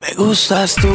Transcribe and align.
Me 0.00 0.12
gustas 0.14 0.74
tú. 0.74 0.88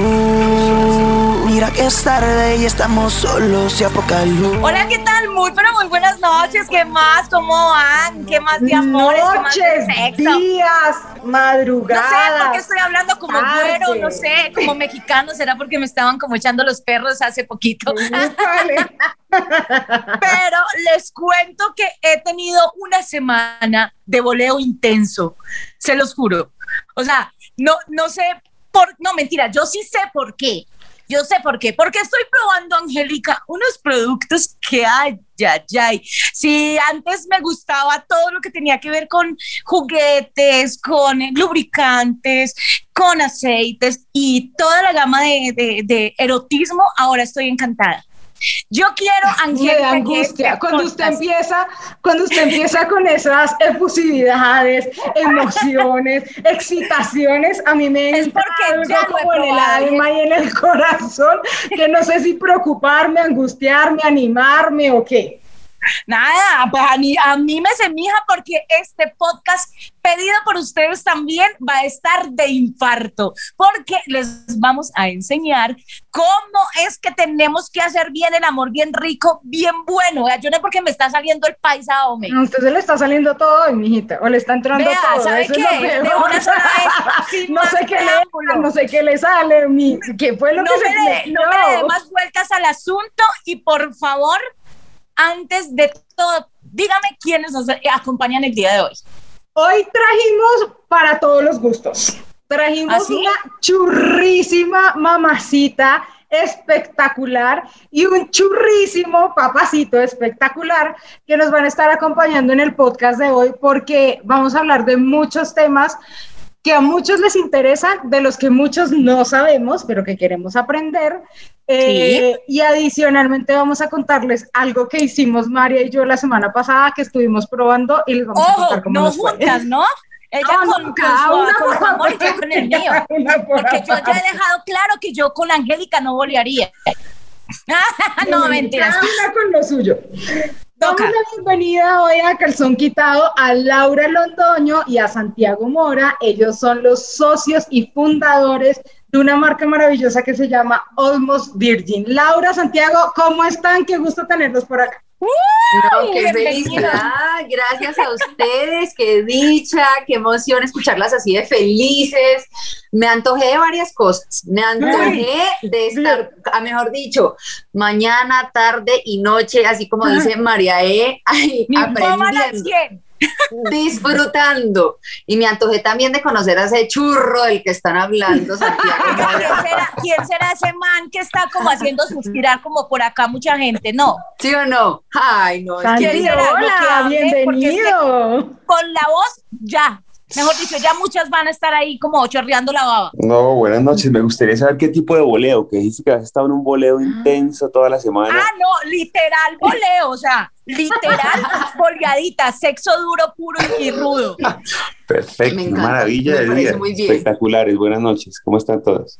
Mira 1.47 1.71
que 1.71 1.87
es 1.87 2.03
tarde 2.03 2.57
y 2.57 2.65
estamos 2.65 3.11
solos 3.13 3.81
y 3.81 3.83
a 3.83 3.89
poca 3.89 4.23
luz. 4.25 4.55
Hola, 4.61 4.87
¿qué 4.87 4.99
tal? 4.99 5.27
Muy, 5.29 5.51
pero 5.53 5.73
muy 5.73 5.87
buenas 5.87 6.19
noches. 6.19 6.67
¿Qué 6.69 6.85
más? 6.85 7.27
¿Cómo 7.27 7.71
van? 7.71 8.23
¿Qué 8.27 8.39
más 8.39 8.61
de 8.61 8.75
amores? 8.75 9.23
¿Qué 9.33 9.39
más 9.39 9.55
de 9.55 9.61
Noches, 9.61 9.85
sexo? 9.95 10.37
días, 10.37 10.95
No 11.17 11.31
madrugadas. 11.31 12.09
sé 12.11 12.43
por 12.43 12.51
qué 12.51 12.57
estoy 12.59 12.77
hablando 12.77 13.17
como 13.17 13.39
tarde. 13.39 13.79
güero, 13.87 13.95
no 13.95 14.11
sé, 14.11 14.51
como 14.53 14.75
mexicano. 14.75 15.33
¿Será 15.33 15.55
porque 15.55 15.79
me 15.79 15.85
estaban 15.85 16.19
como 16.19 16.35
echando 16.35 16.63
los 16.63 16.79
perros 16.81 17.23
hace 17.23 17.43
poquito? 17.43 17.93
Pero 19.31 20.57
les 20.93 21.11
cuento 21.11 21.73
que 21.75 21.87
he 22.03 22.21
tenido 22.21 22.71
una 22.77 23.01
semana 23.01 23.95
de 24.05 24.21
voleo 24.21 24.59
intenso, 24.59 25.37
se 25.79 25.95
los 25.95 26.13
juro. 26.13 26.51
O 26.95 27.03
sea, 27.03 27.33
no, 27.57 27.73
no 27.87 28.07
sé 28.07 28.23
por, 28.71 28.95
no 28.99 29.13
mentira, 29.13 29.49
yo 29.51 29.65
sí 29.65 29.83
sé 29.83 29.99
por 30.13 30.35
qué. 30.35 30.65
Yo 31.07 31.25
sé 31.25 31.35
por 31.43 31.59
qué, 31.59 31.73
porque 31.73 31.99
estoy 31.99 32.21
probando, 32.31 32.77
Angélica, 32.77 33.43
unos 33.47 33.77
productos 33.83 34.55
que 34.69 34.85
ay, 34.85 35.19
ay, 35.45 35.77
ay. 35.77 36.01
Si 36.33 36.77
antes 36.89 37.27
me 37.29 37.41
gustaba 37.41 38.05
todo 38.07 38.31
lo 38.31 38.39
que 38.39 38.49
tenía 38.49 38.79
que 38.79 38.89
ver 38.89 39.09
con 39.09 39.37
juguetes, 39.65 40.79
con 40.79 41.19
lubricantes, 41.33 42.55
con 42.93 43.21
aceites 43.21 44.05
y 44.13 44.53
toda 44.55 44.83
la 44.83 44.93
gama 44.93 45.21
de 45.23 46.13
erotismo, 46.17 46.83
ahora 46.95 47.23
estoy 47.23 47.49
encantada. 47.49 48.05
Yo 48.69 48.87
quiero, 48.95 49.27
Angélica, 49.43 49.91
angustia. 49.91 50.59
Cuando 50.59 50.83
usted 50.83 51.05
empieza, 51.13 51.67
cuando 52.01 52.23
usted 52.23 52.43
empieza 52.43 52.87
con 52.87 53.05
esas 53.07 53.55
efusividades, 53.59 54.89
emociones, 55.15 56.23
excitaciones, 56.45 57.61
a 57.65 57.75
mí 57.75 57.89
me 57.89 58.11
Es 58.11 58.29
porque 58.29 58.63
algo 58.71 58.83
ya 58.87 59.05
como 59.05 59.33
en 59.33 59.43
el 59.43 59.59
alma 59.59 60.11
y 60.11 60.19
en 60.21 60.33
el 60.33 60.53
corazón, 60.53 61.39
que 61.69 61.87
no 61.87 62.03
sé 62.03 62.19
si 62.21 62.33
preocuparme, 62.33 63.19
angustiarme, 63.19 64.01
animarme 64.03 64.91
o 64.91 65.03
qué. 65.03 65.40
Nada, 66.07 66.69
pues 66.69 66.83
a 66.89 66.97
mí, 66.97 67.15
a 67.23 67.37
mí 67.37 67.61
me 67.61 67.71
semija 67.71 68.15
porque 68.27 68.63
este 68.81 69.13
podcast 69.17 69.73
pedido 70.01 70.35
por 70.45 70.57
ustedes 70.57 71.03
también 71.03 71.47
va 71.67 71.77
a 71.77 71.85
estar 71.85 72.29
de 72.29 72.47
infarto, 72.47 73.33
porque 73.55 73.97
les 74.07 74.59
vamos 74.59 74.91
a 74.95 75.09
enseñar 75.09 75.75
cómo 76.09 76.59
es 76.85 76.97
que 76.97 77.11
tenemos 77.11 77.69
que 77.69 77.81
hacer 77.81 78.11
bien 78.11 78.33
el 78.33 78.43
amor, 78.43 78.71
bien 78.71 78.91
rico, 78.93 79.39
bien 79.43 79.85
bueno. 79.85 80.25
Vea, 80.25 80.37
Yo 80.39 80.49
no 80.49 80.57
sé 80.57 80.61
por 80.61 80.71
qué 80.71 80.81
me 80.81 80.91
está 80.91 81.09
saliendo 81.09 81.47
el 81.47 81.55
paisa, 81.55 82.07
hombre. 82.07 82.29
A 82.35 82.41
usted 82.41 82.59
se 82.59 82.71
le 82.71 82.79
está 82.79 82.97
saliendo 82.97 83.35
todo 83.35 83.65
hoy, 83.65 83.75
mijita, 83.75 84.19
o 84.21 84.29
le 84.29 84.37
está 84.37 84.53
entrando 84.53 84.85
Vea, 84.85 84.99
todo. 85.13 85.23
¿sabe 85.23 85.43
eso 85.43 85.53
es 85.53 85.59
qué? 85.59 86.01
De 86.01 86.15
una 86.15 86.41
sola 86.41 86.63
vez, 87.31 87.49
no 87.49 87.63
sé 87.65 87.85
qué 87.87 87.95
le 87.95 88.59
no 88.59 88.71
sé 88.71 88.85
qué 88.85 89.03
le 89.03 89.17
sale, 89.17 89.67
mi, 89.67 89.99
qué 90.17 90.35
fue 90.37 90.53
lo 90.53 90.63
no 90.63 90.71
que 90.71 90.79
se 90.79 90.89
me, 90.89 91.09
dé, 91.09 91.31
no 91.31 91.41
me 91.49 91.57
le 91.57 91.77
dé 91.77 91.83
más 91.85 92.09
vueltas 92.09 92.51
al 92.51 92.65
asunto 92.65 93.23
y 93.45 93.57
por 93.57 93.93
favor, 93.95 94.39
antes 95.21 95.75
de 95.75 95.91
todo, 96.15 96.47
dígame 96.61 97.17
quiénes 97.19 97.51
nos 97.51 97.67
acompañan 97.93 98.43
el 98.43 98.53
día 98.53 98.73
de 98.73 98.81
hoy. 98.81 98.93
Hoy 99.53 99.87
trajimos 99.91 100.77
para 100.87 101.19
todos 101.19 101.43
los 101.43 101.59
gustos. 101.59 102.17
Trajimos 102.47 103.09
¿Ah, 103.09 103.13
una 103.13 103.31
churrísima 103.59 104.93
mamacita 104.95 106.03
espectacular 106.29 107.63
y 107.91 108.05
un 108.05 108.29
churrísimo 108.29 109.33
papacito 109.35 109.99
espectacular 109.99 110.95
que 111.27 111.35
nos 111.37 111.51
van 111.51 111.65
a 111.65 111.67
estar 111.67 111.89
acompañando 111.89 112.53
en 112.53 112.61
el 112.61 112.73
podcast 112.73 113.19
de 113.19 113.29
hoy 113.29 113.53
porque 113.59 114.21
vamos 114.23 114.55
a 114.55 114.59
hablar 114.59 114.85
de 114.85 114.95
muchos 114.95 115.53
temas 115.53 115.97
que 116.63 116.73
a 116.73 116.81
muchos 116.81 117.19
les 117.19 117.35
interesan, 117.35 118.09
de 118.09 118.21
los 118.21 118.37
que 118.37 118.49
muchos 118.49 118.91
no 118.91 119.25
sabemos, 119.25 119.83
pero 119.83 120.03
que 120.03 120.15
queremos 120.15 120.55
aprender. 120.55 121.21
Eh, 121.73 122.39
Y 122.47 122.59
adicionalmente 122.61 123.53
vamos 123.53 123.81
a 123.81 123.89
contarles 123.89 124.49
algo 124.53 124.87
que 124.89 125.03
hicimos 125.03 125.47
María 125.47 125.81
y 125.83 125.89
yo 125.89 126.05
la 126.05 126.17
semana 126.17 126.51
pasada 126.51 126.91
que 126.95 127.01
estuvimos 127.01 127.47
probando 127.47 128.03
y 128.07 128.15
les 128.15 128.27
vamos 128.27 128.45
a 128.47 128.51
Ojo, 128.51 128.57
contar 128.61 128.83
cómo 128.83 128.93
no 128.93 129.05
nos 129.05 129.17
fue. 129.17 129.31
juntas, 129.31 129.63
¿no? 129.65 129.83
Ella 130.31 130.47
No, 130.53 130.65
no, 130.65 130.71
con, 130.73 130.83
con 130.83 130.93
cada 130.93 131.25
su, 131.25 131.31
con 131.31 131.45
por 131.67 131.77
su 131.77 131.85
amor 131.85 132.09
y 132.13 132.25
yo 132.25 132.35
con 132.39 132.51
el 132.51 132.67
mío. 132.67 132.79
Porque 133.09 133.83
yo 133.87 133.95
ya 133.95 134.11
he 134.19 134.31
dejado 134.33 134.63
claro 134.65 134.93
que 135.01 135.11
yo 135.13 135.33
con 135.33 135.51
Angélica 135.51 135.99
no 136.01 136.13
bolearía. 136.15 136.71
no, 138.29 138.47
mentiras. 138.47 138.95
Cada 138.95 139.01
una 139.07 139.33
con 139.33 139.51
lo 139.51 139.63
suyo. 139.63 139.99
Damos 140.77 140.99
la 140.99 141.11
bienvenida 141.35 142.01
hoy 142.01 142.19
a 142.21 142.35
Calzón 142.37 142.75
Quitado 142.75 143.31
a 143.37 143.53
Laura 143.53 144.07
Londoño 144.07 144.81
y 144.87 144.97
a 144.97 145.07
Santiago 145.07 145.69
Mora. 145.69 146.17
Ellos 146.21 146.57
son 146.59 146.81
los 146.81 147.05
socios 147.13 147.67
y 147.69 147.91
fundadores 147.93 148.81
de 149.11 149.19
una 149.19 149.35
marca 149.35 149.65
maravillosa 149.65 150.23
que 150.23 150.33
se 150.33 150.47
llama 150.47 150.83
Almost 150.97 151.53
Virgin. 151.55 152.05
Laura, 152.07 152.53
Santiago, 152.53 153.11
¿cómo 153.15 153.43
están? 153.43 153.85
Qué 153.85 153.97
gusto 153.97 154.25
tenerlos 154.25 154.65
por 154.65 154.81
acá. 154.81 155.03
No, 155.21 156.11
qué 156.11 156.33
felicidad, 156.33 157.45
gracias 157.47 157.97
a 157.99 158.11
ustedes, 158.11 158.93
qué 158.97 159.23
dicha, 159.23 159.85
qué 160.07 160.15
emoción 160.15 160.63
escucharlas 160.63 161.13
así 161.13 161.35
de 161.35 161.45
felices. 161.45 162.45
Me 162.91 163.07
antojé 163.07 163.45
de 163.45 163.57
varias 163.57 163.93
cosas, 163.93 164.43
me 164.47 164.63
antojé 164.63 165.37
de 165.61 165.87
estar, 165.87 166.31
a 166.51 166.59
mejor 166.61 166.91
dicho, 166.91 167.35
mañana, 167.71 168.49
tarde 168.53 169.01
y 169.05 169.21
noche, 169.21 169.65
así 169.65 169.87
como 169.87 170.07
dice 170.07 170.35
María 170.35 170.83
E, 170.83 171.21
ay, 171.25 171.67
aprendiendo, 171.77 172.63
100. 172.63 173.10
Disfrutando. 173.69 174.97
Y 175.25 175.37
me 175.37 175.45
antojé 175.45 175.79
también 175.79 176.11
de 176.11 176.21
conocer 176.21 176.57
a 176.57 176.65
ese 176.65 176.87
churro 176.87 177.43
del 177.43 177.61
que 177.63 177.71
están 177.71 177.97
hablando, 177.97 178.55
Santiago. 178.57 179.03
¿quién 179.15 179.17
será, 179.61 179.89
¿Quién 180.01 180.27
será 180.27 180.51
ese 180.51 180.73
man 180.73 181.09
que 181.11 181.19
está 181.19 181.49
como 181.51 181.69
haciendo 181.69 182.03
suspirar 182.07 182.61
como 182.61 182.87
por 182.87 183.01
acá 183.01 183.27
mucha 183.27 183.57
gente? 183.57 183.93
No, 183.93 184.15
¿Sí 184.39 184.53
o 184.53 184.65
no? 184.65 185.03
Ay, 185.13 185.63
no, 185.63 185.77
¿quién 185.97 186.23
será? 186.23 186.51
Hola, 186.53 187.01
porque 187.03 187.17
es 187.27 187.33
que- 187.33 187.45
bienvenido. 187.45 188.49
con 188.65 188.93
la 188.93 189.01
voz 189.09 189.43
ya. 189.61 190.01
Mejor 190.33 190.55
dicho, 190.57 190.77
ya 190.77 190.93
muchas 190.93 191.29
van 191.29 191.47
a 191.47 191.49
estar 191.49 191.73
ahí 191.73 191.99
como 191.99 192.25
chorreando 192.27 192.71
la 192.71 192.85
baba. 192.85 193.11
No, 193.15 193.55
buenas 193.55 193.81
noches. 193.81 194.09
Me 194.11 194.21
gustaría 194.21 194.55
saber 194.55 194.77
qué 194.77 194.87
tipo 194.87 195.13
de 195.13 195.19
voleo, 195.21 195.67
que 195.67 195.75
dijiste 195.75 196.03
que 196.03 196.11
has 196.13 196.23
estado 196.23 196.45
en 196.45 196.53
un 196.53 196.63
voleo 196.63 197.01
intenso 197.01 197.69
toda 197.69 197.89
la 197.89 197.99
semana. 197.99 198.33
Ah, 198.41 198.47
no, 198.57 198.89
literal 198.89 199.57
voleo, 199.59 200.09
o 200.09 200.15
sea, 200.15 200.49
literal 200.65 201.43
boleadita, 201.77 202.51
sexo 202.51 202.91
duro, 203.01 203.33
puro 203.35 203.59
y 203.79 203.91
rudo. 203.91 204.37
Perfecto, 205.07 205.55
me 205.55 205.67
maravilla 205.69 206.41
de 206.41 206.55
día. 206.55 206.77
muy 206.77 206.93
bien. 206.93 207.11
Espectaculares, 207.11 207.75
buenas 207.75 207.99
noches. 207.99 208.39
¿Cómo 208.43 208.57
están 208.57 208.81
todos? 208.81 209.19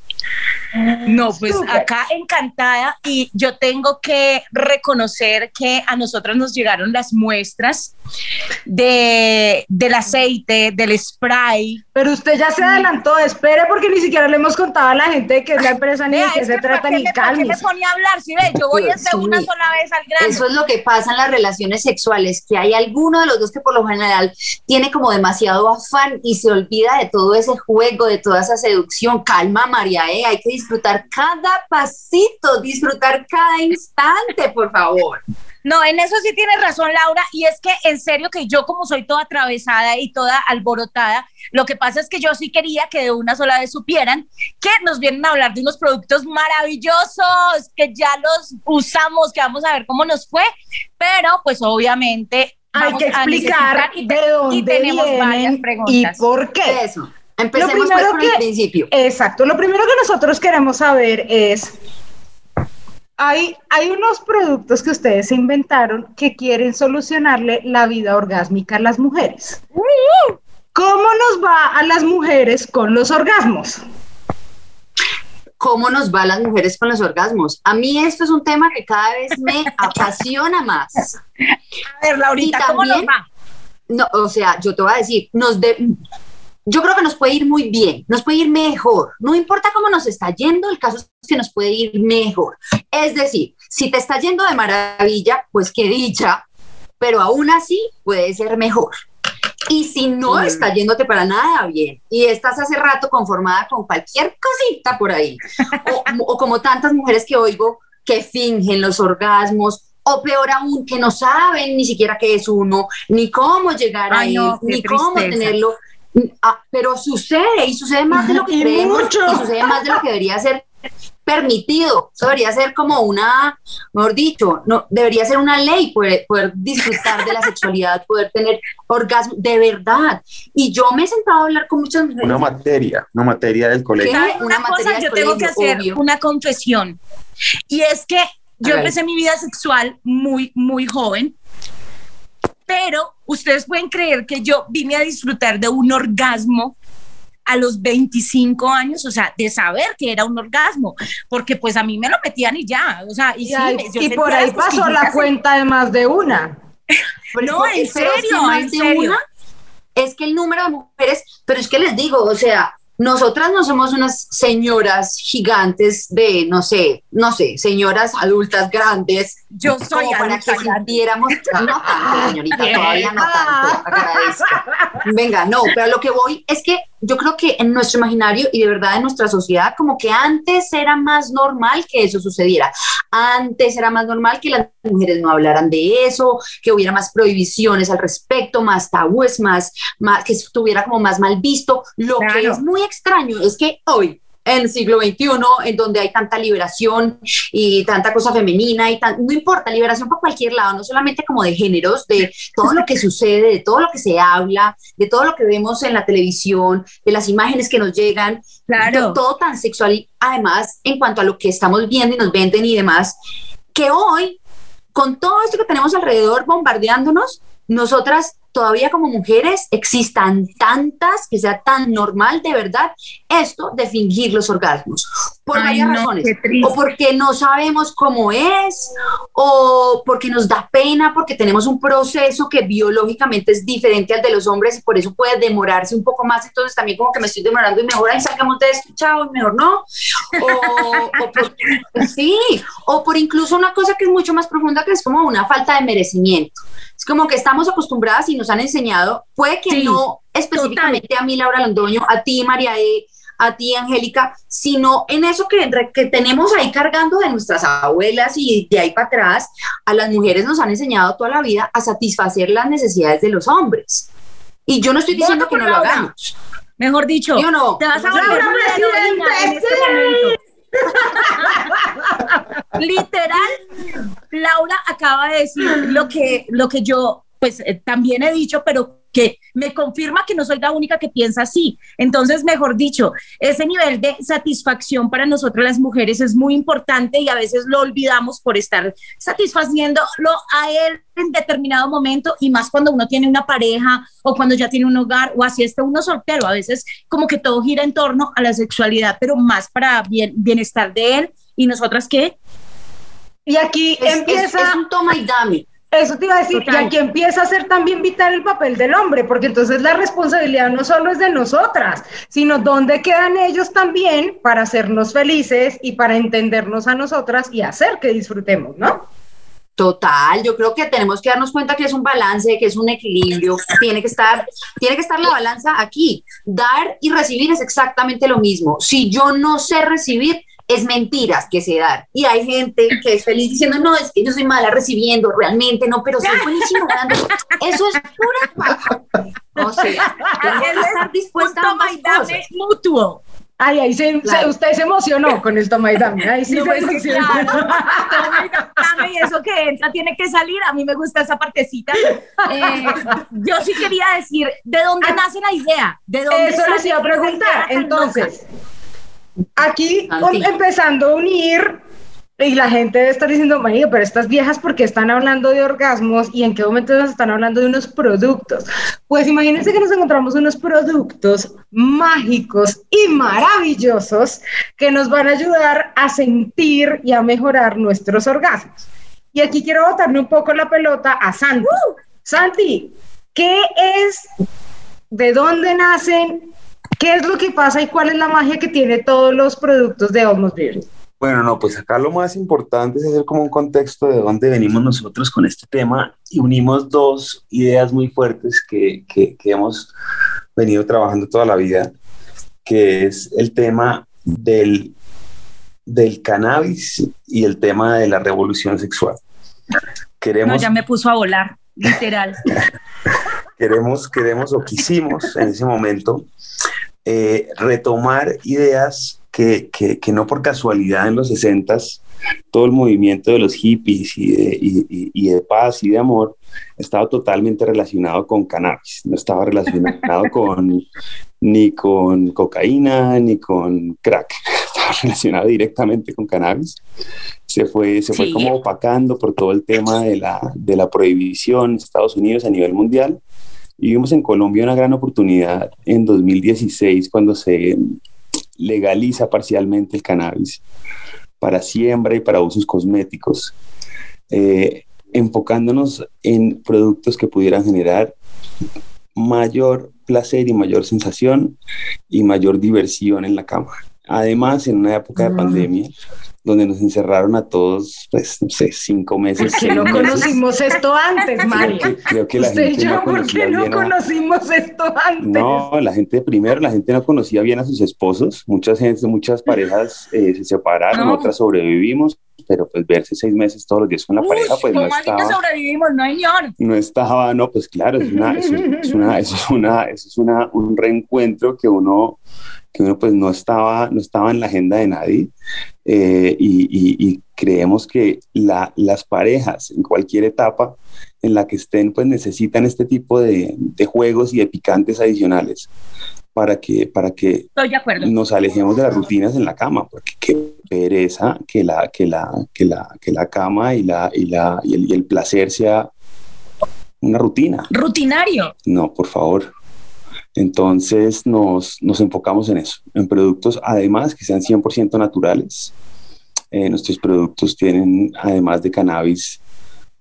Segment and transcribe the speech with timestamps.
[1.06, 7.12] No, pues acá encantada y yo tengo que reconocer que a nosotros nos llegaron las
[7.12, 7.94] muestras
[8.64, 11.82] de, del aceite, del spray.
[11.92, 15.44] Pero usted ya se adelantó, espere porque ni siquiera le hemos contado a la gente
[15.44, 17.36] qué es la empresa ni de qué se que trata ¿para qué ni me- para
[17.36, 18.22] qué me ponía a hablar?
[18.22, 19.16] Si ve, yo voy desde sí.
[19.16, 20.26] una sola vez al grano.
[20.26, 23.50] Eso es lo que pasa en las relaciones sexuales, que hay alguno de los dos
[23.50, 24.32] que por lo general
[24.66, 29.24] tiene como demasiado afán y se olvida de todo ese juego, de toda esa seducción.
[29.24, 30.24] Calma, María, ¿eh?
[30.24, 35.20] hay que disfrutar cada pasito, disfrutar cada instante, por favor.
[35.64, 38.84] No, en eso sí tienes razón, Laura, y es que en serio que yo como
[38.84, 43.04] soy toda atravesada y toda alborotada, lo que pasa es que yo sí quería que
[43.04, 44.28] de una sola vez supieran
[44.60, 49.64] que nos vienen a hablar de unos productos maravillosos, que ya los usamos, que vamos
[49.64, 50.42] a ver cómo nos fue,
[50.98, 55.58] pero pues obviamente Hay que explicar y, te- de dónde y tenemos varias vienen y
[55.60, 56.18] preguntas.
[56.18, 56.84] por qué.
[56.84, 57.10] Eso.
[57.38, 58.88] Empecemos Lo pues por el principio.
[58.90, 59.44] Exacto.
[59.46, 61.74] Lo primero que nosotros queremos saber es,
[63.16, 68.80] hay, hay unos productos que ustedes se inventaron que quieren solucionarle la vida orgásmica a
[68.80, 69.62] las mujeres.
[70.72, 73.82] ¿Cómo nos va a las mujeres con los orgasmos?
[75.58, 77.60] ¿Cómo nos va a las mujeres con los orgasmos?
[77.62, 81.16] A mí esto es un tema que cada vez me apasiona más.
[81.16, 83.28] A ver, Laurita, Y ¿cómo nos también- va?
[83.88, 85.76] no, o sea, yo te voy a decir, nos de,
[86.64, 89.12] yo creo que nos puede ir muy bien, nos puede ir mejor.
[89.18, 92.58] No importa cómo nos está yendo, el caso es que nos puede ir mejor.
[92.90, 96.46] Es decir, si te está yendo de maravilla, pues qué dicha,
[96.98, 98.94] pero aún así puede ser mejor.
[99.68, 104.36] Y si no está yéndote para nada bien y estás hace rato conformada con cualquier
[104.40, 105.36] cosita por ahí,
[105.92, 110.98] o, o como tantas mujeres que oigo que fingen los orgasmos, o peor aún, que
[110.98, 115.14] no saben ni siquiera qué es uno, ni cómo llegar Ay, no, qué ni cómo
[115.14, 115.74] tenerlo.
[116.42, 119.20] Ah, pero sucede, y sucede más de lo que Y creemos, mucho.
[119.26, 120.64] y sucede más de lo que debería ser
[121.24, 122.10] permitido.
[122.14, 123.58] Eso debería ser como una,
[123.92, 128.60] mejor dicho, no, debería ser una ley poder, poder disfrutar de la sexualidad, poder tener
[128.88, 130.22] orgasmo de verdad.
[130.54, 132.24] Y yo me he sentado a hablar con muchas mujeres.
[132.24, 134.12] Una materia, una materia del colegio.
[134.12, 135.96] ¿Sabe una una cosa, yo tengo que hacer obvio.
[135.96, 136.98] una confesión.
[137.68, 138.22] Y es que
[138.58, 141.36] yo empecé mi vida sexual muy, muy joven,
[142.66, 146.76] pero ustedes pueden creer que yo vine a disfrutar de un orgasmo
[147.44, 150.94] a los 25 años, o sea, de saber que era un orgasmo,
[151.28, 154.00] porque pues a mí me lo metían y ya, o sea, y, Y, sí, yo
[154.02, 156.58] y por ahí pasó la cuenta de más de una.
[157.40, 159.00] No, en serio, más en de serio.
[159.00, 159.18] una,
[159.94, 163.64] es que el número de mujeres, pero es que les digo, o sea, nosotras no
[163.64, 169.44] somos unas señoras gigantes de, no sé, no sé, señoras adultas grandes.
[169.50, 174.44] Yo soy como para que sintiéramos, no tanto, señorita, todavía no tanto, agradezco.
[175.16, 178.48] Venga, no, pero a lo que voy es que yo creo que en nuestro imaginario
[178.52, 182.72] y de verdad en nuestra sociedad, como que antes era más normal que eso sucediera.
[183.10, 187.90] Antes era más normal que las mujeres no hablaran de eso, que hubiera más prohibiciones
[187.90, 191.82] al respecto, más tabúes, más, más que estuviera como más mal visto.
[191.96, 195.28] Lo que es muy extraño es que hoy, en el siglo XXI,
[195.64, 197.18] en donde hay tanta liberación
[197.52, 201.42] y tanta cosa femenina y tan, no importa, liberación por cualquier lado, no solamente como
[201.42, 205.24] de géneros, de todo lo que sucede, de todo lo que se habla, de todo
[205.24, 209.08] lo que vemos en la televisión, de las imágenes que nos llegan, Claro.
[209.08, 212.64] de todo tan sexual además en cuanto a lo que estamos viendo y nos venden
[212.64, 213.16] y demás,
[213.72, 214.40] que hoy,
[214.92, 221.62] con todo esto que tenemos alrededor bombardeándonos, nosotras todavía como mujeres existan tantas que sea
[221.62, 222.92] tan normal de verdad
[223.28, 225.06] esto de fingir los orgasmos
[225.52, 226.24] por Ay, varias no, razones.
[226.64, 228.92] o porque no sabemos cómo es
[229.32, 234.30] o porque nos da pena porque tenemos un proceso que biológicamente es diferente al de
[234.30, 236.46] los hombres y por eso puede demorarse un poco más.
[236.46, 239.54] Entonces también como que me estoy demorando y mejor ahí salgamos de esto chao mejor
[239.54, 239.84] no.
[240.42, 241.56] O, o por,
[242.08, 242.38] sí
[242.86, 245.74] o por incluso una cosa que es mucho más profunda que es como una falta
[245.78, 246.60] de merecimiento.
[246.96, 251.22] Es como que estamos acostumbradas y nos han enseñado, puede que Sí, no específicamente a
[251.22, 253.06] mí, Laura Londoño, a ti, María E.,
[253.44, 258.68] a ti, Angélica, sino en eso que, que tenemos ahí cargando de nuestras abuelas y
[258.70, 259.48] de ahí para atrás,
[259.84, 263.48] a las mujeres nos han enseñado toda la vida a satisfacer las necesidades de los
[263.48, 264.10] hombres.
[264.64, 266.36] Y yo no estoy diciendo que no lo hagamos.
[266.76, 267.78] Mejor dicho, Yo no.
[267.78, 268.42] te vas a volver
[269.44, 270.42] en este momento.
[272.78, 273.50] Literal,
[274.30, 279.01] Laura acaba de decir lo que, lo que yo pues eh, también he dicho, pero
[279.12, 281.78] que me confirma que no soy la única que piensa así.
[281.98, 287.28] Entonces, mejor dicho, ese nivel de satisfacción para nosotros las mujeres es muy importante y
[287.28, 292.90] a veces lo olvidamos por estar satisfaciéndolo a él en determinado momento y más cuando
[292.92, 296.46] uno tiene una pareja o cuando ya tiene un hogar o así está uno soltero.
[296.46, 300.32] A veces como que todo gira en torno a la sexualidad, pero más para bien,
[300.36, 302.38] bienestar de él y nosotras qué.
[303.44, 305.66] Y aquí Es, es- empieza, es un toma y dame.
[305.92, 306.82] Eso te iba a decir, Total.
[306.82, 310.70] y aquí empieza a ser también vital el papel del hombre, porque entonces la responsabilidad
[310.70, 316.16] no solo es de nosotras, sino dónde quedan ellos también para hacernos felices y para
[316.16, 319.06] entendernos a nosotras y hacer que disfrutemos, ¿no?
[319.74, 322.90] Total, yo creo que tenemos que darnos cuenta que es un balance, que es un
[322.90, 324.46] equilibrio, tiene que estar,
[324.78, 326.24] tiene que estar la balanza aquí.
[326.44, 328.76] Dar y recibir es exactamente lo mismo.
[328.80, 332.08] Si yo no sé recibir, es mentiras que sé dar.
[332.12, 335.88] Y hay gente que es feliz diciendo, no, es que yo soy mala recibiendo, realmente
[335.88, 337.14] no, pero soy buenísimo dando.
[337.66, 339.02] Eso es pura paja.
[339.54, 342.38] O sea, tengo que estar dispuesta a dame cosas.
[342.50, 343.22] mutuo.
[343.64, 344.40] Ay, ahí se, Claro.
[344.42, 347.46] se- usted se emocionó con el toma y dame, ahí sí No, se pues, claro,
[348.10, 350.58] toma y dame, y eso que entra tiene que salir.
[350.68, 351.92] A mí me gusta esa partecita.
[352.50, 352.84] Eh,
[353.30, 356.00] yo sí quería decir, ¿de dónde nace la idea?
[356.06, 356.48] ¿De dónde Ah.
[356.48, 357.66] Eso les iba a preguntar.
[357.68, 358.46] Entonces,
[359.56, 361.80] aquí um, empezando a unir,
[362.38, 365.62] y la gente debe estar diciendo, María, pero estas viejas, ¿por qué están hablando de
[365.62, 368.64] orgasmos y en qué momento nos están hablando de unos productos?
[369.06, 374.40] Pues imagínense que nos encontramos unos productos mágicos y maravillosos
[374.76, 378.88] que nos van a ayudar a sentir y a mejorar nuestros orgasmos.
[379.32, 381.66] Y aquí quiero botarle un poco la pelota a Santi.
[382.22, 382.92] Santi,
[383.34, 384.26] ¿qué es,
[385.10, 386.52] de dónde nacen,
[386.98, 390.12] qué es lo que pasa y cuál es la magia que tiene todos los productos
[390.12, 390.80] de Almost Beauty?
[391.22, 394.82] Bueno, no, pues acá lo más importante es hacer como un contexto de dónde venimos
[394.82, 399.94] nosotros con este tema y unimos dos ideas muy fuertes que, que, que hemos
[400.56, 401.92] venido trabajando toda la vida,
[402.64, 404.96] que es el tema del,
[405.84, 409.14] del cannabis y el tema de la revolución sexual.
[410.18, 412.34] Queremos, no, ya me puso a volar, literal.
[413.56, 416.26] queremos, queremos o quisimos en ese momento
[417.04, 421.78] eh, retomar ideas que, que, que, no por casualidad en los 60
[422.50, 426.36] todo el movimiento de los hippies y de, y, y de, paz y de amor
[426.76, 430.80] estaba totalmente relacionado con cannabis, no estaba relacionado con
[431.40, 434.32] ni con cocaína ni con crack,
[434.66, 436.76] estaba relacionado directamente con cannabis.
[437.46, 438.32] Se fue, se fue sí.
[438.32, 442.50] como opacando por todo el tema de la, de la prohibición en Estados Unidos a
[442.50, 443.20] nivel mundial.
[443.76, 447.76] Y vimos en Colombia una gran oportunidad en 2016 cuando se
[448.62, 450.62] legaliza parcialmente el cannabis
[451.38, 453.52] para siembra y para usos cosméticos,
[454.30, 458.14] eh, enfocándonos en productos que pudieran generar
[459.14, 461.58] mayor placer y mayor sensación
[462.08, 463.72] y mayor diversión en la cama.
[464.06, 465.90] Además, en una época de pandemia,
[466.44, 469.52] donde nos encerraron a todos, pues, no sé, cinco meses.
[469.52, 470.00] ¿Por qué no meses.
[470.00, 471.78] conocimos esto antes, Mario?
[471.80, 474.84] Creo que, creo que la Usted gente y yo, no ¿por qué no conocimos esto
[475.04, 475.42] antes?
[475.42, 478.42] No, la gente primero, la gente no conocía bien a sus esposos.
[478.46, 481.14] Muchas gente, muchas parejas eh, se separaron, no.
[481.14, 482.18] otras sobrevivimos,
[482.48, 484.92] pero pues verse seis meses todos los días con la Uy, pareja, pues no ¿cómo
[484.94, 485.18] así estaba.
[485.18, 486.54] que sobrevivimos, no señor.
[486.58, 490.08] No estaba, no, pues claro, es una, eso es, es una, eso es una, eso
[490.08, 492.18] es una, un reencuentro que uno,
[492.72, 495.28] que uno pues no estaba, no estaba en la agenda de nadie.
[495.84, 500.76] Eh, y, y, y, creemos que la, las parejas en cualquier etapa
[501.22, 505.68] en la que estén, pues necesitan este tipo de, de juegos y de picantes adicionales
[506.32, 507.48] para que, para que
[508.06, 512.30] nos alejemos de las rutinas en la cama, porque qué pereza que la, que la,
[512.52, 515.90] que la, que la cama y, la, y, la, y, el, y el placer sea
[517.00, 517.66] una rutina.
[517.70, 518.54] Rutinario.
[518.64, 519.52] No, por favor.
[520.34, 525.72] Entonces nos, nos, enfocamos en eso, en productos además que sean 100% naturales.
[526.50, 529.40] Eh, nuestros productos tienen además de cannabis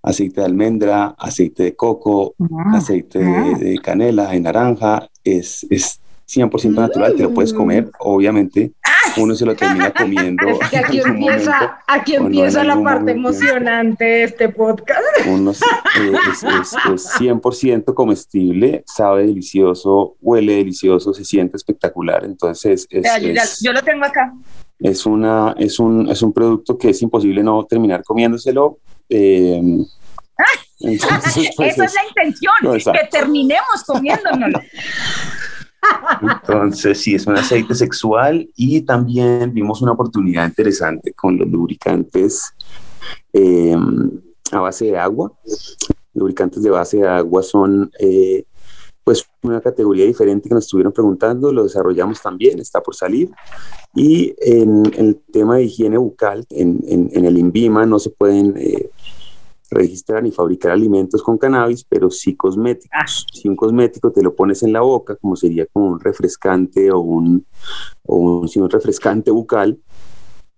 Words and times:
aceite 0.03 0.41
de 0.41 0.47
almendra, 0.47 1.15
aceite 1.17 1.63
de 1.63 1.75
coco, 1.75 2.33
ah, 2.39 2.77
aceite 2.77 3.19
ah. 3.23 3.57
De, 3.57 3.65
de, 3.65 3.77
canela, 3.79 4.29
de 4.31 4.39
naranja, 4.39 5.07
es, 5.23 5.65
es 5.69 5.99
100% 6.33 6.75
natural, 6.75 7.15
te 7.15 7.23
lo 7.23 7.33
puedes 7.33 7.53
comer, 7.53 7.89
obviamente 7.99 8.73
uno 9.17 9.35
se 9.35 9.45
lo 9.45 9.55
termina 9.55 9.91
comiendo. 9.91 10.47
Es 10.71 10.77
aquí 10.77 10.99
empieza, 10.99 11.79
aquí 11.87 12.15
empieza 12.15 12.63
la 12.63 12.75
parte 12.81 13.13
momento. 13.13 13.29
emocionante 13.29 14.03
de 14.05 14.23
este 14.23 14.49
podcast. 14.49 15.01
Uno 15.27 15.51
es, 15.51 15.61
es, 15.61 16.43
es, 16.43 16.73
es 16.93 17.19
100% 17.19 17.93
comestible, 17.93 18.83
sabe 18.85 19.25
delicioso, 19.27 20.15
huele 20.21 20.55
delicioso, 20.55 21.13
se 21.13 21.25
siente 21.25 21.57
espectacular, 21.57 22.23
entonces 22.23 22.87
ya, 22.89 23.17
yo, 23.17 23.31
ya, 23.31 23.43
yo 23.61 23.73
lo 23.73 23.81
tengo 23.81 24.05
acá. 24.05 24.33
Es, 24.79 25.05
una, 25.05 25.55
es, 25.57 25.79
un, 25.79 26.09
es 26.09 26.21
un 26.21 26.33
producto 26.33 26.77
que 26.77 26.89
es 26.89 27.01
imposible 27.01 27.43
no 27.43 27.65
terminar 27.65 28.03
comiéndoselo. 28.03 28.79
Eh, 29.09 29.61
entonces, 30.79 31.49
pues 31.55 31.73
Esa 31.73 31.85
es, 31.85 31.93
la 31.93 32.07
intención, 32.07 32.53
no, 32.63 32.73
que 32.73 33.07
terminemos 33.11 33.83
comiéndonoslo. 33.85 34.59
Entonces, 36.21 36.99
sí, 36.99 37.15
es 37.15 37.25
un 37.25 37.35
aceite 37.35 37.73
sexual 37.73 38.49
y 38.55 38.81
también 38.81 39.53
vimos 39.53 39.81
una 39.81 39.93
oportunidad 39.93 40.47
interesante 40.47 41.13
con 41.13 41.37
los 41.37 41.47
lubricantes 41.47 42.53
eh, 43.33 43.75
a 44.51 44.59
base 44.59 44.85
de 44.85 44.97
agua. 44.97 45.33
Lubricantes 46.13 46.61
de 46.61 46.69
base 46.69 46.97
de 46.97 47.07
agua 47.07 47.41
son 47.41 47.91
eh, 47.99 48.43
pues 49.03 49.25
una 49.41 49.61
categoría 49.61 50.05
diferente 50.05 50.47
que 50.47 50.55
nos 50.55 50.65
estuvieron 50.65 50.93
preguntando, 50.93 51.51
lo 51.51 51.63
desarrollamos 51.63 52.21
también, 52.21 52.59
está 52.59 52.81
por 52.81 52.95
salir. 52.95 53.31
Y 53.95 54.35
en, 54.37 54.85
en 54.93 55.05
el 55.07 55.21
tema 55.31 55.55
de 55.55 55.63
higiene 55.63 55.97
bucal, 55.97 56.45
en, 56.49 56.83
en, 56.87 57.09
en 57.13 57.25
el 57.25 57.37
INVIMA 57.37 57.85
no 57.85 57.97
se 57.97 58.11
pueden... 58.11 58.55
Eh, 58.57 58.89
registrar 59.71 60.21
ni 60.21 60.31
fabricar 60.31 60.71
alimentos 60.71 61.23
con 61.23 61.37
cannabis, 61.37 61.85
pero 61.85 62.11
sí 62.11 62.35
cosméticos. 62.35 62.91
Ah. 62.93 63.05
Si 63.07 63.47
un 63.47 63.55
cosmético 63.55 64.11
te 64.11 64.21
lo 64.21 64.35
pones 64.35 64.61
en 64.63 64.73
la 64.73 64.81
boca, 64.81 65.15
como 65.15 65.35
sería 65.35 65.65
como 65.71 65.87
un 65.87 65.99
refrescante 65.99 66.91
o 66.91 66.99
un, 66.99 67.45
o 68.03 68.15
un, 68.17 68.47
si 68.49 68.59
un 68.59 68.69
refrescante 68.69 69.31
bucal, 69.31 69.79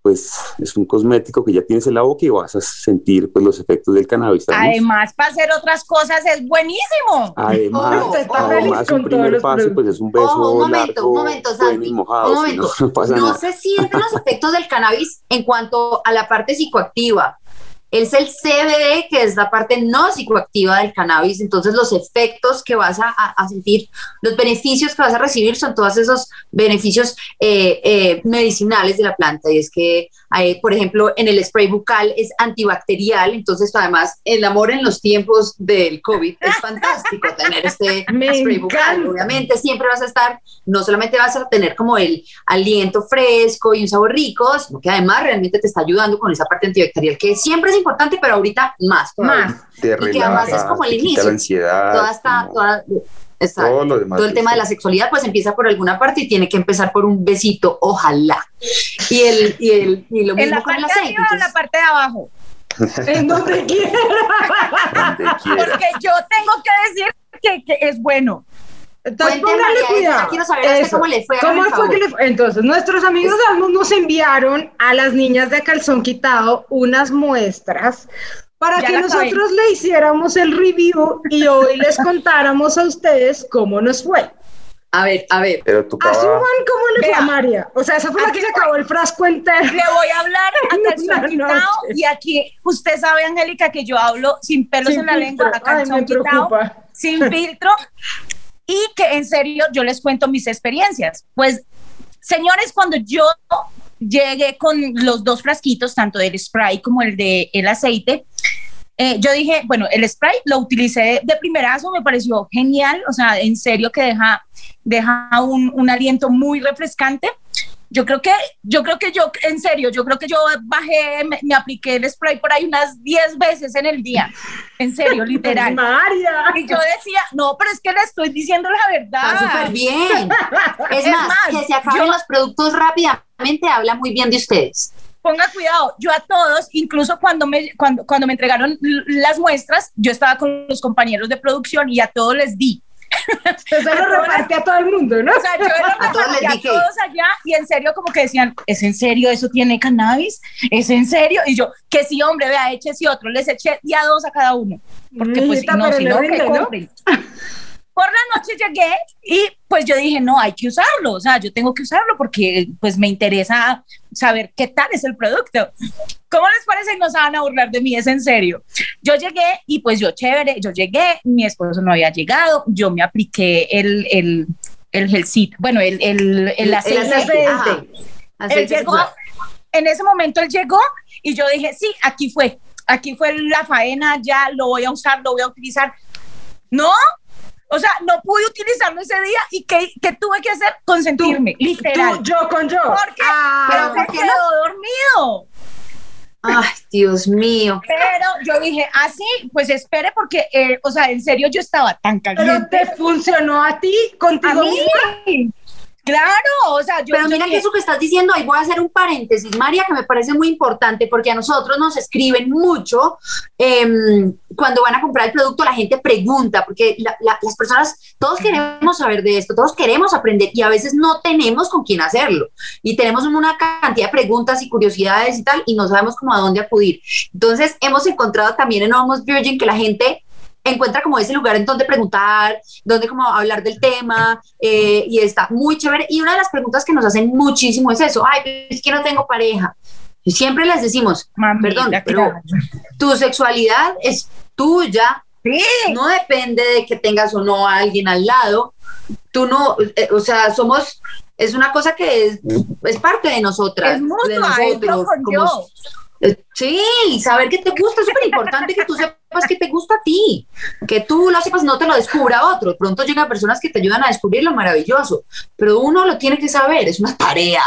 pues 0.04 0.38
es 0.60 0.76
un 0.76 0.86
cosmético 0.86 1.46
que 1.46 1.54
ya 1.54 1.62
tienes 1.62 1.88
en 1.88 1.94
la 1.94 2.02
boca 2.02 2.26
y 2.26 2.30
vas 2.30 2.54
a 2.56 2.60
sentir 2.60 3.32
pues, 3.32 3.46
los 3.46 3.58
efectos 3.62 3.96
del 3.96 4.06
cannabis. 4.06 4.44
¿sabes? 4.44 4.72
Además, 4.72 5.14
para 5.14 5.30
hacer 5.30 5.48
otras 5.58 5.86
cosas 5.86 6.26
es 6.26 6.46
buenísimo. 6.46 7.34
Además, 7.38 8.04
oh, 8.04 8.36
además 8.36 8.92
un 8.92 9.06
primer 9.06 9.40
paso 9.40 9.74
pues 9.74 9.88
es 9.88 10.02
un 10.02 10.12
beso 10.12 10.28
oh, 10.28 10.52
un 10.52 10.60
momento, 10.64 10.94
largo, 10.94 11.10
un 11.10 11.16
momento, 11.16 11.56
Santi, 11.56 11.94
mojado, 11.94 12.30
un 12.32 12.36
momento. 12.36 12.68
Si 12.68 12.84
no, 12.84 12.88
no, 12.88 12.94
pasa 12.94 13.16
no 13.16 13.28
nada. 13.28 13.38
se 13.38 13.54
sienten 13.54 14.00
los 14.02 14.14
efectos 14.14 14.52
del 14.52 14.68
cannabis 14.68 15.24
en 15.30 15.44
cuanto 15.44 16.02
a 16.04 16.12
la 16.12 16.28
parte 16.28 16.54
psicoactiva 16.54 17.40
es 17.94 18.12
el 18.14 18.26
CBD, 18.26 19.08
que 19.08 19.22
es 19.22 19.36
la 19.36 19.52
parte 19.52 19.80
no 19.80 20.12
psicoactiva 20.12 20.80
del 20.80 20.94
cannabis. 20.94 21.40
Entonces, 21.40 21.76
los 21.76 21.94
efectos 21.94 22.64
que 22.64 22.76
vas 22.76 23.00
a, 23.00 23.10
a 23.10 23.48
sentir, 23.48 23.88
los 24.24 24.36
beneficios 24.36 24.96
que 24.96 25.04
vas 25.04 25.14
a 25.14 25.20
recibir 25.20 25.56
son 25.56 25.76
todos 25.76 25.96
esos 25.98 26.28
beneficios 26.50 27.16
eh, 27.40 27.80
eh, 27.84 28.22
medicinales 28.24 28.98
de 28.98 29.04
la 29.04 29.16
planta. 29.16 29.52
Y 29.52 29.60
es 29.60 29.70
que, 29.70 30.10
hay, 30.32 30.60
por 30.60 30.74
ejemplo, 30.74 31.14
en 31.16 31.28
el 31.28 31.44
spray 31.46 31.68
bucal 31.68 32.12
es 32.18 32.32
antibacterial. 32.40 33.36
Entonces, 33.36 33.72
además, 33.76 34.20
el 34.26 34.44
amor 34.44 34.72
en 34.72 34.84
los 34.84 35.00
tiempos 35.00 35.54
del 35.60 36.02
COVID 36.02 36.36
es 36.42 36.56
fantástico 36.56 37.28
tener 37.38 37.64
este 37.64 38.08
Me 38.12 38.40
spray 38.40 38.58
bucal. 38.58 38.96
encanta. 38.96 39.12
Obviamente, 39.12 39.58
siempre 39.60 39.88
vas 39.88 40.02
a 40.02 40.06
estar, 40.06 40.40
no 40.66 40.84
solamente 40.84 41.18
vas 41.18 41.36
a 41.36 41.48
tener 41.48 41.76
como 41.76 42.00
el 42.00 42.26
aliento 42.48 43.04
fresco 43.04 43.76
y 43.76 43.84
un 43.84 43.88
sabor 43.88 44.14
rico, 44.14 44.58
sino 44.58 44.82
que 44.82 44.90
además 44.90 45.22
realmente 45.22 45.60
te 45.60 45.68
está 45.68 45.82
ayudando 45.82 46.18
con 46.18 46.32
esa 46.32 46.46
parte 46.46 46.66
antibacterial 46.66 47.16
que 47.20 47.36
siempre 47.36 47.70
es 47.70 47.78
importante, 47.84 48.18
pero 48.22 48.36
ahorita 48.36 48.76
más. 48.80 49.14
Todavía. 49.14 49.46
Más. 49.48 49.56
Te 49.82 49.90
Y 50.00 50.12
que 50.12 50.24
además 50.24 50.46
relaja, 50.46 50.56
es 50.56 50.64
como 50.64 50.84
el 50.86 50.94
inicio. 50.94 51.24
la 51.24 51.30
ansiedad. 51.30 51.94
Toda 51.94 52.12
esta, 52.12 52.42
como 52.48 52.54
toda, 52.54 52.84
exacto. 53.40 53.72
todo 53.72 53.86
lo 53.86 54.00
demás. 54.00 54.18
Todo 54.18 54.28
el 54.28 54.34
tema 54.34 54.52
de 54.52 54.58
la 54.58 54.66
sexualidad 54.66 55.10
pues 55.10 55.24
empieza 55.24 55.56
por 55.56 55.68
alguna 55.68 56.00
parte 56.00 56.22
y 56.22 56.28
tiene 56.28 56.48
que 56.50 56.58
empezar 56.58 56.92
por 56.92 57.06
un 57.06 57.24
besito, 57.26 57.78
ojalá. 57.82 58.44
Y 59.10 59.22
el, 59.22 59.56
y 59.60 59.72
el, 59.72 60.06
y 60.10 60.24
lo 60.24 60.32
¿En 60.34 60.38
mismo 60.38 60.56
la 60.56 60.64
con 60.64 60.76
el 60.76 60.82
parte 60.82 60.94
de 61.00 61.02
aceite. 61.02 61.22
arriba 61.22 61.28
o 61.30 61.34
en 61.34 61.40
la 61.40 61.46
entonces- 61.46 61.54
parte 61.54 61.78
de 61.78 61.84
abajo? 61.84 62.30
En 63.08 63.28
donde 63.28 63.66
quiera. 63.66 63.92
Donde 64.94 65.32
quiera. 65.44 65.66
Porque 65.66 65.86
yo 66.02 66.12
tengo 66.30 66.54
que 66.64 66.90
decir 66.90 67.16
que, 67.42 67.64
que 67.66 67.88
es 67.88 68.02
bueno. 68.02 68.46
Entonces, 69.06 69.42
Cuente, 69.42 69.58
póngale 69.58 69.82
María, 69.82 69.88
cuidado. 69.88 70.30
quiero 70.30 70.46
saber 70.46 70.66
a 70.66 70.74
usted 70.76 70.92
cómo 70.92 71.08
le 71.08 71.26
fue, 71.26 71.38
¿Cómo 71.40 71.64
fue 71.66 71.90
que 71.90 71.98
le 71.98 72.10
fue? 72.10 72.26
Entonces, 72.28 72.64
nuestros 72.64 73.04
amigos 73.04 73.38
de 73.38 73.44
Almus 73.54 73.72
nos 73.72 73.92
enviaron 73.92 74.72
a 74.80 74.94
las 74.94 75.14
niñas 75.14 75.50
de 75.50 75.62
calzón 75.62 76.04
quitado 76.04 76.66
unas 76.70 77.12
muestras 77.12 78.08
para 78.58 78.80
Ya 78.80 78.88
que 78.88 79.02
nosotros 79.02 79.52
le 79.52 79.72
hiciéramos 79.72 80.38
el 80.38 80.56
review 80.58 81.22
y 81.30 81.46
hoy 81.48 81.76
les 81.78 81.98
contáramos 81.98 82.78
a 82.78 82.84
ustedes 82.84 83.46
cómo 83.52 83.82
nos 83.82 84.04
fue. 84.04 84.32
A 84.96 85.06
ver, 85.06 85.26
a 85.32 85.42
ver. 85.42 85.60
Pero 85.66 85.86
tu 85.88 85.98
Asuman 86.00 86.40
papá, 86.40 86.46
cómo 86.72 86.86
le 86.96 87.08
fue 87.08 87.14
a 87.16 87.22
María. 87.22 87.68
O 87.74 87.84
sea, 87.84 87.98
esa 87.98 88.12
fue 88.12 88.22
la 88.22 88.32
que 88.32 88.40
se 88.40 88.48
acabó 88.48 88.76
el 88.76 88.86
frasco 88.86 89.26
entero. 89.26 89.64
Le 89.66 89.72
voy 89.72 90.08
a 90.16 90.20
hablar 90.20 90.54
a 90.72 90.90
calzón 90.90 91.30
quitado 91.30 91.70
y 91.94 92.04
aquí 92.06 92.58
usted 92.64 92.98
sabe, 93.00 93.26
Angélica, 93.26 93.70
que 93.72 93.84
yo 93.84 93.98
hablo 93.98 94.38
sin 94.42 94.70
pelos 94.70 94.92
Sin 94.92 95.00
en 95.02 95.06
la 95.08 95.18
lengua, 95.18 95.48
a 95.48 95.52
Ay, 95.56 95.62
calzón 95.62 95.96
me 95.96 96.06
quitado, 96.06 96.48
preocupa. 96.48 96.78
sin 96.94 97.30
filtro 97.30 97.72
y 98.66 98.78
que 98.96 99.06
en 99.14 99.26
serio 99.26 99.66
yo 99.74 99.84
les 99.84 100.02
cuento 100.02 100.28
mis 100.28 100.48
experiencias. 100.48 101.26
Pues, 101.34 101.64
señores, 102.20 102.72
cuando 102.74 102.98
yo 102.98 103.26
llegué 104.00 104.58
con 104.58 104.94
los 104.96 105.24
dos 105.24 105.42
frasquitos, 105.42 105.96
tanto 105.96 106.20
del 106.20 106.38
spray 106.38 106.82
como 106.82 107.02
el 107.02 107.16
de 107.16 107.50
aceite, 107.68 108.26
eh, 108.98 109.20
yo 109.20 109.32
dije, 109.32 109.64
bueno, 109.66 109.88
el 109.92 110.08
spray 110.08 110.36
lo 110.46 110.60
utilicé 110.60 111.22
de 111.24 111.36
primerazo, 111.38 111.92
me 111.92 112.02
pareció 112.02 112.48
genial, 112.52 113.02
o 113.10 113.14
sea, 113.14 113.40
en 113.40 113.58
serio 113.58 113.92
que 113.92 114.04
deja, 114.04 114.46
deja 114.84 115.30
un, 115.42 115.72
un 115.74 115.90
aliento 115.90 116.30
muy 116.30 116.60
refrescante. 116.60 117.30
Yo 117.94 118.06
creo 118.06 118.22
que, 118.24 118.34
yo 118.64 118.82
creo 118.82 118.98
que 118.98 119.12
yo, 119.12 119.32
en 119.44 119.60
serio, 119.62 119.92
yo 119.92 120.04
creo 120.04 120.18
que 120.18 120.28
yo 120.28 120.38
bajé, 120.64 121.24
me, 121.26 121.40
me 121.44 121.54
apliqué 121.54 121.98
el 121.98 122.10
spray 122.10 122.40
por 122.40 122.52
ahí 122.52 122.66
unas 122.66 123.02
10 123.04 123.38
veces 123.38 123.76
en 123.76 123.86
el 123.86 124.02
día, 124.02 124.32
en 124.80 124.96
serio, 124.96 125.24
literal. 125.34 125.76
María. 125.76 126.32
Y 126.56 126.68
yo 126.68 126.78
decía, 126.98 127.22
no, 127.34 127.56
pero 127.58 127.70
es 127.72 127.80
que 127.80 127.92
le 127.92 128.00
estoy 128.02 128.30
diciendo 128.30 128.68
la 128.70 129.00
verdad. 129.00 129.34
Está 129.36 129.40
súper 129.52 129.72
bien. 129.72 130.30
Es, 130.90 131.06
Es 131.06 131.12
más, 131.12 131.28
más, 131.28 131.38
que 131.62 131.66
se 131.68 131.74
acaben 131.76 132.02
yo- 132.06 132.12
los 132.12 132.24
productos 132.24 132.74
rápidamente 132.74 133.68
habla 133.70 133.94
muy 133.96 134.12
bien 134.12 134.30
de 134.32 134.38
ustedes. 134.38 134.92
Ponga 135.22 135.48
cuidado, 135.54 135.96
yo 136.00 136.12
a 136.12 136.20
todos, 136.20 136.68
incluso 136.72 137.18
cuando 137.20 137.46
me, 137.48 137.72
cuando, 137.78 138.06
cuando 138.06 138.28
me 138.28 138.34
entregaron 138.34 138.78
las 138.82 139.40
muestras, 139.40 139.92
yo 139.96 140.12
estaba 140.12 140.38
con 140.38 140.66
los 140.68 140.82
compañeros 140.82 141.30
de 141.30 141.38
producción 141.38 141.90
y 141.90 142.00
a 142.02 142.08
todos 142.08 142.36
les 142.36 142.58
di. 142.58 142.82
Se 143.70 143.82
lo 143.82 144.06
reparte 144.06 144.56
a 144.56 144.64
todo 144.64 144.78
el 144.78 144.86
mundo, 144.86 145.22
¿no? 145.24 145.32
O 145.32 145.42
sea, 145.42 145.58
yo 145.60 145.66
A 146.00 146.12
todos 146.12 146.42
les 146.42 146.50
a 146.50 146.62
todos 146.62 146.96
allá 147.04 147.26
y 147.46 147.54
en 147.54 147.68
serio 147.68 147.92
como 147.94 148.12
que 148.12 148.22
decían, 148.22 148.54
¿es 148.66 148.84
en 148.84 148.94
serio 148.94 149.30
eso 149.30 149.50
tiene 149.50 149.80
cannabis? 149.80 150.42
¿Es 150.70 150.90
en 150.90 151.06
serio? 151.06 151.42
Y 151.46 151.56
yo, 151.56 151.72
que 151.90 152.04
sí, 152.04 152.22
hombre, 152.22 152.50
vea, 152.50 152.72
échese 152.72 153.08
otro. 153.08 153.30
Les 153.30 153.48
eché 153.48 153.80
y 153.84 153.94
a 153.94 154.04
dos 154.06 154.26
a 154.26 154.32
cada 154.32 154.54
uno. 154.56 154.80
Porque 155.18 155.42
pues 155.42 155.62
si 155.62 155.68
Mijita, 155.68 155.76
no, 155.76 155.94
si 155.94 156.06
no, 156.06 156.20
que 156.20 156.38
¿no? 156.38 156.70
Por 157.94 158.06
la 158.06 158.36
noche 158.36 158.54
llegué 158.58 158.92
y 159.24 159.48
pues 159.68 159.86
yo 159.86 159.96
dije, 159.96 160.20
no, 160.20 160.40
hay 160.40 160.54
que 160.54 160.68
usarlo, 160.68 161.14
o 161.14 161.20
sea, 161.20 161.40
yo 161.40 161.54
tengo 161.54 161.74
que 161.74 161.84
usarlo 161.84 162.16
porque 162.18 162.68
pues 162.80 162.98
me 162.98 163.08
interesa 163.08 163.84
saber 164.12 164.52
qué 164.56 164.68
tal 164.68 164.88
es 164.92 165.04
el 165.04 165.16
producto. 165.16 165.72
¿Cómo 166.30 166.48
les 166.48 166.66
parece? 166.66 166.98
No 166.98 167.10
se 167.10 167.18
van 167.20 167.36
a 167.36 167.42
burlar 167.42 167.70
de 167.70 167.82
mí, 167.82 167.96
es 167.96 168.08
en 168.08 168.20
serio. 168.22 168.64
Yo 169.02 169.16
llegué 169.16 169.62
y 169.68 169.80
pues 169.80 170.00
yo 170.00 170.12
chévere, 170.12 170.56
yo 170.60 170.72
llegué, 170.72 171.20
mi 171.24 171.46
esposo 171.46 171.82
no 171.82 171.92
había 171.92 172.12
llegado, 172.12 172.64
yo 172.68 172.90
me 172.90 173.04
apliqué 173.04 173.68
el, 173.72 174.08
el, 174.10 174.48
el 174.92 175.10
gelcito, 175.10 175.56
bueno, 175.60 175.80
el, 175.80 176.02
el, 176.02 176.54
el 176.58 176.74
aceite. 176.74 177.00
aceite, 177.00 177.46
ajá. 177.46 177.78
Él 177.80 178.52
Aceite 178.52 178.76
llegó, 178.78 178.98
en 179.72 179.88
ese 179.88 180.04
momento 180.04 180.42
él 180.42 180.50
llegó 180.50 180.80
y 181.22 181.34
yo 181.36 181.46
dije, 181.54 181.74
sí, 181.80 181.94
aquí 182.02 182.30
fue, 182.30 182.60
aquí 182.88 183.16
fue 183.16 183.38
la 183.40 183.64
faena, 183.66 184.18
ya 184.22 184.50
lo 184.54 184.68
voy 184.68 184.84
a 184.84 184.92
usar, 184.92 185.22
lo 185.24 185.34
voy 185.34 185.42
a 185.42 185.48
utilizar. 185.48 185.94
No, 186.70 186.90
o 187.76 187.80
sea, 187.80 187.92
no 188.06 188.22
pude 188.24 188.46
utilizarlo 188.46 189.02
ese 189.02 189.16
día 189.22 189.40
y 189.52 189.64
¿qué, 189.64 189.92
qué 190.02 190.14
tuve 190.14 190.42
que 190.42 190.50
hacer? 190.52 190.74
Consentirme, 190.86 191.56
literal. 191.60 192.18
Tú, 192.18 192.24
yo 192.24 192.50
con 192.50 192.70
yo. 192.70 192.78
Porque 192.84 193.22
Ah, 193.24 193.68
pero 193.70 193.94
¿por 193.94 194.06
se 194.06 194.12
quedó 194.12 194.34
dormido. 194.64 195.48
Ay, 196.46 196.68
Dios 196.92 197.26
mío. 197.28 197.82
Pero 197.88 198.26
yo 198.46 198.60
dije, 198.60 198.86
así, 198.94 199.24
pues 199.54 199.70
espere 199.70 200.12
porque, 200.14 200.46
eh, 200.52 200.78
o 200.84 200.92
sea, 200.92 201.10
en 201.10 201.22
serio 201.24 201.48
yo 201.50 201.62
estaba 201.62 201.94
tan 201.96 202.20
pero 202.20 202.36
caliente. 202.36 202.68
te 202.78 202.96
funcionó 202.98 203.64
a 203.64 203.80
ti, 203.80 203.96
A 204.14 204.18
contigo 204.18 204.62
mí, 204.62 204.70
misma? 204.72 205.54
Claro, 206.04 206.34
o 206.72 206.84
sea, 206.84 207.00
yo... 207.00 207.14
Pero 207.16 207.28
mira 207.30 207.46
que 207.46 207.58
eso 207.58 207.72
que 207.72 207.80
estás 207.80 208.00
diciendo, 208.00 208.34
ahí 208.36 208.44
voy 208.44 208.58
a 208.58 208.62
hacer 208.62 208.80
un 208.80 208.90
paréntesis, 208.90 209.56
María, 209.58 209.84
que 209.88 209.94
me 209.94 210.04
parece 210.04 210.34
muy 210.34 210.48
importante 210.50 211.08
porque 211.08 211.32
a 211.32 211.36
nosotros 211.36 211.78
nos 211.78 211.96
escriben 211.98 212.50
mucho 212.50 213.18
em, 213.58 214.34
cuando 214.56 214.82
van 214.84 214.96
a 214.96 215.02
comprar 215.02 215.28
el 215.28 215.32
producto, 215.34 215.64
la 215.64 215.74
gente 215.74 215.98
pregunta, 215.98 216.64
porque 216.66 216.96
la- 217.00 217.16
la- 217.22 217.40
las 217.42 217.56
personas, 217.56 218.16
todos 218.20 218.40
queremos 218.40 218.98
saber 218.98 219.24
de 219.24 219.38
esto, 219.38 219.56
todos 219.56 219.74
queremos 219.76 220.14
aprender 220.14 220.50
y 220.54 220.62
a 220.62 220.70
veces 220.70 220.94
no 220.94 221.22
tenemos 221.22 221.70
con 221.70 221.84
quién 221.84 222.02
hacerlo 222.02 222.50
y 222.82 222.96
tenemos 222.96 223.24
una 223.26 223.58
cantidad 223.58 224.08
de 224.08 224.12
preguntas 224.12 224.62
y 224.62 224.70
curiosidades 224.70 225.38
y 225.40 225.44
tal 225.44 225.64
y 225.66 225.76
no 225.76 225.88
sabemos 225.88 226.16
cómo 226.16 226.34
a 226.34 226.40
dónde 226.40 226.60
acudir. 226.60 227.02
Entonces 227.34 227.78
hemos 227.82 228.06
encontrado 228.06 228.56
también 228.56 228.84
en 228.84 228.94
Almost 228.94 229.26
Virgin 229.26 229.58
que 229.58 229.66
la 229.66 229.76
gente 229.76 230.24
encuentra 230.72 231.02
como 231.02 231.20
ese 231.20 231.34
lugar 231.34 231.56
en 231.56 231.66
donde 231.66 231.86
preguntar, 231.86 232.58
donde 232.86 233.08
como 233.08 233.28
hablar 233.28 233.62
del 233.64 233.80
tema 233.80 234.42
eh, 234.60 235.06
y 235.08 235.20
está 235.20 235.48
muy 235.50 235.78
chévere. 235.78 236.06
Y 236.10 236.22
una 236.22 236.32
de 236.32 236.38
las 236.38 236.50
preguntas 236.50 236.86
que 236.86 236.94
nos 236.94 237.06
hacen 237.06 237.28
muchísimo 237.28 237.92
es 237.92 238.00
eso, 238.02 238.24
ay, 238.26 238.68
es 238.70 238.82
que 238.82 238.92
no 238.92 239.02
tengo 239.04 239.28
pareja. 239.28 239.76
Y 240.24 240.32
siempre 240.32 240.66
les 240.66 240.82
decimos, 240.82 241.30
Mamita, 241.36 241.68
perdón, 241.68 241.90
claro. 241.90 242.04
pero 242.06 242.32
tu 242.98 243.16
sexualidad 243.18 243.94
es 244.02 244.30
tuya, 244.56 245.24
Sí, 245.46 245.62
no 245.92 246.08
depende 246.08 246.64
de 246.64 246.86
que 246.86 246.96
tengas 246.96 247.36
o 247.36 247.44
no 247.44 247.68
a 247.68 247.76
alguien 247.76 248.08
al 248.08 248.26
lado. 248.26 248.74
Tú 249.34 249.46
no, 249.46 249.76
eh, 249.98 250.08
o 250.14 250.22
sea, 250.22 250.54
somos, 250.56 251.02
es 251.36 251.54
una 251.54 251.74
cosa 251.74 251.96
que 251.98 252.28
es, 252.28 252.40
es 252.84 252.98
parte 252.98 253.28
de 253.28 253.42
nosotras, 253.42 253.96
es 253.96 254.00
de 254.00 254.06
mutua, 254.08 254.56
es 254.62 254.80
nosotros. 254.80 255.06
como- 255.26 255.68
eh, 256.22 256.42
Sí, 256.54 256.80
saber 257.22 257.50
qué 257.50 257.58
te 257.58 257.72
gusta 257.72 258.00
es 258.02 258.08
súper 258.08 258.24
importante 258.28 258.74
que 258.74 258.86
tú 258.86 258.94
sepas 258.96 259.18
qué 259.48 259.56
te 259.56 259.68
gusta 259.70 259.96
a 259.96 260.02
ti, 260.04 260.48
que 260.88 261.02
tú 261.02 261.30
lo 261.32 261.42
sepas, 261.42 261.64
no 261.64 261.78
te 261.78 261.86
lo 261.88 261.96
descubra 261.96 262.46
otro. 262.48 262.76
Pronto 262.78 263.04
llegan 263.04 263.28
personas 263.28 263.60
que 263.60 263.70
te 263.70 263.80
ayudan 263.80 264.04
a 264.04 264.08
descubrir 264.08 264.44
lo 264.44 264.54
maravilloso, 264.54 265.24
pero 265.56 265.80
uno 265.80 266.06
lo 266.06 266.18
tiene 266.18 266.38
que 266.38 266.48
saber, 266.50 266.88
es 266.88 267.00
una 267.00 267.16
tarea. 267.18 267.64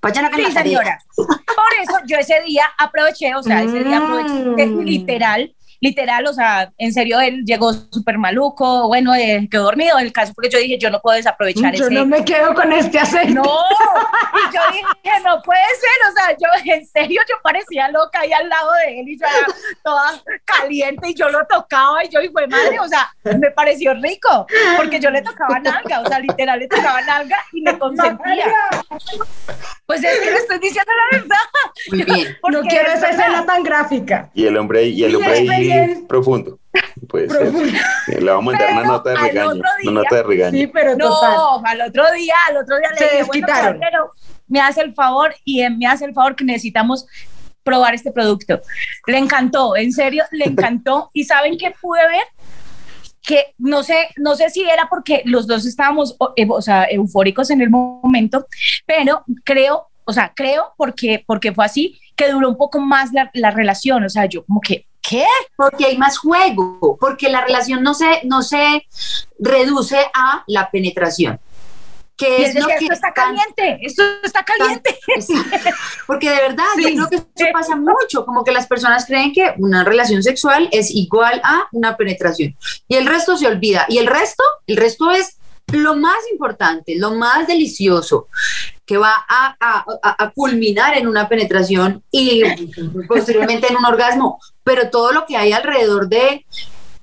Vayan 0.00 0.26
a 0.26 0.30
Sí, 0.34 0.42
la 0.42 0.48
tarea. 0.54 0.62
señora. 0.62 0.98
Por 1.16 1.72
eso 1.82 1.98
yo 2.06 2.16
ese 2.18 2.40
día 2.42 2.64
aproveché, 2.78 3.34
o 3.34 3.42
sea, 3.42 3.62
ese 3.64 3.82
día 3.84 3.98
aproveché 3.98 4.66
Mm. 4.66 4.80
literal, 4.80 5.54
literal, 5.80 6.26
o 6.26 6.32
sea, 6.32 6.72
en 6.78 6.92
serio, 6.92 7.20
él 7.20 7.44
llegó 7.44 7.72
súper 7.72 8.18
maluco, 8.18 8.88
bueno, 8.88 9.14
eh, 9.14 9.46
quedó 9.50 9.64
dormido 9.64 9.98
el 9.98 10.12
caso, 10.12 10.32
porque 10.34 10.50
yo 10.50 10.58
dije, 10.58 10.78
yo 10.78 10.90
no 10.90 11.00
puedo 11.00 11.16
desaprovechar 11.16 11.74
Yo 11.74 11.84
ese. 11.84 11.94
no 11.94 12.04
me 12.06 12.24
quedo 12.24 12.54
con 12.54 12.72
este 12.72 12.98
aceite. 12.98 13.32
No, 13.34 13.42
y 13.44 14.54
yo 14.54 14.60
dije, 14.72 15.20
no 15.24 15.40
puede 15.42 15.60
ser, 15.60 16.08
o 16.10 16.12
sea, 16.16 16.36
yo 16.36 16.72
en 16.74 16.86
serio, 16.86 17.20
yo 17.28 17.36
parecía 17.42 17.88
loca 17.90 18.20
ahí 18.20 18.32
al 18.32 18.48
lado 18.48 18.70
de 18.86 19.00
él 19.00 19.08
y 19.08 19.18
yo 19.18 19.26
era 19.26 19.46
toda 19.84 20.20
caliente 20.44 21.10
y 21.10 21.14
yo 21.14 21.28
lo 21.28 21.46
tocaba 21.46 22.04
y 22.04 22.08
yo, 22.08 22.20
y 22.20 22.28
fue 22.28 22.46
madre, 22.48 22.78
o 22.80 22.88
sea, 22.88 23.08
me 23.38 23.50
pareció 23.52 23.94
rico, 23.94 24.46
porque 24.76 24.98
yo 25.00 25.10
le 25.10 25.22
tocaba 25.22 25.58
nalga, 25.60 26.00
o 26.00 26.06
sea, 26.08 26.18
literal 26.18 26.58
le 26.58 26.66
tocaba 26.68 27.00
nalga 27.02 27.36
y 27.52 27.60
me 27.62 27.78
consentía. 27.78 28.52
Pues 29.86 30.04
es 30.04 30.18
que 30.18 30.30
le 30.30 30.36
estoy 30.36 30.58
diciendo 30.58 30.92
la 31.12 31.18
verdad. 31.18 31.36
Muy 31.90 32.02
bien. 32.04 32.36
porque 32.42 32.56
No 32.58 32.62
quiero 32.68 32.88
es 32.90 32.94
esa 32.98 33.08
escena 33.10 33.46
tan 33.46 33.62
gráfica. 33.62 34.30
y 34.34 34.46
el 34.46 34.56
hombre, 34.56 34.80
ahí- 34.80 34.90
y 34.92 35.04
el 35.04 35.16
hombre 35.16 35.32
Bien, 35.40 35.46
profundo. 36.08 36.58
Eh, 37.14 38.20
Le 38.20 38.30
vamos 38.30 38.54
a 38.54 38.58
mandar 38.58 38.72
una 38.72 38.80
Pero 38.80 38.92
nota 38.92 39.10
de 39.10 39.16
regaño. 39.16 39.62
Una 39.84 39.92
nota 39.92 40.16
de 40.16 40.22
regaño. 40.22 40.58
Sí, 40.58 40.66
pero 40.66 40.96
total. 40.96 41.34
No, 41.34 41.62
al 41.64 41.80
otro 41.82 42.12
día, 42.12 42.34
al 42.48 42.56
otro 42.58 42.76
día 42.78 42.88
Se 42.96 43.04
le 43.04 43.10
dije, 43.10 43.24
bueno, 43.24 43.46
caballero, 43.46 44.10
me 44.46 44.60
hace 44.60 44.80
el 44.82 44.94
favor 44.94 45.34
y 45.44 45.68
me 45.70 45.86
hace 45.86 46.04
el 46.04 46.14
favor 46.14 46.36
que 46.36 46.44
necesitamos 46.44 47.06
probar 47.62 47.94
este 47.94 48.12
producto. 48.12 48.60
Le 49.06 49.18
encantó, 49.18 49.76
en 49.76 49.92
serio, 49.92 50.24
le 50.32 50.44
encantó. 50.52 51.10
¿Y 51.12 51.24
saben 51.24 51.58
qué 51.58 51.72
pude 51.80 52.00
ver? 52.00 52.24
Que 53.22 53.54
no 53.58 53.82
sé, 53.82 54.08
no 54.16 54.34
sé 54.36 54.48
si 54.48 54.62
era 54.62 54.88
porque 54.88 55.22
los 55.26 55.46
dos 55.46 55.66
estábamos 55.66 56.16
o, 56.18 56.32
eh, 56.36 56.46
o 56.48 56.62
sea, 56.62 56.84
eufóricos 56.84 57.50
en 57.50 57.60
el 57.60 57.68
momento, 57.68 58.46
pero 58.86 59.22
creo, 59.44 59.88
o 60.04 60.12
sea, 60.14 60.32
creo 60.34 60.72
porque, 60.78 61.22
porque 61.26 61.52
fue 61.52 61.66
así, 61.66 62.00
que 62.16 62.30
duró 62.30 62.48
un 62.48 62.56
poco 62.56 62.80
más 62.80 63.12
la, 63.12 63.30
la 63.34 63.50
relación. 63.50 64.02
O 64.04 64.08
sea, 64.08 64.24
yo 64.24 64.44
como 64.46 64.60
que, 64.60 64.86
¿qué? 65.02 65.24
Porque 65.56 65.86
hay 65.86 65.96
más 65.98 66.18
juego, 66.18 66.96
porque 67.00 67.28
la 67.28 67.42
relación 67.44 67.82
no 67.82 67.94
se, 67.94 68.20
no 68.24 68.42
se 68.42 68.86
reduce 69.38 69.98
a 70.14 70.44
la 70.46 70.70
penetración. 70.70 71.40
Que 72.16 72.44
es 72.46 72.54
lo 72.56 72.66
que 72.66 72.72
esto 72.74 72.92
está 72.94 73.14
tan- 73.14 73.36
caliente, 73.36 73.78
esto 73.86 74.02
está 74.24 74.44
caliente. 74.44 74.98
Porque 76.06 76.28
de 76.30 76.36
verdad, 76.36 76.64
yo 76.76 77.06
creo 77.06 77.08
que 77.10 77.16
eso 77.16 77.46
pasa 77.52 77.76
mucho, 77.76 78.24
como 78.26 78.42
que 78.42 78.50
las 78.50 78.66
personas 78.66 79.06
creen 79.06 79.32
que 79.32 79.54
una 79.58 79.84
relación 79.84 80.22
sexual 80.24 80.68
es 80.72 80.90
igual 80.90 81.40
a 81.44 81.68
una 81.70 81.96
penetración 81.96 82.56
y 82.88 82.96
el 82.96 83.06
resto 83.06 83.36
se 83.36 83.46
olvida. 83.46 83.86
Y 83.88 83.98
el 83.98 84.08
resto, 84.08 84.42
el 84.66 84.76
resto 84.76 85.12
es 85.12 85.36
lo 85.72 85.94
más 85.94 86.18
importante, 86.32 86.96
lo 86.96 87.12
más 87.14 87.46
delicioso 87.46 88.26
que 88.84 88.96
va 88.96 89.14
a- 89.28 89.84
a 90.02 90.30
culminar 90.30 90.96
en 90.96 91.06
una 91.06 91.28
penetración 91.28 92.02
y 92.10 92.42
posteriormente 93.06 93.66
en 93.68 93.76
un 93.76 93.84
orgasmo, 93.84 94.40
pero 94.68 94.90
todo 94.90 95.12
lo 95.12 95.24
que 95.24 95.34
hay 95.34 95.52
alrededor 95.52 96.10
de 96.10 96.44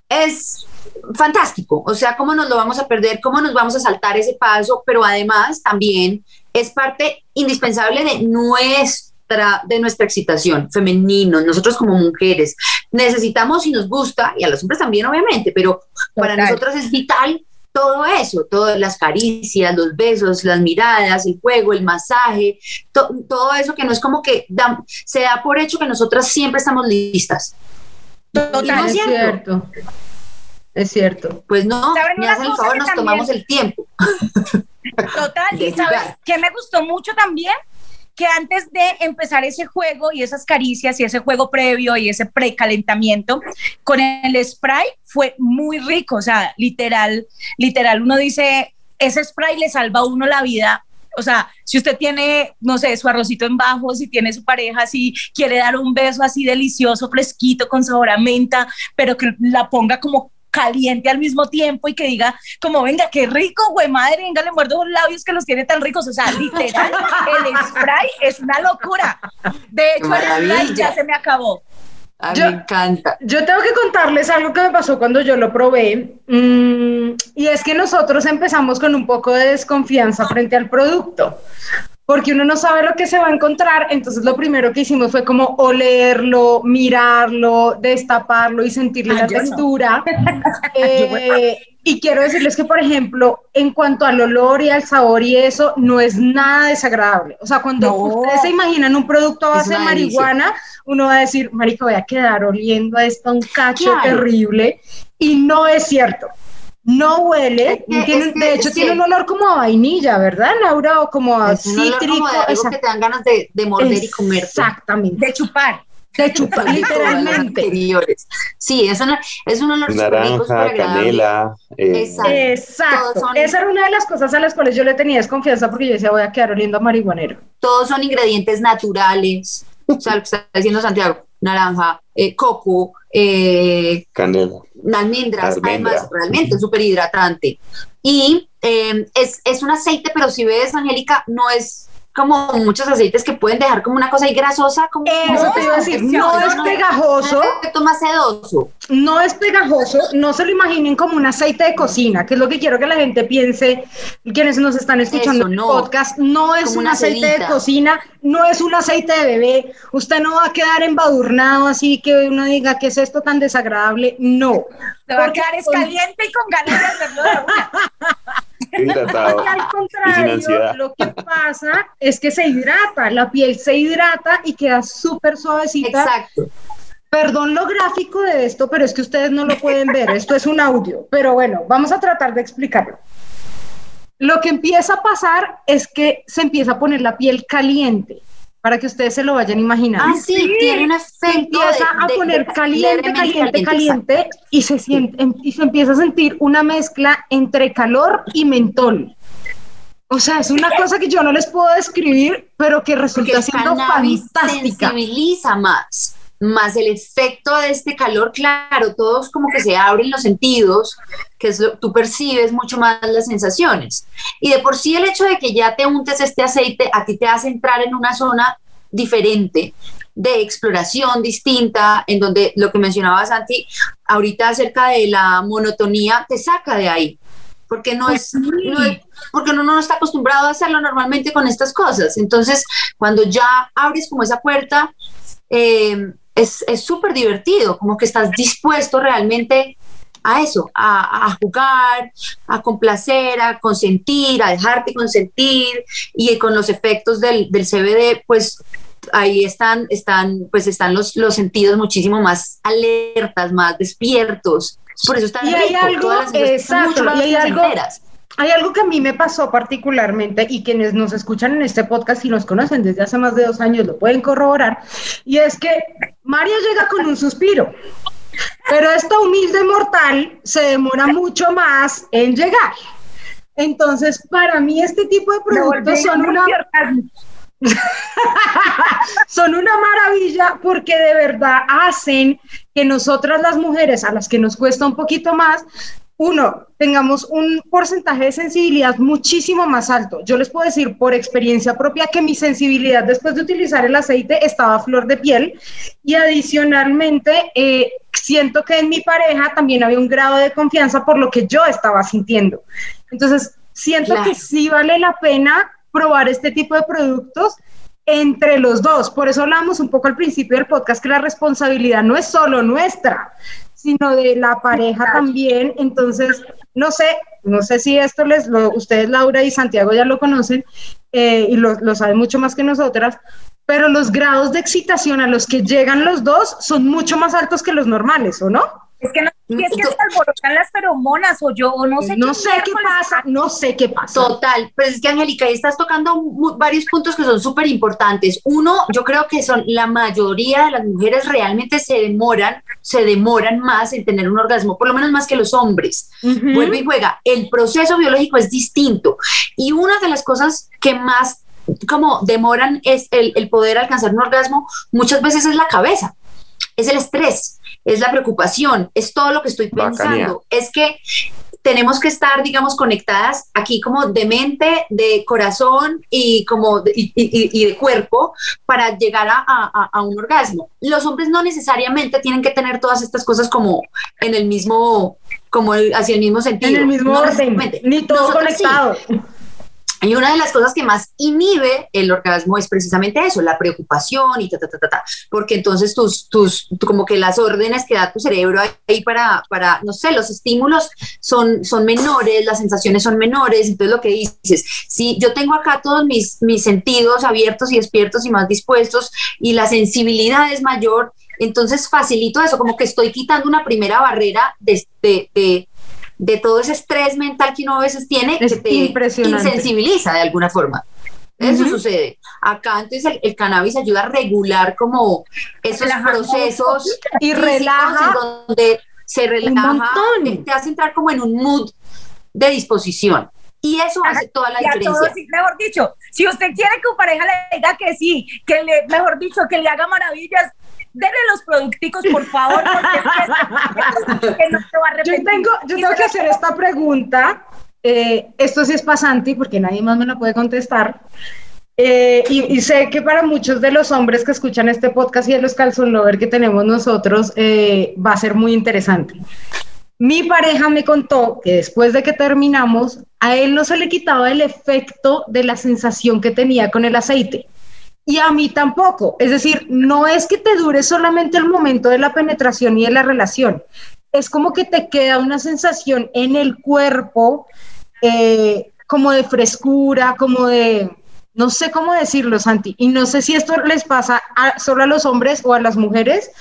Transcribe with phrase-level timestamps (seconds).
[0.07, 0.67] es
[1.15, 4.35] fantástico, o sea, cómo nos lo vamos a perder, cómo nos vamos a saltar ese
[4.39, 6.23] paso, pero además también
[6.53, 12.55] es parte indispensable de nuestra, de nuestra excitación femenino, nosotros como mujeres,
[12.91, 15.81] necesitamos y nos gusta, y a los hombres también obviamente, pero
[16.13, 17.43] para nosotros es vital
[17.75, 22.57] todo eso, todas las caricias, los besos, las miradas, el juego, el masaje,
[22.93, 26.29] to- todo eso que no es como que da- se da por hecho que nosotras
[26.29, 27.53] siempre estamos listas.
[28.31, 28.65] Total.
[28.65, 29.11] No es cierto.
[29.11, 29.67] cierto.
[30.73, 31.43] Es cierto.
[31.49, 33.85] Pues no, ¿Saben me hacen el favor, nos también- tomamos el tiempo.
[35.13, 37.53] Total, y sabes que me gustó mucho también
[38.15, 42.25] que antes de empezar ese juego y esas caricias y ese juego previo y ese
[42.25, 43.41] precalentamiento
[43.83, 49.69] con el spray fue muy rico, o sea, literal, literal, uno dice, ese spray le
[49.69, 50.85] salva a uno la vida.
[51.17, 54.85] O sea, si usted tiene, no sé, su arrocito en bajo, si tiene su pareja,
[54.85, 59.69] si quiere dar un beso así delicioso, fresquito, con sabor a menta, pero que la
[59.69, 64.17] ponga como caliente al mismo tiempo y que diga como venga qué rico güey madre
[64.23, 66.91] venga le muerdo los labios que los tiene tan ricos o sea literal
[67.45, 69.19] el spray es una locura
[69.69, 71.61] de hecho el spray ya se me acabó
[72.17, 73.17] A mí Yo- me encanta.
[73.19, 76.15] Yo tengo que contarles algo que me pasó cuando yo lo probé.
[76.27, 81.37] mm, y es que nosotros empezamos con un poco de desconfianza frente al producto.
[82.05, 85.11] Porque uno no sabe lo que se va a encontrar, entonces lo primero que hicimos
[85.11, 89.43] fue como olerlo, mirarlo, destaparlo y sentirle la yo no.
[89.43, 90.03] textura.
[90.75, 95.35] Eh, y quiero decirles que, por ejemplo, en cuanto al olor y al sabor y
[95.37, 97.37] eso, no es nada desagradable.
[97.41, 97.95] O sea, cuando No.
[97.95, 100.53] ustedes se imaginan un producto a base de marihuana,
[100.85, 104.01] uno va a decir, marica, voy a quedar oliendo a esto un cacho Claro.
[104.03, 104.79] terrible.
[105.19, 106.27] Y no es cierto.
[106.85, 108.75] No huele, Es que- tiene- es que de hecho sí.
[108.75, 111.01] tiene un olor como a vainilla, ¿verdad, Laura?
[111.01, 112.13] O como a Es un olor cítrico.
[112.19, 114.43] como de algo que te dan ganas de, de morder y comer.
[114.43, 115.25] Exactamente.
[115.25, 115.81] de chupar
[116.15, 117.61] De chupar, literalmente.
[117.61, 118.27] Anteriores.
[118.57, 121.55] Sí, es, una, es un olor Naranja, canela.
[121.75, 122.31] eh, Exacto.
[122.31, 123.19] Exacto.
[123.19, 125.87] Son- Esa era una de las cosas a las cuales yo le tenía desconfianza porque
[125.87, 127.37] yo decía, voy a quedar oliendo a marihuanero.
[127.59, 129.65] Todos son ingredientes naturales.
[129.87, 134.61] O sea, lo que está diciendo Santiago, naranja, eh, coco, eh, canela.
[134.93, 135.91] almendras, Almendra.
[135.91, 137.59] además realmente es súper hidratante.
[138.01, 143.23] Y eh, es, es un aceite, pero si ves, Angélica, no es como muchos aceites
[143.25, 146.39] que pueden dejar como una cosa ahí grasosa, como Eso te iba a decir, no
[146.39, 148.69] es pegajoso, efecto más sedoso.
[148.89, 152.47] no es pegajoso, no se lo imaginen como un aceite de cocina, que es lo
[152.47, 153.83] que quiero que la gente piense,
[154.33, 155.67] quienes nos están escuchando Eso, en el no.
[155.67, 160.19] podcast, no es Como un aceite de cocina, no es un aceite de bebé, usted
[160.21, 164.15] no va a quedar embadurnado así que uno diga, ¿qué es esto tan desagradable?
[164.19, 164.65] No.
[165.11, 167.71] va a quedar es con- caliente y con ganas de hacerlo de una.
[168.77, 169.39] Hidratado.
[169.39, 174.41] Al y sin contrario, lo que pasa es que se hidrata, la piel se hidrata
[174.43, 176.03] y queda súper suavecita.
[176.03, 176.49] Exacto.
[177.09, 180.45] Perdón lo gráfico de esto, pero es que ustedes no lo pueden ver, esto es
[180.45, 182.97] un audio, pero bueno, vamos a tratar de explicarlo.
[184.19, 188.21] Lo que empieza a pasar es que se empieza a poner la piel caliente,
[188.65, 190.11] para que ustedes se lo vayan imaginando.
[190.17, 191.61] Ah, sí, tiene un se efecto.
[191.61, 195.95] empieza de- a poner de- caliente, caliente, caliente, y se siente, y se empieza a
[195.95, 199.15] sentir una mezcla entre calor y mentol.
[200.07, 203.75] O sea, es una cosa que yo no les puedo describir, pero que resulta siendo
[203.75, 204.89] fantástica.
[204.89, 210.21] sensibiliza más, más el efecto de este calor, claro, todos como que se abren los
[210.21, 210.97] sentidos,
[211.39, 214.05] que es lo, tú percibes mucho más las sensaciones.
[214.41, 217.17] Y de por sí el hecho de que ya te untes este aceite, a ti
[217.17, 218.57] te hace entrar en una zona
[218.91, 219.73] diferente
[220.13, 223.67] de exploración distinta, en donde lo que mencionaba Santi
[224.05, 227.19] ahorita acerca de la monotonía, te saca de ahí,
[227.67, 228.99] porque no es, no es-
[229.31, 232.17] porque uno no está acostumbrado a hacerlo normalmente con estas cosas.
[232.17, 232.63] Entonces,
[232.97, 234.93] cuando ya abres como esa puerta,
[235.49, 239.77] eh, es es súper divertido, como que estás dispuesto realmente
[240.23, 242.11] a eso, a, a jugar,
[242.47, 248.57] a complacer, a consentir, a dejarte consentir y con los efectos del, del CBD, pues
[249.13, 254.79] ahí están, están, pues están los, los sentidos muchísimo más alertas, más despiertos.
[255.05, 257.21] Por eso está Y hay rico, algo- todas las sensaciones son exacto, mucho más y
[257.21, 258.01] hay algo- placenteras.
[258.37, 262.25] Hay algo que a mí me pasó particularmente y quienes nos escuchan en este podcast
[262.25, 264.79] y nos conocen desde hace más de dos años lo pueden corroborar,
[265.23, 265.71] y es que
[266.23, 267.73] Mario llega con un suspiro,
[268.69, 272.73] pero esta humilde mortal se demora mucho más en llegar.
[273.55, 276.45] Entonces, para mí este tipo de productos son una,
[279.27, 282.39] son una maravilla porque de verdad hacen
[282.73, 285.63] que nosotras las mujeres, a las que nos cuesta un poquito más,
[286.17, 290.21] uno, tengamos un porcentaje de sensibilidad muchísimo más alto.
[290.23, 294.45] Yo les puedo decir por experiencia propia que mi sensibilidad después de utilizar el aceite
[294.45, 295.59] estaba a flor de piel
[296.03, 301.17] y adicionalmente eh, siento que en mi pareja también había un grado de confianza por
[301.17, 302.63] lo que yo estaba sintiendo.
[303.11, 304.29] Entonces, siento Claro.
[304.29, 307.55] que sí vale la pena probar este tipo de productos
[308.05, 309.09] entre los dos.
[309.09, 312.61] Por eso hablamos un poco al principio del podcast que la responsabilidad no es solo
[312.61, 313.33] nuestra,
[313.85, 315.73] sino de la pareja también.
[315.77, 316.43] Entonces,
[316.73, 317.05] no sé,
[317.43, 320.65] no sé si esto les, lo, ustedes Laura y Santiago ya lo conocen
[321.11, 323.17] eh, y lo, lo saben mucho más que nosotras,
[323.65, 327.63] pero los grados de excitación a los que llegan los dos son mucho más altos
[327.63, 328.84] que los normales, ¿o no?
[329.05, 332.33] Es que no, es que se alborotan las feromonas o yo, o no sé No
[332.33, 334.13] sé qué pasa, no sé qué pasa.
[334.13, 336.21] Total, pero es que Angélica, ahí estás tocando
[336.57, 338.41] varios puntos que son súper importantes.
[338.43, 343.59] Uno, yo creo que son la mayoría de las mujeres realmente se demoran, se demoran
[343.59, 346.09] más en tener un orgasmo, por lo menos más que los hombres.
[346.21, 347.21] Vuelve y juega.
[347.23, 349.17] El proceso biológico es distinto.
[349.55, 351.45] Y una de las cosas que más
[351.87, 356.15] como demoran es el, el poder alcanzar un orgasmo, muchas veces es la cabeza,
[356.75, 359.93] es el estrés, es la preocupación, es todo lo que estoy Bacanía.
[360.25, 360.43] pensando.
[360.49, 360.97] Es que
[361.61, 367.11] tenemos que estar, digamos, conectadas aquí como de mente, de corazón y como de, y,
[367.15, 368.33] y- y de cuerpo
[368.67, 370.69] para llegar a, a- a un orgasmo.
[370.81, 373.81] Los hombres no necesariamente tienen que tener todas estas cosas como
[374.21, 375.17] en el mismo,
[375.49, 376.69] como el- hacia el mismo sentido.
[376.75, 378.63] en el mismo No orden, ni todo Nosotros sí.
[380.05, 384.39] Y una de las cosas que más inhibe el orgasmo es precisamente eso, la preocupación
[384.39, 385.03] y ta, ta, ta, ta, ta.
[385.29, 389.81] Porque entonces tus, tus, como que las órdenes que da tu cerebro ahí para, para,
[389.83, 390.89] no sé, los estímulos
[391.19, 393.67] son, son menores, las sensaciones son menores.
[393.67, 398.25] Entonces lo que dices, si yo tengo acá todos mis, mis sentidos abiertos y despiertos
[398.25, 403.47] y más dispuestos y la sensibilidad es mayor, entonces facilito eso, como que estoy quitando
[403.47, 405.67] una primera barrera de, de,
[406.17, 410.21] de todo ese estrés mental que uno a veces tiene Es que te insensibiliza de
[410.21, 410.85] alguna forma.
[411.37, 412.17] Eso sucede.
[412.41, 415.25] Acá entonces el, el cannabis ayuda a regular como
[415.61, 419.93] esos Relajar procesos Y relaja donde se relaja,
[420.25, 421.71] eh, te hace entrar como en un mood
[422.33, 423.29] de disposición.
[423.61, 425.13] Y eso hace toda la todos, diferencia.
[425.13, 428.85] sí, mejor dicho, si usted quiere que su pareja le diga que sí, que le,
[428.87, 430.51] mejor dicho, que le haga maravillas,
[430.95, 435.25] denle los producticos, por favor, porque es que, que no se va a Yo arrepentir.
[435.25, 437.45] tengo, yo tengo que hacer esta pregunta.
[437.83, 441.01] eh, esto sí es pasante porque nadie más me la puede contestar.
[441.77, 445.33] Eh, y, y sé que para muchos de los hombres que escuchan este podcast y
[445.33, 449.13] de los calzón lover que tenemos nosotros eh, va a ser muy interesante.
[449.99, 454.31] Mi pareja me contó que después de que terminamos, a él no se le quitaba
[454.31, 457.45] el efecto de la sensación que tenía con el aceite.
[458.05, 459.15] Y a mí tampoco.
[459.19, 462.91] Es decir, no es que te dure solamente el momento de la penetración y de
[462.91, 463.63] la relación.
[464.11, 467.47] Es como que te queda una sensación en el cuerpo,
[468.01, 470.89] eh, como de frescura, como de,
[471.33, 472.75] no sé cómo decirlo, Santi.
[472.77, 474.21] Y no sé si esto les pasa
[474.57, 476.31] solo a los hombres o a las mujeres,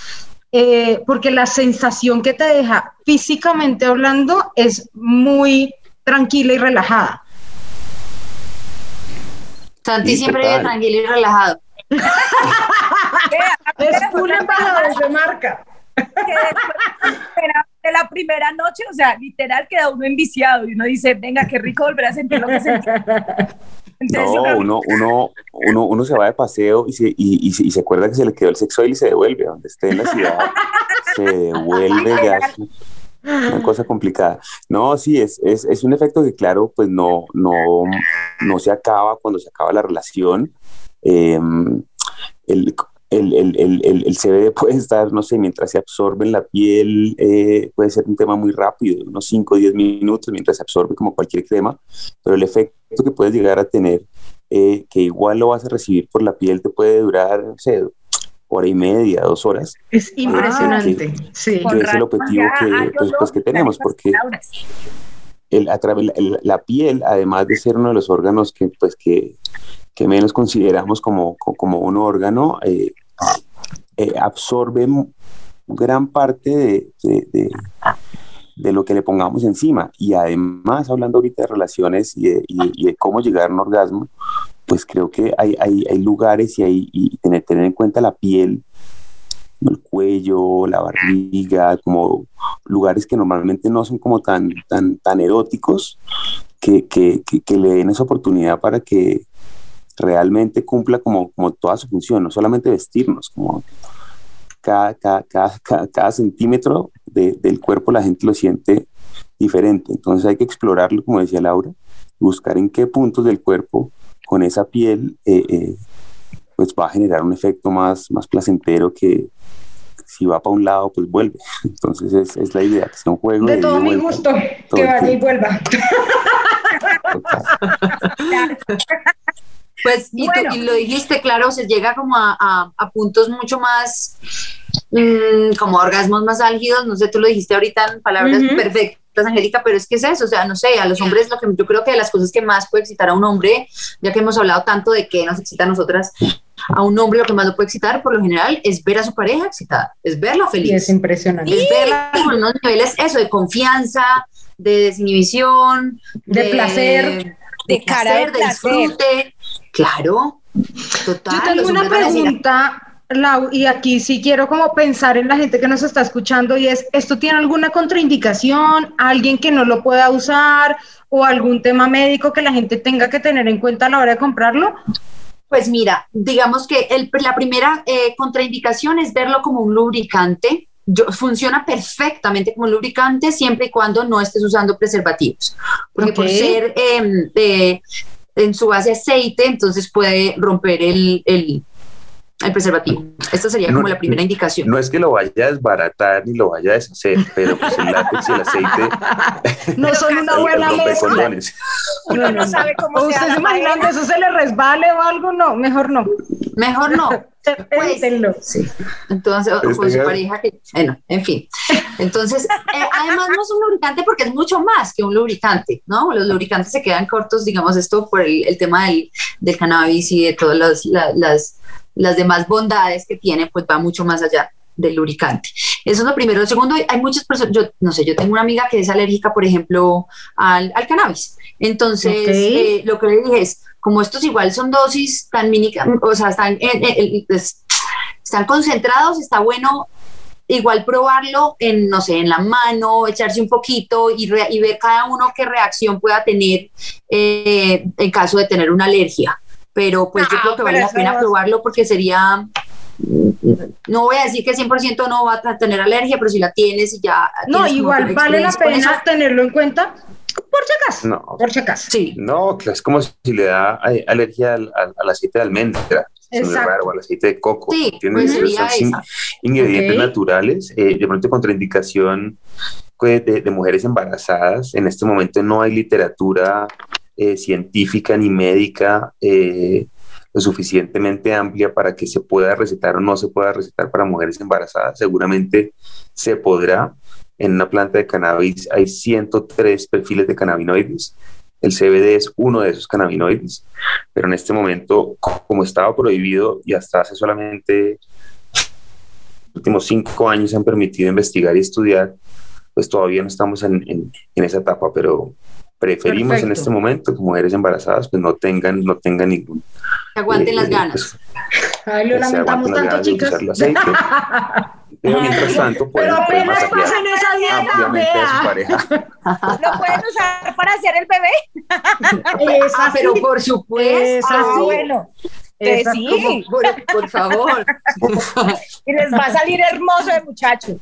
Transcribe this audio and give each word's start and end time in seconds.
eh, 0.53 1.03
porque 1.07 1.33
la 1.33 1.47
sensación 1.47 2.23
que 2.23 2.35
te 2.35 2.45
deja 2.45 2.95
físicamente 3.05 3.87
hablando 3.87 4.53
es 4.55 4.89
muy 4.93 5.75
tranquila 6.05 6.53
y 6.53 6.59
relajada. 6.59 7.24
Santi 9.85 10.17
siempre 10.17 10.43
vive 10.49 10.61
tranquilo 10.61 11.03
y 11.03 11.07
relajado. 11.07 11.61
Es 13.79 14.01
un 14.15 14.31
embajador 14.31 14.97
de 14.97 15.09
marca. 15.11 15.65
de 15.97 17.93
la- 17.93 18.09
primera 18.11 18.51
noche, 18.53 18.83
o 18.91 18.95
sea, 18.95 19.17
literal 19.19 19.67
queda 19.69 19.89
uno 19.91 20.05
enviciado 20.07 20.67
y 20.69 20.75
uno 20.75 20.85
dice, 20.85 21.15
venga, 21.15 21.47
qué 21.49 21.59
rico 21.59 21.85
volver 21.85 22.07
a 22.07 22.13
sentir 22.13 22.39
lo 22.41 22.47
que 22.47 22.61
sentí. 22.61 22.89
Entonces, 24.01 24.35
No, 24.35 24.57
uno, 24.59 24.81
uno, 24.87 25.31
uno, 25.53 25.85
uno 25.85 26.05
se 26.05 26.17
va 26.17 26.27
de 26.27 26.33
paseo 26.33 26.87
y 26.89 26.93
se, 26.93 27.09
y, 27.09 27.15
y 27.49 27.53
se- 27.53 27.65
y 27.65 27.71
se 27.71 27.81
acuerda 27.81 28.09
que 28.09 28.15
se 28.15 28.25
le 28.25 28.33
quedó 28.35 28.51
el 28.51 28.57
sexo 28.57 28.85
y 28.85 28.95
se 28.95 29.07
devuelve. 29.07 29.47
a 29.47 29.51
Donde 29.51 29.69
esté 29.69 29.91
en 29.91 29.99
la 29.99 30.07
ciudad, 30.07 30.39
se 31.17 31.23
devuelve 31.25 32.11
ya. 32.25 32.39
Una 33.25 33.63
cosa 33.63 33.85
complicada. 33.85 34.39
No, 34.69 34.97
sí, 34.99 35.21
es, 35.21 35.41
es, 35.43 35.65
es 35.65 35.83
un 35.83 35.95
efecto 35.95 36.23
que, 36.23 36.35
claro, 36.35 36.73
pues 36.75 36.89
no, 36.89 37.25
no, 37.33 37.85
no 38.43 38.59
se 38.59 38.71
acaba 38.71 39.17
cuando 39.17 39.39
se 39.39 39.49
acaba 39.49 39.73
la 39.73 39.83
relación. 39.83 40.53
Eh, 41.03 41.41
el, 42.47 42.75
el, 43.11 43.83
el, 43.85 44.05
el 44.07 44.17
CBD 44.17 44.53
puede 44.57 44.77
estar, 44.77 45.13
no 45.13 45.23
sé, 45.23 45.39
mientras 45.39 45.71
se 45.71 45.79
absorbe 45.79 46.27
en 46.27 46.33
la 46.33 46.45
piel, 46.45 47.15
eh, 47.19 47.71
puede 47.75 47.91
ser 47.91 48.05
un 48.07 48.17
tema 48.17 48.37
muy 48.37 48.53
rápido, 48.53 49.05
unos 49.07 49.27
5 49.27 49.55
o 49.55 49.59
10 49.59 49.75
minutos 49.75 50.33
mientras 50.33 50.57
se 50.57 50.63
absorbe 50.63 50.95
como 50.95 51.15
cualquier 51.15 51.45
crema, 51.45 51.79
pero 52.23 52.37
el 52.37 52.43
efecto 52.43 53.05
que 53.05 53.11
puedes 53.11 53.35
llegar 53.35 53.59
a 53.59 53.65
tener, 53.65 54.05
eh, 54.51 54.87
que 54.91 55.01
igual 55.01 55.39
lo 55.39 55.49
vas 55.49 55.65
a 55.65 55.69
recibir 55.69 56.09
por 56.11 56.23
la 56.23 56.37
piel, 56.37 56.63
te 56.63 56.71
puede 56.71 57.01
durar, 57.01 57.45
no 57.45 57.55
sé, 57.59 57.85
hora 58.49 58.67
y 58.69 58.75
media, 58.75 59.23
dos 59.23 59.45
horas, 59.47 59.75
Es 59.91 60.13
impresionante. 60.17 61.15
Sí. 61.33 61.63
con 61.63 61.73
que 61.79 61.85
es 61.85 61.95
el 61.95 62.03
objetivo 62.03 62.45
que, 62.59 62.65
ay, 62.67 62.91
pues, 62.97 63.11
pues, 63.19 63.33
que 63.33 63.41
tenemos, 63.41 63.79
porque 63.79 64.13
el, 65.51 65.69
a 65.69 65.79
través, 65.79 66.11
el- 66.17 66.39
la 66.43 66.59
piel, 66.59 67.03
además 67.07 67.47
de 67.47 67.57
ser 67.57 67.77
uno 67.77 67.89
de 67.89 67.95
los 67.95 68.11
órganos 68.11 68.53
que, 68.53 68.71
pues, 68.79 68.97
que, 68.97 69.37
que 69.95 70.09
menos 70.09 70.33
consideramos 70.33 71.01
como, 71.01 71.37
co- 71.37 71.55
como 71.55 71.79
un 71.79 71.97
órgano, 71.97 72.59
eh, 72.65 72.93
eh, 73.97 74.13
absorbe 74.21 74.87
gran 75.67 76.09
parte 76.09 76.51
de, 76.51 76.89
de- 77.03 77.29
de- 77.33 77.51
de 78.57 78.73
lo 78.73 78.85
que 78.85 78.95
le 78.95 79.03
pongamos 79.03 79.43
encima. 79.45 79.91
Y 79.99 80.15
además, 80.15 80.89
hablando 80.91 81.19
ahorita 81.19 81.43
de 81.43 81.49
relaciones 81.49 82.17
y 82.17 82.29
de, 82.29 82.45
y- 82.47 82.73
y 82.83 82.87
de 82.87 82.97
cómo 82.97 83.21
llegar 83.21 83.51
a 83.51 83.53
un 83.53 83.61
orgasmo, 83.61 84.09
pues 84.67 84.87
creo 84.87 85.11
que 85.11 85.35
hay, 85.37 85.57
hay, 85.59 85.85
hay 85.91 85.99
lugares 85.99 86.59
y, 86.59 86.63
hay, 86.63 86.89
y 86.93 87.17
tener, 87.19 87.43
tener 87.43 87.65
en 87.65 87.73
cuenta 87.73 88.01
la 88.01 88.15
piel, 88.15 88.63
el 89.61 89.81
cuello, 89.81 90.67
la 90.67 90.81
barriga, 90.81 91.77
como 91.79 92.27
lugares 92.65 93.07
que 93.07 93.17
normalmente 93.17 93.71
no 93.71 93.85
son 93.85 93.99
como 93.99 94.21
tan, 94.21 94.51
tan, 94.69 94.99
tan 94.99 95.21
eróticos, 95.21 95.99
que, 96.61 96.87
que, 96.87 97.23
que, 97.23 97.57
le 97.57 97.75
den 97.75 97.91
esa 97.91 98.05
oportunidad 98.05 98.59
para 98.59 98.81
que 98.81 99.27
realmente 99.99 100.65
cumpla 100.65 100.99
como, 100.99 101.31
como 101.33 101.53
toda 101.53 101.77
su 101.77 101.89
función, 101.89 102.23
no 102.23 102.31
solamente 102.31 102.71
vestirnos, 102.71 103.31
como 103.31 103.63
cada, 104.61 104.95
cada, 104.95 105.23
cada, 105.23 105.61
cada 105.89 106.13
centímetro 106.13 106.91
de, 107.05 107.33
del 107.33 107.61
cuerpo 107.61 107.93
la 107.93 108.03
gente 108.03 108.25
lo 108.25 108.33
siente 108.33 108.89
diferente. 109.39 109.93
Entonces 109.93 110.27
hay 110.27 110.37
que 110.37 110.45
explorarlo, 110.45 111.05
como 111.05 111.21
decía 111.21 111.41
Laura, 111.41 111.71
buscar 112.19 112.57
en 112.57 112.71
qué 112.71 112.87
puntos 112.87 113.25
del 113.27 113.43
cuerpo 113.43 113.91
con 114.27 114.43
esa 114.43 114.65
piel 114.65 115.17
eh, 115.25 115.45
eh, 115.49 115.75
pues 116.57 116.75
va 116.79 116.87
a 116.87 116.91
generar 116.91 117.23
un 117.23 117.33
efecto 117.33 117.71
más, 117.71 118.11
más 118.11 118.27
placentero 118.27 118.93
que 118.93 119.27
si 120.07 120.27
va 120.27 120.41
para 120.41 120.55
un 120.55 120.65
lado, 120.65 120.93
pues 120.93 121.11
vuelve. 121.11 121.39
Entonces 121.65 122.13
es, 122.13 122.37
es 122.37 122.55
la 122.55 122.63
idea, 122.63 122.87
que 122.87 122.97
sea 122.97 123.13
un 123.13 123.19
juego. 123.19 123.47
De 123.47 123.57
todo 123.57 123.81
mi 123.81 123.97
vuelta. 123.97 124.03
gusto, 124.05 124.31
todo 124.69 124.81
que 124.81 124.87
vaya 124.87 125.11
y 125.11 125.17
vuelva. 125.17 125.61
Pues, 129.83 130.09
y 130.15 130.27
Bueno. 130.27 130.55
y 130.55 130.59
lo 130.63 130.73
dijiste, 130.73 131.21
claro, 131.21 131.51
se 131.51 131.67
llega 131.67 131.95
como 131.95 132.17
a, 132.17 132.35
a, 132.41 132.73
a 132.75 132.91
puntos 132.91 133.29
mucho 133.29 133.61
más, 133.61 134.17
mmm, 134.91 135.55
como 135.59 135.77
orgasmos 135.77 136.25
más 136.25 136.41
álgidos, 136.41 136.87
no 136.87 136.97
sé, 136.97 137.09
tú 137.09 137.21
lo 137.21 137.29
dijiste 137.29 137.53
ahorita 137.53 137.93
en 137.93 138.01
palabras 138.01 138.43
Ujú. 138.43 138.57
perfectas, 138.57 138.99
Angélica, 139.23 139.63
pero 139.65 139.77
es 139.77 139.87
que 139.87 139.97
es 139.97 140.05
eso, 140.05 140.25
o 140.25 140.29
sea, 140.29 140.45
no 140.45 140.57
sé, 140.57 140.79
a 140.79 140.87
los 140.87 141.01
hombres 141.01 141.29
lo 141.31 141.39
que 141.39 141.47
yo 141.57 141.67
creo 141.67 141.85
que 141.85 141.93
de 141.93 141.97
las 141.97 142.11
cosas 142.11 142.33
que 142.33 142.43
más 142.43 142.69
puede 142.71 142.83
excitar 142.83 143.09
a 143.09 143.15
un 143.15 143.25
hombre, 143.25 143.69
ya 144.01 144.13
que 144.13 144.19
hemos 144.19 144.37
hablado 144.39 144.63
tanto 144.65 144.91
de 144.91 145.09
que 145.09 145.25
nos 145.25 145.39
excita 145.39 145.65
a 145.65 145.69
nosotras, 145.69 146.13
a 146.69 146.83
un 146.83 146.99
hombre 146.99 147.19
lo 147.19 147.25
que 147.25 147.33
más 147.33 147.47
lo 147.47 147.55
puede 147.57 147.67
excitar 147.67 148.03
por 148.03 148.15
lo 148.15 148.23
general 148.23 148.61
es 148.65 148.83
ver 148.83 148.99
a 148.99 149.05
su 149.05 149.15
pareja 149.15 149.47
excitada, 149.47 149.95
es 150.03 150.19
verlo 150.19 150.47
Y 150.49 150.57
feliz 150.57 150.73
es 150.75 150.89
impresionante. 150.89 151.53
es 151.63 151.69
verla 151.69 152.11
con 152.13 152.35
unos 152.35 152.55
niveles, 152.63 152.95
eso, 152.99 153.19
de 153.19 153.29
confianza, 153.29 154.05
de 154.57 154.79
desinhibición, 154.79 156.01
De 156.27 156.45
placer. 156.45 157.37
De 157.67 157.85
cara 157.85 158.17
de 158.17 158.27
placer. 158.33 158.73
disfrute. 158.73 159.35
Claro, 159.73 160.43
total. 161.07 161.57
Yo 161.57 161.67
tengo 161.67 161.81
una 161.81 161.89
pregunta, 161.89 162.94
Lau, 163.17 163.49
y 163.53 163.67
aquí 163.67 164.01
sí 164.01 164.21
quiero 164.23 164.49
como 164.49 164.73
pensar 164.75 165.17
en 165.17 165.29
la 165.29 165.37
gente 165.37 165.61
que 165.61 165.69
nos 165.69 165.83
está 165.83 166.01
escuchando 166.01 166.57
y 166.57 166.69
es, 166.69 166.87
¿esto 166.93 167.19
tiene 167.19 167.39
alguna 167.39 167.71
contraindicación? 167.71 168.95
¿Alguien 168.99 169.39
que 169.39 169.51
no 169.51 169.65
lo 169.65 169.83
pueda 169.83 170.11
usar? 170.11 170.77
¿O 171.09 171.25
algún 171.25 171.63
tema 171.63 171.87
médico 171.89 172.33
que 172.33 172.43
la 172.43 172.53
gente 172.53 172.77
tenga 172.77 173.09
que 173.11 173.21
tener 173.21 173.47
en 173.49 173.59
cuenta 173.59 173.87
a 173.87 173.89
la 173.89 173.99
hora 173.99 174.13
de 174.13 174.19
comprarlo? 174.19 174.75
Pues 175.49 175.69
mira, 175.69 176.09
digamos 176.13 176.67
que 176.67 176.89
el- 176.91 177.11
la 177.21 177.35
primera 177.35 177.83
eh, 177.87 178.15
contraindicación 178.17 178.99
es 178.99 179.13
verlo 179.13 179.41
como 179.43 179.61
un 179.61 179.75
lubricante. 179.75 180.69
Yo- 180.87 181.07
funciona 181.13 181.65
perfectamente 181.65 182.55
como 182.55 182.67
lubricante 182.67 183.31
siempre 183.33 183.67
y 183.67 183.71
cuando 183.71 184.05
no 184.05 184.21
estés 184.21 184.43
usando 184.45 184.77
preservativos. 184.77 185.57
Porque 185.93 186.13
por 186.13 186.27
ser 186.29 186.75
em, 186.77 187.31
de- 187.33 187.83
en 188.37 188.53
su 188.53 188.67
base 188.67 188.93
aceite, 188.93 189.47
entonces 189.47 189.91
puede 189.93 190.35
romper 190.39 190.83
el, 190.83 191.23
el- 191.25 191.63
el 192.43 192.53
preservativo. 192.53 193.05
Esta 193.33 193.49
sería 193.49 193.71
No, 193.71 193.77
como 193.79 193.89
la 193.89 193.99
primera 193.99 194.21
indicación. 194.23 194.69
No 194.69 194.79
es 194.79 194.91
que 194.91 194.99
lo 194.99 195.13
vaya 195.13 195.31
a 195.47 195.53
desbaratar 195.53 196.27
ni 196.27 196.37
lo 196.37 196.51
vaya 196.51 196.73
a 196.73 196.75
deshacer, 196.75 197.19
pero 197.35 197.57
pues 197.57 197.79
el 197.79 197.87
látex 197.93 198.29
y 198.29 198.33
el 198.33 198.41
aceite 198.41 199.77
No 199.77 199.95
son 199.95 200.19
una 200.19 200.39
buena 200.39 200.73
mezcla. 200.73 201.31
Uno 202.07 202.33
no 202.33 202.47
sabe 202.47 202.75
cómo 202.77 202.99
¿O 202.99 203.03
se 203.03 203.15
ustedes 203.17 203.39
imaginan 203.39 203.81
que 203.81 203.89
eso 203.89 204.05
se 204.05 204.19
le 204.19 204.31
resbale 204.31 204.87
o 204.93 205.01
algo? 205.03 205.33
No, 205.33 205.55
mejor 205.57 205.91
no. 205.91 206.05
Mejor 206.57 206.97
no. 206.97 207.09
Pues, 207.45 208.01
sí. 208.41 208.67
Entonces, 209.11 209.53
o- 209.53 209.61
Pues 209.61 209.77
con 209.77 209.91
su 209.93 209.99
pareja, 209.99 210.41
que, 210.41 210.61
bueno, 210.73 210.97
en 211.09 211.23
fin. 211.23 211.47
Entonces, 211.99 212.45
eh, 212.45 212.89
además 212.91 213.29
no 213.37 213.43
es 213.43 213.51
un 213.51 213.61
lubricante 213.69 214.03
porque 214.03 214.23
es 214.25 214.33
mucho 214.35 214.61
más 214.61 214.95
que 214.95 215.03
un 215.05 215.13
lubricante, 215.15 215.83
¿no? 215.85 216.11
Los 216.15 216.27
lubricantes 216.27 216.73
se 216.73 216.81
quedan 216.81 217.05
cortos, 217.07 217.45
digamos, 217.45 217.77
esto 217.77 218.09
por 218.09 218.23
el, 218.23 218.47
el 218.49 218.57
tema 218.57 218.87
del, 218.87 219.11
del 219.41 219.59
cannabis 219.59 220.11
y 220.13 220.25
de 220.25 220.33
todas 220.33 220.57
las, 220.57 220.87
la- 220.87 221.13
las, 221.15 221.57
las 221.95 222.17
demás 222.17 222.47
bondades 222.49 223.07
que 223.07 223.17
tiene, 223.17 223.47
pues 223.47 223.65
va 223.71 223.79
mucho 223.79 224.05
más 224.05 224.23
allá 224.23 224.51
del 224.77 224.95
lubricante. 224.97 225.51
Eso 225.85 226.03
es 226.03 226.09
lo 226.09 226.15
primero. 226.15 226.41
Lo 226.41 226.47
segundo, 226.47 226.75
hay 226.89 227.01
muchas 227.01 227.25
personas, 227.25 227.55
yo 227.55 227.71
no 227.81 227.93
sé, 227.93 228.05
yo 228.05 228.17
tengo 228.17 228.33
una 228.33 228.41
amiga 228.41 228.67
que 228.71 228.81
es 228.81 228.89
alérgica, 228.89 229.33
por 229.33 229.45
ejemplo, 229.45 230.07
al, 230.37 230.73
al 230.75 230.87
cannabis. 230.87 231.37
Entonces, 231.61 232.13
eh, 232.57 232.83
lo 232.85 232.99
que 232.99 233.07
le 233.07 233.23
dije 233.23 233.41
es, 233.41 233.63
como 233.79 234.01
estos 234.03 234.25
igual 234.25 234.53
son 234.53 234.71
dosis 234.71 235.29
tan 235.31 235.51
mínimas, 235.51 235.87
o 236.03 236.15
sea, 236.15 236.31
están, 236.31 236.57
en- 236.61 236.85
en- 236.85 236.85
en- 236.85 237.27
es- 237.29 237.63
están 238.23 238.47
concentrados, 238.47 239.21
está 239.21 239.39
bueno 239.41 239.87
igual 240.49 240.85
probarlo 240.85 241.57
en, 241.59 241.89
no 241.89 242.01
sé, 242.01 242.19
en 242.19 242.29
la 242.29 242.39
mano, 242.39 243.07
echarse 243.07 243.41
un 243.41 243.49
poquito 243.49 244.11
y, 244.11 244.27
re- 244.27 244.49
y 244.51 244.59
ver 244.61 244.77
cada 244.79 245.07
uno 245.07 245.33
qué 245.35 245.45
reacción 245.47 246.01
pueda 246.01 246.23
tener 246.25 246.71
eh, 247.09 247.85
en 247.97 248.11
caso 248.11 248.37
de 248.39 248.47
tener 248.47 248.71
una 248.71 248.85
alergia. 248.87 249.39
Pero 249.75 250.11
pues 250.11 250.27
yo 250.31 250.37
No, 250.37 250.43
creo 250.43 250.57
que 250.57 250.63
vale 250.63 250.81
la 250.81 250.89
pena 250.89 251.19
probarlo 251.19 251.61
porque 251.63 251.85
sería, 251.85 252.47
no 253.89 254.01
voy 254.03 254.17
a 254.17 254.25
decir 254.25 254.45
que 254.45 254.53
100% 254.53 255.09
no 255.09 255.25
va 255.27 255.41
a 255.45 255.59
tener 255.59 255.81
alergia, 255.81 256.17
pero 256.19 256.31
si 256.31 256.39
la 256.39 256.53
tienes 256.53 256.95
y 256.95 257.01
ya... 257.01 257.31
No, 257.49 257.67
igual 257.67 258.15
vale 258.15 258.41
la 258.41 258.53
pena 258.53 259.03
tenerlo 259.05 259.43
en 259.43 259.51
cuenta 259.51 259.95
por 260.35 260.61
si 260.65 260.73
acaso. 260.83 261.09
No, 261.09 261.37
Por 261.39 261.51
si 261.53 261.59
acaso. 261.61 261.91
Sí, 261.91 262.15
no, 262.17 262.57
es 262.65 262.81
como 262.83 263.01
si 263.03 263.13
le 263.33 263.45
da 263.45 263.81
eh, 263.91 264.05
alergia 264.07 264.55
al, 264.55 264.73
al- 264.75 264.95
al 264.97 265.11
aceite 265.11 265.39
de 265.39 265.43
almendra. 265.43 266.07
Raro, 266.53 266.91
al 266.91 266.99
aceite 266.99 267.29
de 267.29 267.41
coco. 267.41 267.73
Sí, 267.73 267.97
pues 268.13 268.33
sería 268.33 268.69
Son 268.69 268.89
esa. 268.89 269.03
ingredientes 269.43 269.93
Ok. 269.97 269.99
naturales. 269.99 270.73
eh, 270.77 270.97
de 270.99 271.07
pronto, 271.07 271.29
contraindicación 271.31 272.39
pues, 272.99 273.25
de, 273.25 273.41
de 273.43 273.51
mujeres 273.53 273.85
embarazadas. 273.85 274.75
En 274.75 274.89
este 274.89 275.05
momento 275.05 275.43
no 275.45 275.63
hay 275.63 275.73
literatura 275.73 276.67
eh, 277.17 277.37
científica 277.37 278.17
ni 278.17 278.31
médica 278.31 279.15
eh, 279.21 279.87
lo 280.33 280.41
suficientemente 280.41 281.33
amplia 281.33 281.73
para 281.73 281.95
que 281.95 282.07
se 282.07 282.21
pueda 282.21 282.55
recetar 282.57 282.97
o 282.97 283.01
no 283.01 283.17
se 283.17 283.29
pueda 283.29 283.53
recetar 283.53 283.91
para 283.91 284.05
mujeres 284.05 284.41
embarazadas. 284.41 284.99
Seguramente 284.99 285.73
se 286.13 286.37
podrá. 286.37 286.95
En 287.39 287.53
una 287.53 287.69
planta 287.69 287.99
de 287.99 288.07
cannabis 288.07 288.69
hay 288.71 288.87
103 288.87 289.89
perfiles 289.89 290.27
de 290.29 290.37
cannabinoides. 290.37 291.17
El 291.61 291.73
CBD 291.73 292.15
es 292.17 292.33
uno 292.37 292.61
de 292.61 292.71
esos 292.71 292.87
cannabinoides, 292.87 293.65
pero 294.13 294.29
en 294.29 294.35
este 294.35 294.53
momento, 294.53 295.17
co- 295.19 295.43
como 295.47 295.65
estaba 295.65 295.95
prohibido 295.97 296.61
y 296.65 296.75
hasta 296.75 297.01
hace 297.01 297.15
solamente 297.17 297.99
los 298.53 299.57
últimos 299.57 299.87
cinco 299.87 300.29
años 300.29 300.51
se 300.51 300.57
han 300.57 300.65
permitido 300.65 301.09
investigar 301.09 301.57
y 301.57 301.61
estudiar, 301.61 302.15
pues 302.75 302.89
todavía 302.89 303.23
no 303.23 303.29
estamos 303.29 303.63
en, 303.63 303.83
en- 303.89 304.13
en 304.35 304.45
esa 304.45 304.59
etapa, 304.59 304.93
pero 304.93 305.33
preferimos 305.79 306.35
en 306.37 306.41
Perfecto. 306.49 306.53
este 306.61 306.71
momento 306.71 307.15
que 307.15 307.21
mujeres 307.21 307.53
embarazadas 307.53 308.09
pues 308.09 308.23
no 308.23 308.35
tengan, 308.35 308.83
no 308.85 308.97
tengan 308.97 309.29
ningún... 309.29 309.63
que 310.15 310.21
aguanten 310.21 310.49
eh, 310.49 310.57
las 310.57 310.69
ganas. 310.69 311.19
pues, 311.85 311.87
Ay, 311.87 312.09
lo 312.09 312.19
lamentamos 312.19 312.71
tanto, 312.73 312.85
ganas 312.91 313.05
de 313.07 313.13
chicas. 313.13 313.29
usar 313.31 313.43
el 313.43 313.51
aceite. 313.51 313.81
Pero 315.03 315.21
mientras 315.21 315.55
tanto 315.55 315.91
pueden, 315.91 316.15
Pero 316.15 316.27
pueden 316.27 316.43
apenas 316.49 316.71
masajear 316.71 316.83
pasen 316.83 317.07
esa 317.07 317.37
dieta, 317.37 317.59
ampliamente 317.61 318.19
a 318.21 318.39
su 318.39 318.45
pareja. 318.47 318.77
¿Lo 319.63 319.79
pueden 319.79 320.01
usar 320.09 320.57
para 320.57 320.73
hacer 320.73 320.95
el 320.97 321.07
bebé? 321.07 322.63
Es 322.65 322.73
Ah, 322.79 322.91
pero 322.93 323.13
por 323.15 323.39
supuesto. 323.43 323.99
Es 323.99 324.25
Ah, 324.31 324.41
así. 324.55 324.63
bueno. 324.63 325.11
Es 325.59 325.87
Eh, 325.87 325.91
así. 325.91 326.09
sí, 326.09 326.45
Por, 326.51 326.63
por 326.87 327.09
favor. 327.11 327.67
y 328.87 328.93
les 328.95 329.13
va 329.13 329.27
a 329.27 329.33
salir 329.33 329.61
hermoso 329.61 330.07
de 330.11 330.23
muchacho. 330.23 330.77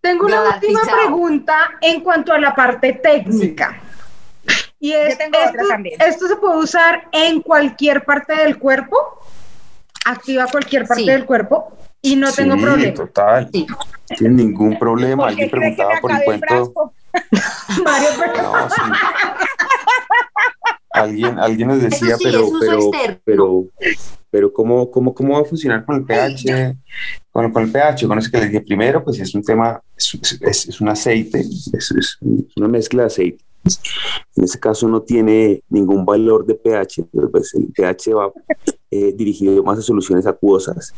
Tengo 0.00 0.26
una 0.26 0.42
última 0.54 0.80
pregunta 0.82 1.70
en 1.80 2.00
cuanto 2.02 2.32
a 2.32 2.38
la 2.38 2.54
parte 2.54 2.92
técnica. 2.94 3.80
Y 4.80 4.92
es, 4.92 5.12
Yo 5.14 5.18
tengo 5.18 5.38
otra 5.38 5.50
esto, 5.50 5.68
también. 5.68 6.00
¿esto 6.00 6.28
se 6.28 6.36
puede 6.36 6.58
usar 6.58 7.08
en 7.12 7.42
cualquier 7.42 8.04
parte 8.04 8.34
del 8.36 8.58
cuerpo? 8.58 8.96
¿Activa 10.04 10.46
cualquier 10.46 10.86
parte 10.86 11.02
Sí. 11.02 11.08
del 11.10 11.24
cuerpo? 11.26 11.72
Y 12.00 12.14
no 12.14 12.32
tengo 12.32 12.54
Sí, 12.54 12.62
problema. 12.62 12.94
total. 12.94 13.48
Sí. 13.52 13.66
Sin 14.16 14.36
ningún 14.36 14.78
problema. 14.78 15.24
¿Por 15.24 15.34
qué 15.34 15.42
Alguien 15.42 15.50
preguntaba 15.50 16.00
por 16.00 16.12
el 16.12 16.22
cuento. 16.24 16.92
Mario, 17.84 18.08
pero- 18.18 18.42
No, 18.42 18.70
sí. 18.70 18.80
Alguien, 21.02 21.38
alguien 21.38 21.68
nos 21.68 21.82
decía, 21.82 22.16
sí, 22.16 22.24
pero, 22.24 22.46
pero, 22.60 22.90
pero, 23.24 23.64
pero 24.30 24.52
¿cómo, 24.52 24.90
cómo, 24.90 25.14
¿cómo 25.14 25.34
va 25.34 25.40
a 25.40 25.44
funcionar 25.44 25.84
con 25.84 25.96
el 25.96 26.04
pH? 26.04 26.44
Con, 27.30 27.52
con 27.52 27.62
el 27.64 27.70
pH, 27.72 28.06
con 28.08 28.18
eso 28.18 28.30
que 28.30 28.38
les 28.38 28.50
dije 28.50 28.60
primero, 28.62 29.02
pues 29.04 29.18
es 29.20 29.34
un 29.34 29.42
tema, 29.42 29.80
es, 29.96 30.18
es- 30.40 30.68
es 30.68 30.80
un 30.80 30.88
aceite, 30.88 31.40
es, 31.40 31.70
es 31.72 32.18
una 32.56 32.68
mezcla 32.68 33.02
de 33.02 33.06
aceite. 33.06 33.44
En 34.36 34.44
este 34.44 34.58
caso 34.58 34.88
no 34.88 35.02
tiene 35.02 35.62
ningún 35.68 36.04
valor 36.06 36.46
de 36.46 36.54
pH, 36.54 37.04
pero 37.12 37.30
pues 37.30 37.52
el 37.54 37.66
pH 37.72 38.14
va 38.14 38.32
eh, 38.90 39.12
dirigido 39.14 39.62
más 39.62 39.78
a 39.78 39.82
soluciones 39.82 40.26
acuosas. 40.26 40.94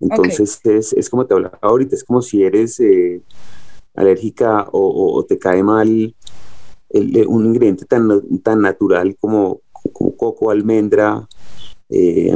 Entonces 0.00 0.60
es, 0.64 0.92
es 0.92 1.10
como 1.10 1.26
te 1.26 1.34
hablaba 1.34 1.58
ahorita, 1.60 1.94
es 1.94 2.04
como 2.04 2.22
si 2.22 2.42
eres 2.42 2.78
eh, 2.80 3.20
alérgica 3.94 4.66
o, 4.72 4.78
o- 4.80 5.14
o 5.18 5.24
te 5.24 5.38
cae 5.38 5.62
mal 5.62 6.14
el- 6.96 7.16
eh, 7.16 7.26
un 7.26 7.46
ingrediente 7.46 7.84
tan, 7.84 8.08
tan 8.42 8.60
natural 8.62 9.16
como, 9.20 9.60
como 9.92 10.16
coco, 10.16 10.50
almendra, 10.50 11.26
eh, 11.88 12.34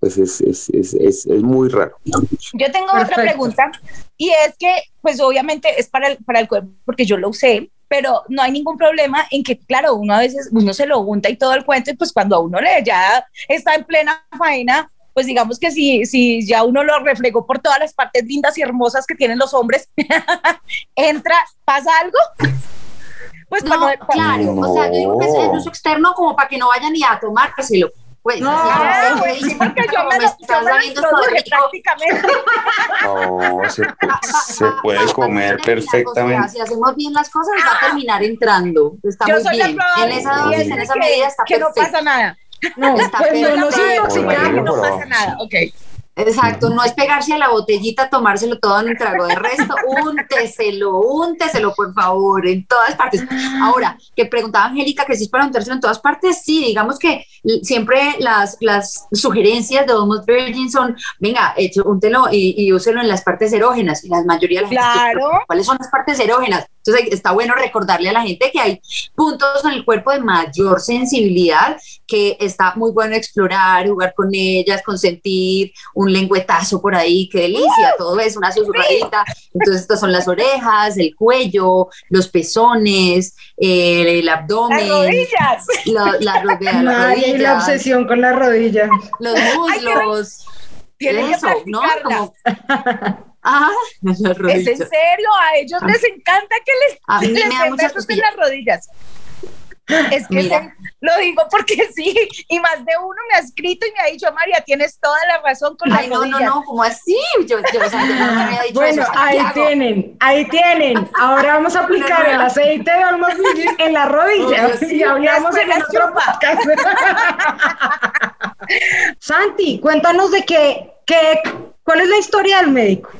pues 0.00 0.16
es, 0.16 0.40
es, 0.40 0.68
es, 0.70 0.94
es, 0.94 1.26
es 1.26 1.42
muy 1.42 1.68
raro. 1.68 1.96
Yo 2.04 2.70
tengo 2.70 2.86
Perfecto. 2.92 3.12
otra 3.12 3.22
pregunta 3.22 3.70
y 4.16 4.30
es 4.30 4.56
que, 4.58 4.72
pues 5.02 5.20
obviamente 5.20 5.68
es 5.78 5.88
para 5.88 6.08
el, 6.08 6.18
para 6.24 6.40
el 6.40 6.48
cuerpo 6.48 6.70
porque 6.84 7.04
yo 7.04 7.16
lo 7.16 7.28
usé, 7.30 7.70
pero 7.88 8.22
no 8.28 8.42
hay 8.42 8.52
ningún 8.52 8.76
problema 8.76 9.26
en 9.30 9.42
que, 9.42 9.58
claro, 9.58 9.96
uno 9.96 10.14
a 10.14 10.20
veces 10.20 10.50
uno 10.52 10.72
se 10.72 10.86
lo 10.86 11.00
unta 11.00 11.28
y 11.30 11.36
todo 11.36 11.54
el 11.54 11.64
cuento 11.64 11.90
y 11.90 11.96
pues 11.96 12.12
cuando 12.12 12.36
a 12.36 12.40
uno 12.40 12.60
le 12.60 12.82
ya 12.84 13.26
está 13.48 13.74
en 13.74 13.84
plena 13.84 14.24
faena, 14.38 14.90
pues 15.14 15.26
digamos 15.26 15.58
que 15.58 15.72
si, 15.72 16.04
si 16.06 16.46
ya 16.46 16.62
uno 16.62 16.84
lo 16.84 17.00
refregó 17.00 17.44
por 17.44 17.58
todas 17.58 17.80
las 17.80 17.92
partes 17.92 18.24
lindas 18.24 18.56
y 18.56 18.62
hermosas 18.62 19.04
que 19.04 19.16
tienen 19.16 19.38
los 19.38 19.52
hombres, 19.52 19.88
entra, 20.94 21.34
¿pasa 21.64 21.90
algo? 22.00 22.18
Pues 23.48 23.64
No, 23.64 23.70
para 23.70 23.80
no- 23.80 24.06
para- 24.06 24.12
claro, 24.12 24.54
o 24.60 24.74
sea, 24.74 24.86
yo 24.86 24.92
digo 24.98 25.18
que 25.18 25.26
es 25.26 25.34
en 25.34 25.50
uso 25.50 25.68
externo 25.70 26.12
como 26.14 26.36
para 26.36 26.48
que 26.48 26.58
no 26.58 26.68
vayan 26.68 26.92
ni 26.92 27.02
a 27.02 27.18
tomárselo. 27.20 27.88
Pues, 28.22 28.40
No, 28.42 28.50
así, 28.50 28.68
Ah, 28.70 29.06
como 29.10 29.22
pues 29.22 29.38
sí, 29.40 29.54
porque 29.54 29.82
yo 29.90 29.98
como 30.00 30.10
me 30.10 30.18
lo, 30.18 30.24
yo 30.26 30.62
me 30.62 31.42
prácticamente. 31.48 32.28
No, 33.02 33.70
se, 33.70 33.82
pu- 33.86 34.20
se 34.44 34.64
puede 34.82 35.12
comer 35.12 35.56
terminar, 35.62 35.78
o 35.78 35.82
sea, 35.82 35.92
perfectamente. 35.92 36.48
si 36.50 36.60
hacemos 36.60 36.96
bien 36.96 37.12
las 37.14 37.30
cosas, 37.30 37.54
va 37.66 37.76
a 37.78 37.80
terminar 37.86 38.22
entrando. 38.22 38.96
Está 39.02 39.26
Yo 39.26 39.34
muy 39.34 39.42
soy 39.44 39.56
la 39.56 39.66
bien. 39.68 39.78
En 40.02 40.12
esa 40.12 40.34
dosis, 40.36 40.70
en 40.70 40.78
esa 40.80 40.94
medida 40.96 41.26
está 41.28 41.44
que 41.44 41.58
no 41.58 41.68
pasa 41.74 42.02
nada. 42.02 42.36
No, 42.76 42.98
Está 42.98 43.18
pues 43.18 43.40
no 43.40 43.56
nos 43.56 43.78
intoxicamos. 43.78 44.64
No 44.64 44.80
pasa 44.82 45.04
nada, 45.06 45.36
ok. 45.40 45.54
Exacto, 46.18 46.70
no 46.70 46.82
es 46.84 46.92
pegarse 46.92 47.32
a 47.32 47.38
la 47.38 47.48
botellita, 47.48 48.10
tomárselo 48.10 48.58
todo 48.58 48.80
en 48.80 48.88
un 48.88 48.96
trago 48.96 49.26
de 49.26 49.34
resto, 49.36 49.74
únteselo, 50.04 50.98
únteselo, 51.00 51.72
por 51.74 51.92
favor, 51.94 52.46
en 52.46 52.66
todas 52.66 52.94
partes. 52.96 53.24
Ahora, 53.62 53.96
que 54.16 54.26
preguntaba 54.26 54.66
Angélica 54.66 55.04
que 55.04 55.16
si 55.16 55.24
es 55.24 55.28
para 55.30 55.46
untárselo 55.46 55.74
en 55.74 55.80
todas 55.80 55.98
partes, 56.00 56.42
sí, 56.44 56.64
digamos 56.64 56.98
que 56.98 57.24
siempre 57.62 58.16
las, 58.18 58.56
las 58.60 59.06
sugerencias 59.12 59.86
de 59.86 59.92
Almost 59.92 60.26
Virgin 60.26 60.70
son, 60.70 60.96
venga, 61.20 61.54
eche- 61.56 61.82
úntelo 61.84 62.26
y, 62.30 62.54
y 62.56 62.72
úselo 62.72 63.00
en 63.00 63.08
las 63.08 63.22
partes 63.22 63.52
erógenas, 63.52 64.04
y 64.04 64.08
la 64.08 64.22
mayoría 64.24 64.62
de 64.62 64.74
la 64.74 64.82
gente 64.82 64.82
se 64.82 65.12
Claro. 65.12 65.30
¿cuáles 65.46 65.66
son 65.66 65.76
las 65.78 65.88
partes 65.88 66.18
erógenas? 66.20 66.66
Entonces 66.88 67.12
está 67.12 67.32
bueno 67.32 67.54
recordarle 67.54 68.08
a 68.08 68.12
la 68.14 68.22
gente 68.22 68.50
que 68.50 68.60
hay 68.60 68.80
puntos 69.14 69.64
en 69.64 69.72
el 69.72 69.84
cuerpo 69.84 70.10
de 70.12 70.20
mayor 70.20 70.80
sensibilidad 70.80 71.76
que 72.06 72.36
está 72.40 72.72
muy 72.76 72.90
bueno 72.92 73.14
explorar, 73.14 73.86
jugar 73.86 74.14
con 74.14 74.30
ellas, 74.32 74.82
consentir, 74.82 75.72
un 75.94 76.10
lengüetazo 76.12 76.80
por 76.80 76.94
ahí, 76.94 77.28
qué 77.30 77.42
delicia, 77.42 77.94
todo 77.98 78.18
es 78.20 78.36
una 78.36 78.50
susurradita. 78.50 79.24
Entonces, 79.52 79.82
estas 79.82 80.00
son 80.00 80.12
las 80.12 80.26
orejas, 80.26 80.96
el 80.96 81.14
cuello, 81.14 81.88
los 82.08 82.28
pezones, 82.28 83.36
eh, 83.58 84.18
el 84.18 84.24
Las 84.24 84.40
abdomen, 84.40 84.88
rodillas. 84.88 85.66
la, 85.84 86.16
la 86.20 86.44
las 86.44 86.60
y 86.60 86.64
la 86.64 87.08
rodillas, 87.08 87.62
obsesión 87.64 88.06
con 88.06 88.20
la 88.22 88.32
rodilla. 88.32 88.88
los 89.18 89.34
muslos. 89.54 90.46
Tienen 90.98 91.26
que 91.30 91.38
¿no? 91.66 91.82
Como- 92.02 92.34
Ah, 93.42 93.70
las 94.02 94.20
Es 94.20 94.66
en 94.66 94.76
serio, 94.76 95.28
a 95.40 95.56
ellos 95.56 95.80
les 95.86 96.04
encanta 96.04 96.56
que 96.66 96.72
les, 96.86 97.00
A 97.06 97.20
mí 97.20 97.28
les 97.28 97.48
me 97.48 97.54
da 97.54 97.70
mucha 97.70 97.88
en 97.88 98.18
las 98.18 98.36
rodillas. 98.36 98.88
Es 100.10 100.26
que 100.28 100.34
Mira. 100.34 100.76
Lo 101.00 101.16
digo 101.18 101.42
porque 101.50 101.76
sí, 101.94 102.14
y 102.48 102.58
más 102.60 102.84
de 102.84 102.92
uno 103.00 103.16
me 103.30 103.36
ha 103.36 103.40
escrito 103.40 103.86
y 103.86 103.92
me 103.92 104.00
ha 104.00 104.12
dicho, 104.12 104.26
María, 104.32 104.62
tienes 104.66 104.98
toda 105.00 105.18
la 105.28 105.40
razón 105.42 105.76
con 105.76 105.88
las 105.90 106.00
Ay, 106.00 106.08
no, 106.08 106.16
no, 106.16 106.20
rodillas. 106.22 106.42
no, 106.54 106.62
¿cómo 106.64 106.82
así? 106.82 107.16
Yo, 107.46 107.58
yo, 107.72 107.80
no 107.80 108.32
me 108.34 108.42
había 108.42 108.62
dicho 108.62 108.74
Bueno, 108.74 109.02
eso. 109.02 109.12
ahí 109.14 109.38
Santiago. 109.38 109.66
tienen, 109.68 110.16
ahí 110.20 110.48
tienen. 110.48 111.08
Ahora 111.18 111.54
vamos 111.54 111.76
a 111.76 111.80
aplicar 111.80 112.28
el 112.28 112.40
aceite 112.40 112.90
de 112.90 113.44
Virgin 113.54 113.70
en 113.78 113.92
la 113.92 114.06
rodilla. 114.06 114.76
Sí. 114.76 114.96
Y 114.96 115.02
hablamos 115.02 115.56
en 115.56 115.68
la 115.68 115.76
otro 115.76 116.14
podcast. 116.14 116.62
Santi, 119.18 119.78
cuéntanos 119.80 120.30
de 120.30 120.44
qué, 120.44 120.90
qué, 121.06 121.40
cuál 121.84 122.00
es 122.00 122.08
la 122.08 122.18
historia 122.18 122.58
del 122.60 122.70
médico. 122.70 123.10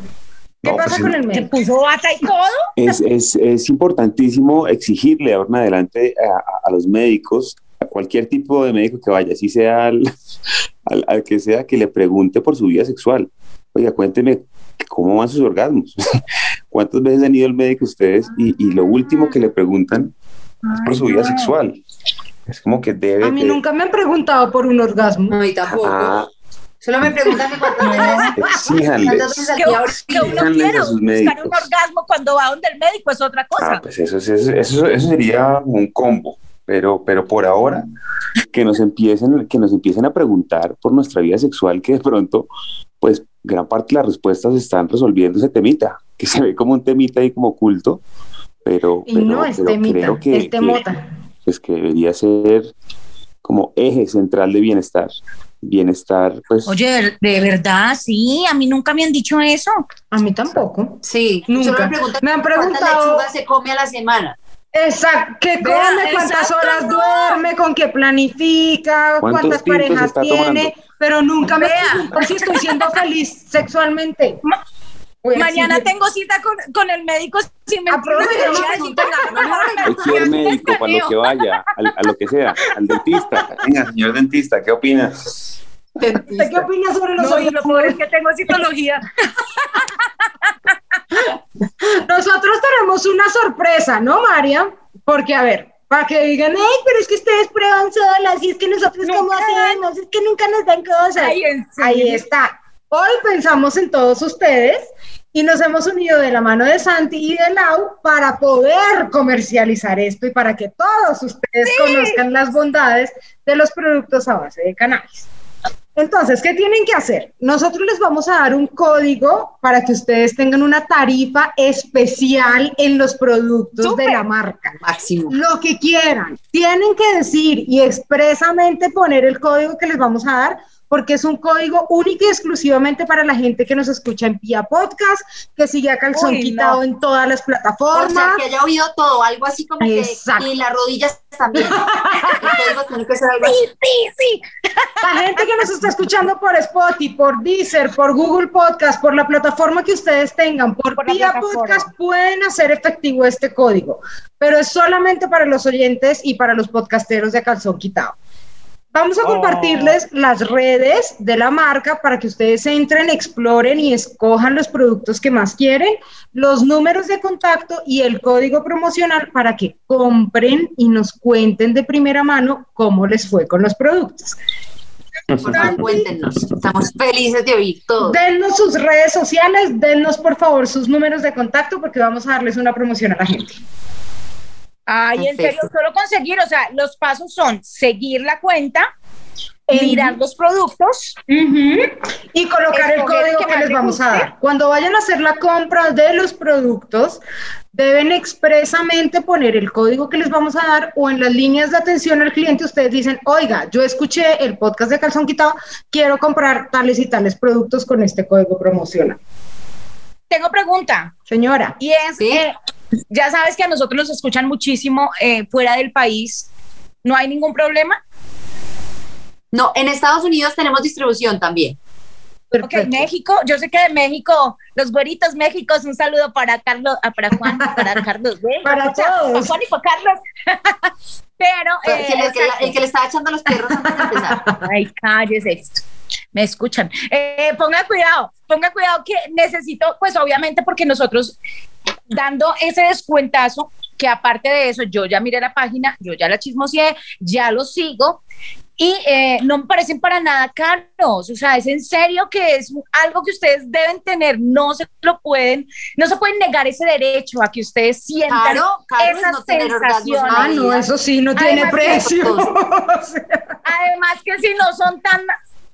¿Qué 0.63 0.71
No, 0.71 0.77
pasa 0.77 0.89
pues, 0.91 1.03
con 1.03 1.15
el 1.15 1.21
¿Te 1.23 1.27
médico? 1.29 1.51
puso 1.51 1.81
bata 1.81 2.09
y 2.13 2.21
todo? 2.21 2.43
Es, 2.77 3.01
es, 3.01 3.37
es 3.37 3.69
importantísimo 3.69 4.67
exigirle 4.67 5.35
ahora 5.35 5.49
en 5.51 5.57
adelante 5.57 6.15
a, 6.21 6.39
a- 6.39 6.61
a 6.65 6.71
los 6.71 6.87
médicos, 6.87 7.57
cualquier 7.99 8.27
tipo 8.27 8.65
de 8.65 8.73
médico 8.73 9.01
que 9.05 9.11
vaya, 9.11 9.35
si 9.35 9.49
sea 9.49 9.87
al, 9.87 10.03
al, 10.85 11.05
al 11.09 11.25
que 11.25 11.41
sea, 11.41 11.67
que 11.67 11.77
le 11.77 11.89
pregunte 11.89 12.41
por 12.41 12.55
su 12.55 12.67
vida 12.67 12.85
sexual. 12.85 13.29
Oiga, 13.73 13.91
cuénteme 13.91 14.45
cómo 14.89 15.17
van 15.17 15.29
sus 15.29 15.41
orgasmos. 15.41 15.97
¿Cuántas 16.69 17.03
veces 17.03 17.25
han 17.25 17.35
ido 17.35 17.47
al 17.47 17.55
médico 17.55 17.85
ustedes? 17.85 18.29
Y, 18.39 18.55
y 18.63 18.71
lo 18.73 18.85
último 18.85 19.29
que 19.31 19.41
le 19.41 19.51
preguntan 19.51 20.15
es 20.75 20.81
por 20.85 20.95
su 20.95 21.07
vida 21.07 21.25
sexual. 21.25 21.75
Es 22.47 22.61
como 22.61 22.81
que 22.81 22.95
debe. 22.95 23.25
A 23.27 23.33
mí 23.33 23.43
nunca 23.43 23.73
me 23.73 23.83
han 23.83 23.91
preguntado 23.91 24.53
por 24.53 24.65
un 24.67 24.81
orgasmo. 24.81 25.29
No, 25.29 25.45
y 25.45 25.53
tampoco. 25.55 25.87
Ah, 25.89 26.29
Solo 26.79 27.01
me 27.01 27.11
preguntan 27.11 27.51
que 27.51 27.59
cuántas 27.59 27.91
veces, 27.91 28.55
exíjanles. 28.55 29.35
Que, 29.57 29.65
que 30.15 30.21
uno 30.21 30.53
quiera 30.53 30.81
buscar 30.85 31.47
un 31.47 31.53
orgasmo 31.53 32.05
cuando 32.07 32.37
va 32.37 32.51
donde 32.51 32.69
el 32.73 32.79
médico 32.79 33.11
es 33.11 33.21
otra 33.21 33.45
cosa. 33.49 33.73
Ah, 33.73 33.81
pues 33.83 33.99
eso, 33.99 34.19
es- 34.19 34.29
eso, 34.29 34.53
eso, 34.53 34.87
eso 34.87 35.09
sería 35.09 35.61
un 35.65 35.91
combo. 35.91 36.39
Pero, 36.69 37.03
pero 37.03 37.25
por 37.27 37.47
ahora, 37.47 37.87
que 38.53 38.63
nos 38.63 38.79
empiecen, 38.79 39.49
que 39.49 39.59
nos 39.59 39.73
empiecen 39.73 40.05
a 40.05 40.13
preguntar 40.13 40.77
por 40.83 40.93
nuestra 40.93 41.23
vida 41.23 41.39
sexual, 41.39 41.81
que 41.81 41.95
de 41.95 42.01
pronto, 42.01 42.47
pues 43.01 43.23
gran 43.43 43.67
parte 43.67 43.95
de 43.95 44.01
las 44.01 44.07
respuestas 44.07 44.55
están 44.55 44.87
resolviendo 44.87 45.39
ese 45.39 45.49
temita, 45.49 45.97
que 46.19 46.27
se 46.27 46.43
ve 46.43 46.55
como 46.55 46.75
un 46.75 46.85
temita 46.85 47.21
ahí 47.23 47.31
como 47.31 47.49
oculto, 47.49 48.03
pero, 48.63 49.03
Y 49.07 49.15
pero- 49.15 49.25
no 49.27 49.45
es 49.47 49.57
pero 49.57 49.69
temita, 49.71 49.99
creo 49.99 50.21
que, 50.21 50.37
es 50.37 50.43
que, 50.45 50.49
temota. 50.51 51.09
pues 51.43 51.59
que 51.59 51.73
debería 51.73 52.13
ser 52.13 52.75
como 53.41 53.73
eje 53.75 54.07
central 54.07 54.53
de 54.53 54.61
bienestar. 54.61 55.09
Bienestar, 55.63 56.41
pues 56.49 56.69
Oye, 56.69 57.17
de 57.19 57.41
verdad, 57.41 57.97
sí, 57.99 58.45
a 58.49 58.53
mí 58.53 58.67
nunca 58.67 58.93
me 58.93 59.05
han 59.05 59.11
dicho 59.13 59.41
eso. 59.41 59.71
A 60.11 60.19
mí 60.19 60.33
tampoco. 60.35 60.99
Sí, 61.01 61.43
Nunca. 61.49 61.65
solo 61.73 61.79
me 61.79 61.89
preguntan 61.89 62.21
Me 62.23 62.31
han 62.31 62.43
cuántas 62.43 62.61
preguntado- 62.63 63.07
lechugas 63.07 63.33
se 63.33 63.45
come 63.47 63.73
a 63.73 63.75
la 63.75 63.87
semana. 63.87 64.39
Exacto, 64.73 65.37
¿qué 65.41 65.59
Vea, 65.63 65.89
come? 65.91 66.13
¿Cuántas 66.13 66.41
exacto, 66.51 66.57
horas 66.57 66.83
no. 66.87 66.97
duerme? 66.97 67.57
¿Con 67.57 67.75
qué 67.75 67.89
planifica? 67.89 69.17
¿Cuántos 69.21 69.41
¿Cuántas 69.41 69.63
parejas 69.63 70.13
tiene? 70.21 70.39
tomando? 70.39 70.73
Pero 70.99 71.23
nunca 71.23 71.59
me 71.59 71.67
Vea. 71.67 71.83
preguntan 71.93 72.25
si 72.27 72.35
estoy 72.35 72.57
siendo 72.59 72.91
feliz 72.91 73.45
sexualmente. 73.49 74.41
A 74.45 75.39
Mañana 75.39 75.81
tengo 75.81 76.07
cita 76.09 76.41
con, 76.43 76.57
con 76.73 76.89
el 76.91 77.05
médico 77.05 77.39
a 77.39 77.43
me 77.43 77.91
cualquier 79.95 80.29
médico, 80.31 80.73
para 80.79 80.93
lo 80.93 81.09
que 81.09 81.17
vaya, 81.17 81.65
al- 81.77 81.87
a, 81.97 82.03
lo 82.03 82.17
que 82.17 82.29
sea, 82.29 82.55
al 82.77 82.87
dentista. 82.87 83.57
Venga, 83.65 83.87
señor 83.87 84.13
dentista, 84.13 84.63
¿qué 84.63 84.71
opina? 84.71 85.13
¿Usted 86.07 86.51
qué 86.51 86.59
opina 86.59 86.95
sobre 86.95 87.15
los 87.15 87.31
No, 87.31 87.39
y 87.39 87.51
lo 87.51 87.63
peor 87.63 87.87
es 87.87 87.97
que 87.97 88.07
tengo 88.07 88.31
citología. 88.37 89.01
Nosotros 92.09 92.59
tenemos 92.61 93.07
una 93.07 93.29
sorpresa, 93.29 94.01
¿no, 94.01 94.23
María? 94.23 94.69
Porque, 95.05 95.35
a 95.35 95.43
ver, 95.43 95.75
para 95.89 96.07
que 96.07 96.23
digan, 96.25 96.53
ay, 96.53 96.77
pero 96.85 96.99
es 97.01 97.09
que 97.09 97.15
ustedes 97.15 97.49
prueban 97.49 97.93
solas, 97.93 98.43
y 98.43 98.51
es 98.51 98.59
que 98.59 98.69
nosotros 98.69 99.07
cómo 99.09 99.33
hacemos, 99.33 99.99
es 99.99 100.07
que 100.11 100.23
nunca 100.23 100.47
nos 100.49 100.67
dan 100.67 100.85
cosas. 100.85 101.25
Ay, 101.25 101.43
¿en 101.45 101.67
serio? 101.73 102.05
Ahí 102.05 102.15
está. 102.15 102.61
Hoy 102.91 103.11
pensamos 103.23 103.77
en 103.77 103.91
todos 103.91 104.23
ustedes 104.23 104.79
y 105.33 105.43
nos 105.43 105.61
hemos 105.61 105.87
unido 105.87 106.19
de 106.21 106.31
la 106.31 106.41
mano 106.41 106.65
de 106.65 106.79
Santi 106.79 107.33
y 107.33 107.37
de 107.37 107.55
Lau 107.55 108.01
para 108.03 108.39
poder 108.39 109.11
comercializar 109.11 110.01
esto 110.01 110.27
y 110.27 110.31
para 110.31 110.57
que 110.57 110.71
todos 110.71 111.23
ustedes 111.23 111.69
conozcan 111.79 112.33
las 112.33 112.51
bondades 112.51 113.13
de 113.45 113.57
los 113.57 113.73
productos 113.73 114.27
a 114.27 114.39
base 114.39 114.63
de 114.63 114.75
cannabis. 114.75 115.27
Entonces, 115.99 116.41
¿qué 116.41 116.55
tienen 116.55 116.85
que 116.85 116.93
hacer? 116.93 117.35
Nosotros 117.41 117.85
les 117.91 117.99
vamos 117.99 118.29
a 118.29 118.35
dar 118.35 118.55
un 118.55 118.69
código 118.69 119.59
para 119.61 119.85
que 119.85 119.93
ustedes 119.93 120.37
tengan 120.37 120.63
una 120.63 120.87
tarifa 120.87 121.53
especial 121.57 122.73
en 122.79 122.99
los 122.99 123.17
productos 123.17 123.97
de 123.97 124.05
la 124.07 124.23
marca 124.23 124.75
Máximo. 124.81 125.29
lo 125.33 125.59
que 125.61 125.77
quieran. 125.77 126.39
Tienen 126.53 126.95
que 126.95 127.17
decir 127.17 127.65
y 127.67 127.81
expresamente 127.81 128.91
poner 128.91 129.25
el 129.25 129.41
código 129.41 129.77
que 129.77 129.89
les 129.89 129.99
vamos 129.99 130.25
a 130.25 130.33
dar, 130.33 130.59
porque 130.89 131.15
es 131.15 131.25
un 131.25 131.37
código 131.37 131.87
único 131.91 132.25
y 132.25 132.29
exclusivamente 132.29 133.07
para 133.07 133.25
la 133.25 133.35
gente 133.35 133.65
que 133.67 133.77
nos 133.77 133.89
escucha 133.89 134.27
en 134.27 134.39
Pia 134.39 134.63
Podcast, 134.63 135.23
que 135.55 135.67
sigue 135.67 135.91
a 135.91 135.99
calzón 135.99 136.35
Uy, 136.35 136.41
quitado 136.41 136.83
en 136.83 136.99
todas 136.99 137.29
las 137.29 137.43
O 137.43 137.45
plataformas. 137.45 138.13
sea, 138.13 138.35
que 138.37 138.45
haya 138.45 138.63
oído 138.63 138.85
todo, 138.97 139.23
algo 139.23 139.47
así 139.47 139.67
como 139.67 139.87
Exacto. 139.87 140.45
que. 140.45 140.53
Y 140.53 140.57
las 140.57 140.73
rodillas 140.73 141.21
también. 141.37 141.69
Que 143.09 143.17
ser 143.17 143.29
algo 143.31 143.47
así. 143.47 143.55
Sí, 143.55 143.77
sí, 143.81 144.15
sí. 144.19 144.43
La 145.03 145.21
gente 145.23 145.47
que 145.47 145.57
nos 145.57 145.71
está 145.71 145.89
escuchando 145.89 146.39
por 146.39 146.55
Spotify, 146.57 147.11
por 147.11 147.43
Deezer, 147.43 147.91
por 147.91 148.15
Google 148.15 148.49
Podcast, 148.49 149.01
por 149.01 149.15
la 149.15 149.27
plataforma 149.27 149.83
que 149.83 149.93
ustedes 149.93 150.35
tengan, 150.35 150.75
por, 150.75 150.95
Por 150.95 151.07
Pia. 151.07 151.35
Podcast, 151.41 151.89
pueden 151.97 152.43
hacer 152.45 152.71
efectivo 152.71 153.25
este 153.25 153.55
código, 153.55 154.01
pero 154.39 154.59
es 154.59 154.69
solamente 154.69 155.29
para 155.29 155.47
los 155.47 155.65
oyentes 155.67 156.21
y 156.23 156.35
para 156.35 156.55
los 156.55 156.69
podcasteros 156.69 157.33
de 157.33 157.43
calzón 157.43 157.79
quitado. 157.79 158.17
Vamos 158.99 159.19
a 159.19 159.23
Oh. 159.23 159.27
compartirles 159.27 160.09
las 160.11 160.41
redes 160.49 161.15
de 161.21 161.37
la 161.37 161.51
marca 161.53 162.01
para 162.03 162.19
que 162.19 162.27
ustedes 162.27 162.67
entren, 162.67 163.09
exploren 163.11 163.79
y 163.79 163.95
escojan 163.95 164.57
los 164.57 164.67
productos 164.67 165.21
que 165.21 165.31
más 165.31 165.55
quieren, 165.55 165.95
los 166.33 166.65
números 166.65 167.07
de 167.07 167.21
contacto 167.21 167.81
y 167.87 168.03
el 168.03 168.21
código 168.21 168.65
promocional 168.65 169.31
para 169.33 169.57
que 169.57 169.77
compren 169.87 170.71
y 170.77 170.89
nos 170.89 171.13
cuenten 171.13 171.75
de 171.75 171.85
primera 171.85 172.25
mano 172.25 172.67
cómo 172.75 173.07
les 173.07 173.29
fue 173.31 173.47
con 173.47 173.63
los 173.63 173.75
productos. 173.77 174.37
Por 175.29 175.41
favor, 175.41 175.77
cuéntenos. 175.81 176.37
Estamos 176.37 176.93
felices 176.99 177.45
de 177.45 177.55
oír 177.55 177.83
todo. 177.87 178.11
Dennos 178.11 178.57
sus 178.57 178.75
redes 178.75 179.13
sociales, 179.13 179.79
dennos 179.79 180.19
por 180.19 180.37
favor 180.37 180.67
sus 180.67 180.89
números 180.89 181.23
de 181.23 181.33
contacto 181.33 181.81
porque 181.81 182.01
vamos 182.01 182.27
a 182.27 182.33
darles 182.33 182.57
una 182.57 182.75
promoción 182.75 183.13
a 183.13 183.17
la 183.17 183.27
gente. 183.27 183.55
Ay, 184.91 185.27
en 185.29 185.37
serio, 185.37 185.61
solo 185.61 185.93
conseguir, 185.93 186.41
o 186.41 186.47
sea, 186.47 186.71
los 186.73 186.97
pasos 186.97 187.35
son 187.35 187.63
seguir 187.63 188.23
la 188.23 188.41
cuenta, 188.41 188.97
mirar 189.83 190.17
los 190.17 190.35
productos. 190.35 191.15
Y 191.27 192.49
colocar 192.49 192.93
el 192.93 193.05
código 193.05 193.47
que 193.47 193.57
les 193.59 193.69
le 193.69 193.75
vamos 193.75 194.01
a 194.01 194.09
dar. 194.09 194.39
Cuando 194.41 194.71
vayan 194.71 194.95
a 194.95 194.99
hacer 194.99 195.21
la 195.21 195.35
compra 195.35 195.91
de 195.91 196.15
los 196.15 196.33
productos, 196.33 197.21
deben 197.71 198.13
expresamente 198.13 199.21
poner 199.21 199.57
el 199.57 199.71
código 199.71 200.09
que 200.09 200.17
les 200.17 200.31
vamos 200.31 200.57
a 200.57 200.67
dar 200.67 200.93
o 200.97 201.11
en 201.11 201.21
las 201.21 201.33
líneas 201.35 201.71
de 201.71 201.77
atención 201.77 202.23
al 202.23 202.33
cliente 202.33 202.65
ustedes 202.65 202.91
dicen, 202.91 203.21
oiga, 203.27 203.69
yo 203.71 203.83
escuché 203.83 204.43
el 204.43 204.57
podcast 204.57 204.91
de 204.91 204.99
Calzón 204.99 205.27
Quitado, 205.27 205.55
quiero 205.91 206.17
comprar 206.17 206.71
tales 206.71 206.99
y 206.99 207.05
tales 207.11 207.37
productos 207.37 207.85
con 207.85 208.03
este 208.03 208.27
código 208.27 208.59
promocional. 208.59 209.19
Tengo 210.29 210.51
pregunta. 210.51 211.15
Señora, 211.25 211.77
Y 211.79 211.91
es, 211.91 212.17
Sí. 212.17 212.31
eh, 212.31 212.55
ya 213.09 213.31
sabes 213.31 213.57
que 213.57 213.63
a 213.65 213.69
nosotros 213.69 213.97
nos 213.99 214.11
escuchan 214.11 214.47
muchísimo 214.47 215.11
eh, 215.21 215.47
fuera 215.51 215.77
del 215.77 215.93
país. 215.93 216.51
¿No 217.05 217.15
hay 217.17 217.29
ningún 217.29 217.53
problema? 217.55 218.05
No, 219.51 219.73
en 219.75 219.89
Estados 219.89 220.25
Unidos 220.25 220.55
tenemos 220.55 220.83
distribución 220.83 221.39
también. 221.41 221.79
Ok, 222.51 222.61
perfecto. 222.71 222.89
México, 222.89 223.35
yo 223.47 223.59
sé 223.59 223.69
que 223.71 223.79
de 223.79 223.91
México, 223.91 224.57
los 224.75 224.91
güeritos 224.91 225.35
México, 225.35 225.75
un 225.85 225.95
saludo 225.95 226.33
para 226.33 226.59
Carlos, 226.61 226.97
ah, 227.03 227.11
para 227.11 227.29
Juan, 227.37 227.59
para 227.59 228.03
Carlos, 228.03 228.41
¿ve? 228.41 228.61
Para 228.65 228.91
O 228.91 228.95
sea, 228.95 229.07
todos. 229.19 229.33
Para 229.33 229.47
Juan 229.47 229.61
y 229.63 229.67
para 229.69 229.83
Carlos. 229.83 230.21
Pero, 231.37 231.73
El 231.85 232.07
que, 232.07 232.13
eh, 232.13 232.17
le, 232.17 232.27
el 232.27 232.33
que- 232.33 232.65
el 232.65 232.73
que 232.73 232.81
le 232.81 232.87
estaba 232.87 233.07
echando 233.07 233.31
los 233.31 233.43
perros 233.43 233.71
antes 233.71 233.97
de 233.97 234.03
empezar. 234.03 234.43
Ay, 234.75 234.91
cállese. 235.01 235.63
Me 236.33 236.43
escuchan. 236.43 236.91
Eh, 237.11 237.53
ponga 237.57 237.85
cuidado, 237.87 238.33
ponga 238.47 238.73
cuidado 238.73 239.03
que 239.05 239.15
necesito, 239.35 239.97
pues 240.01 240.17
obviamente 240.17 240.63
porque 240.63 240.85
nosotros 240.85 241.39
dando 242.09 242.55
ese 242.61 242.83
descuentazo, 242.83 243.71
que 243.97 244.09
aparte 244.09 244.49
de 244.49 244.69
eso, 244.69 244.83
yo 244.85 245.07
ya 245.07 245.21
miré 245.21 245.41
la 245.41 245.53
página, 245.53 245.97
yo 246.01 246.15
ya 246.15 246.29
la 246.29 246.39
chismoseé, 246.39 246.97
ya 247.21 247.51
lo 247.51 247.65
sigo 247.65 248.23
y 248.81 248.95
eh, 249.07 249.39
no 249.43 249.59
me 249.59 249.65
parecen 249.65 249.99
para 250.01 250.21
nada 250.21 250.51
caros. 250.55 251.29
O 251.29 251.35
sea, 251.35 251.57
es 251.57 251.67
en 251.67 251.83
serio 251.83 252.29
que 252.31 252.55
es 252.55 252.73
algo 253.05 253.25
que 253.25 253.33
ustedes 253.33 253.71
deben 253.71 254.01
tener, 254.01 254.39
no 254.39 254.73
se 254.73 254.87
lo 255.03 255.21
pueden, 255.21 255.69
no 255.97 256.07
se 256.07 256.17
pueden 256.17 256.39
negar 256.39 256.69
ese 256.69 256.87
derecho 256.87 257.43
a 257.43 257.51
que 257.51 257.61
ustedes 257.61 258.05
sientan 258.05 258.39
Claro, 258.53 258.69
Carlos, 258.87 259.21
esa 259.49 259.67
no 259.67 259.79
la 259.81 260.31
Ah, 260.31 260.49
no, 260.49 260.73
eso 260.73 260.97
sí, 260.97 261.21
no 261.21 261.35
tiene 261.35 261.63
Además, 261.63 261.73
precio. 261.73 262.25
Además 263.65 264.23
que 264.25 264.39
si 264.39 264.55
no 264.55 264.73
son 264.77 265.01
tan 265.03 265.27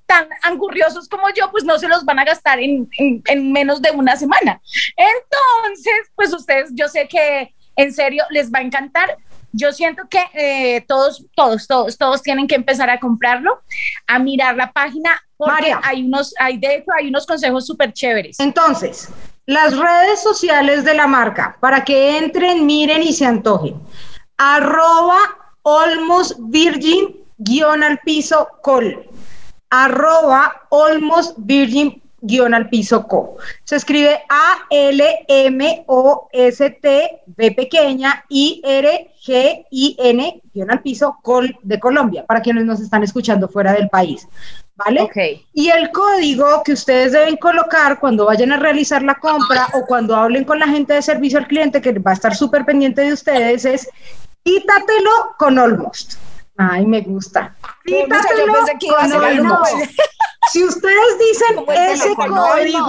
tan 0.07 0.27
angurriosos 0.43 1.09
como 1.09 1.29
yo, 1.31 1.51
pues 1.51 1.65
no 1.65 1.79
se 1.79 1.89
los 1.89 2.05
van 2.05 2.19
a 2.19 2.25
gastar 2.25 2.59
en, 2.61 2.89
en- 2.99 3.23
en 3.27 3.53
menos 3.53 3.81
de 3.83 3.91
una 3.91 4.17
semana. 4.17 4.61
Entonces, 4.97 5.95
pues 6.15 6.33
ustedes, 6.33 6.71
yo 6.75 6.89
sé 6.89 7.09
que 7.09 7.55
en 7.77 7.93
serio 7.93 8.25
les 8.31 8.53
va 8.53 8.59
a 8.59 8.63
encantar. 8.63 9.17
Yo 9.57 9.73
siento 9.73 10.03
que 10.11 10.21
eh, 10.35 10.81
todos, 10.89 11.25
todos, 11.37 11.67
todos, 11.69 11.97
todos 11.97 12.23
tienen 12.23 12.49
que 12.49 12.57
empezar 12.57 12.91
a 12.91 12.99
comprarlo, 12.99 13.63
a 14.07 14.19
mirar 14.19 14.57
la 14.57 14.73
página, 14.73 15.23
porque 15.37 15.53
María. 15.73 15.81
hay 15.85 16.03
unos, 16.05 16.35
hay 16.41 16.59
de 16.59 16.77
hecho, 16.77 16.91
hay 16.99 17.09
unos 17.09 17.25
consejos 17.25 17.65
súper 17.65 17.93
chéveres. 17.93 18.41
Entonces, 18.41 19.09
las 19.47 19.77
redes 19.79 20.21
sociales 20.23 20.85
de 20.85 20.95
la 20.95 21.07
marca, 21.07 21.57
para 21.61 21.85
que 21.85 22.19
entren, 22.19 22.67
miren 22.67 23.03
y 23.03 23.13
se 23.13 23.27
antojen. 23.27 23.81
Arroba 24.37 25.19
Olmos 25.63 26.35
Virgin 26.51 27.17
guion 27.39 27.83
al 27.85 27.99
piso 28.01 28.49
col. 28.63 29.09
Arroba 29.75 30.67
Olmos 30.69 31.35
Virgin 31.37 32.01
guion 32.21 32.55
al 32.55 32.69
piso 32.69 33.07
co. 33.09 33.37
Se 33.65 33.75
escribe 33.77 34.23
A-L-M-O-S-T 34.29 35.01
B 37.27 37.53
pequeña 37.53 38.25
I-R-G-I-N 38.29 39.03
guion 40.53 40.71
al 40.71 40.81
piso 40.81 41.19
col 41.23 41.59
de 41.63 41.81
Colombia, 41.81 42.25
para 42.25 42.41
quienes 42.41 42.65
nos 42.65 42.81
están 42.81 43.03
escuchando 43.03 43.49
fuera 43.49 43.73
del 43.73 43.89
país. 43.89 44.29
¿Vale? 44.77 45.11
Y 45.53 45.69
el 45.71 45.91
código 45.91 46.63
que 46.65 46.73
ustedes 46.73 47.13
deben 47.13 47.37
colocar 47.37 47.99
cuando 48.01 48.27
vayan 48.27 48.53
a 48.53 48.57
realizar 48.57 49.03
la 49.03 49.17
compra 49.17 49.69
o 49.75 49.85
cuando 49.87 50.15
hablen 50.17 50.45
con 50.45 50.59
la 50.61 50.69
gente 50.69 50.95
de 50.95 51.03
servicio 51.03 51.39
al 51.39 51.49
cliente, 51.49 51.81
que 51.81 51.99
va 51.99 52.13
a 52.13 52.15
estar 52.15 52.35
súper 52.35 52.65
pendiente 52.65 53.03
de 53.03 53.13
ustedes, 53.13 53.65
es 53.65 53.89
quítatelo 54.45 55.35
con 55.37 55.59
Almost. 55.59 56.15
Ay, 56.57 56.87
me 56.87 57.01
gusta. 57.01 57.55
Yo 57.87 57.97
Quítatelo 58.05 58.53
pensé 58.53 58.79
que 58.79 58.87
iba 58.87 58.99
a 58.99 59.01
con 59.03 59.11
ser 59.11 59.25
algo 59.25 59.55
Almost. 59.55 59.73
como- 59.73 59.85
Si 60.53 60.63
ustedes 60.63 61.19
dicen 61.19 61.65
ese 61.69 62.15
código, 62.15 62.89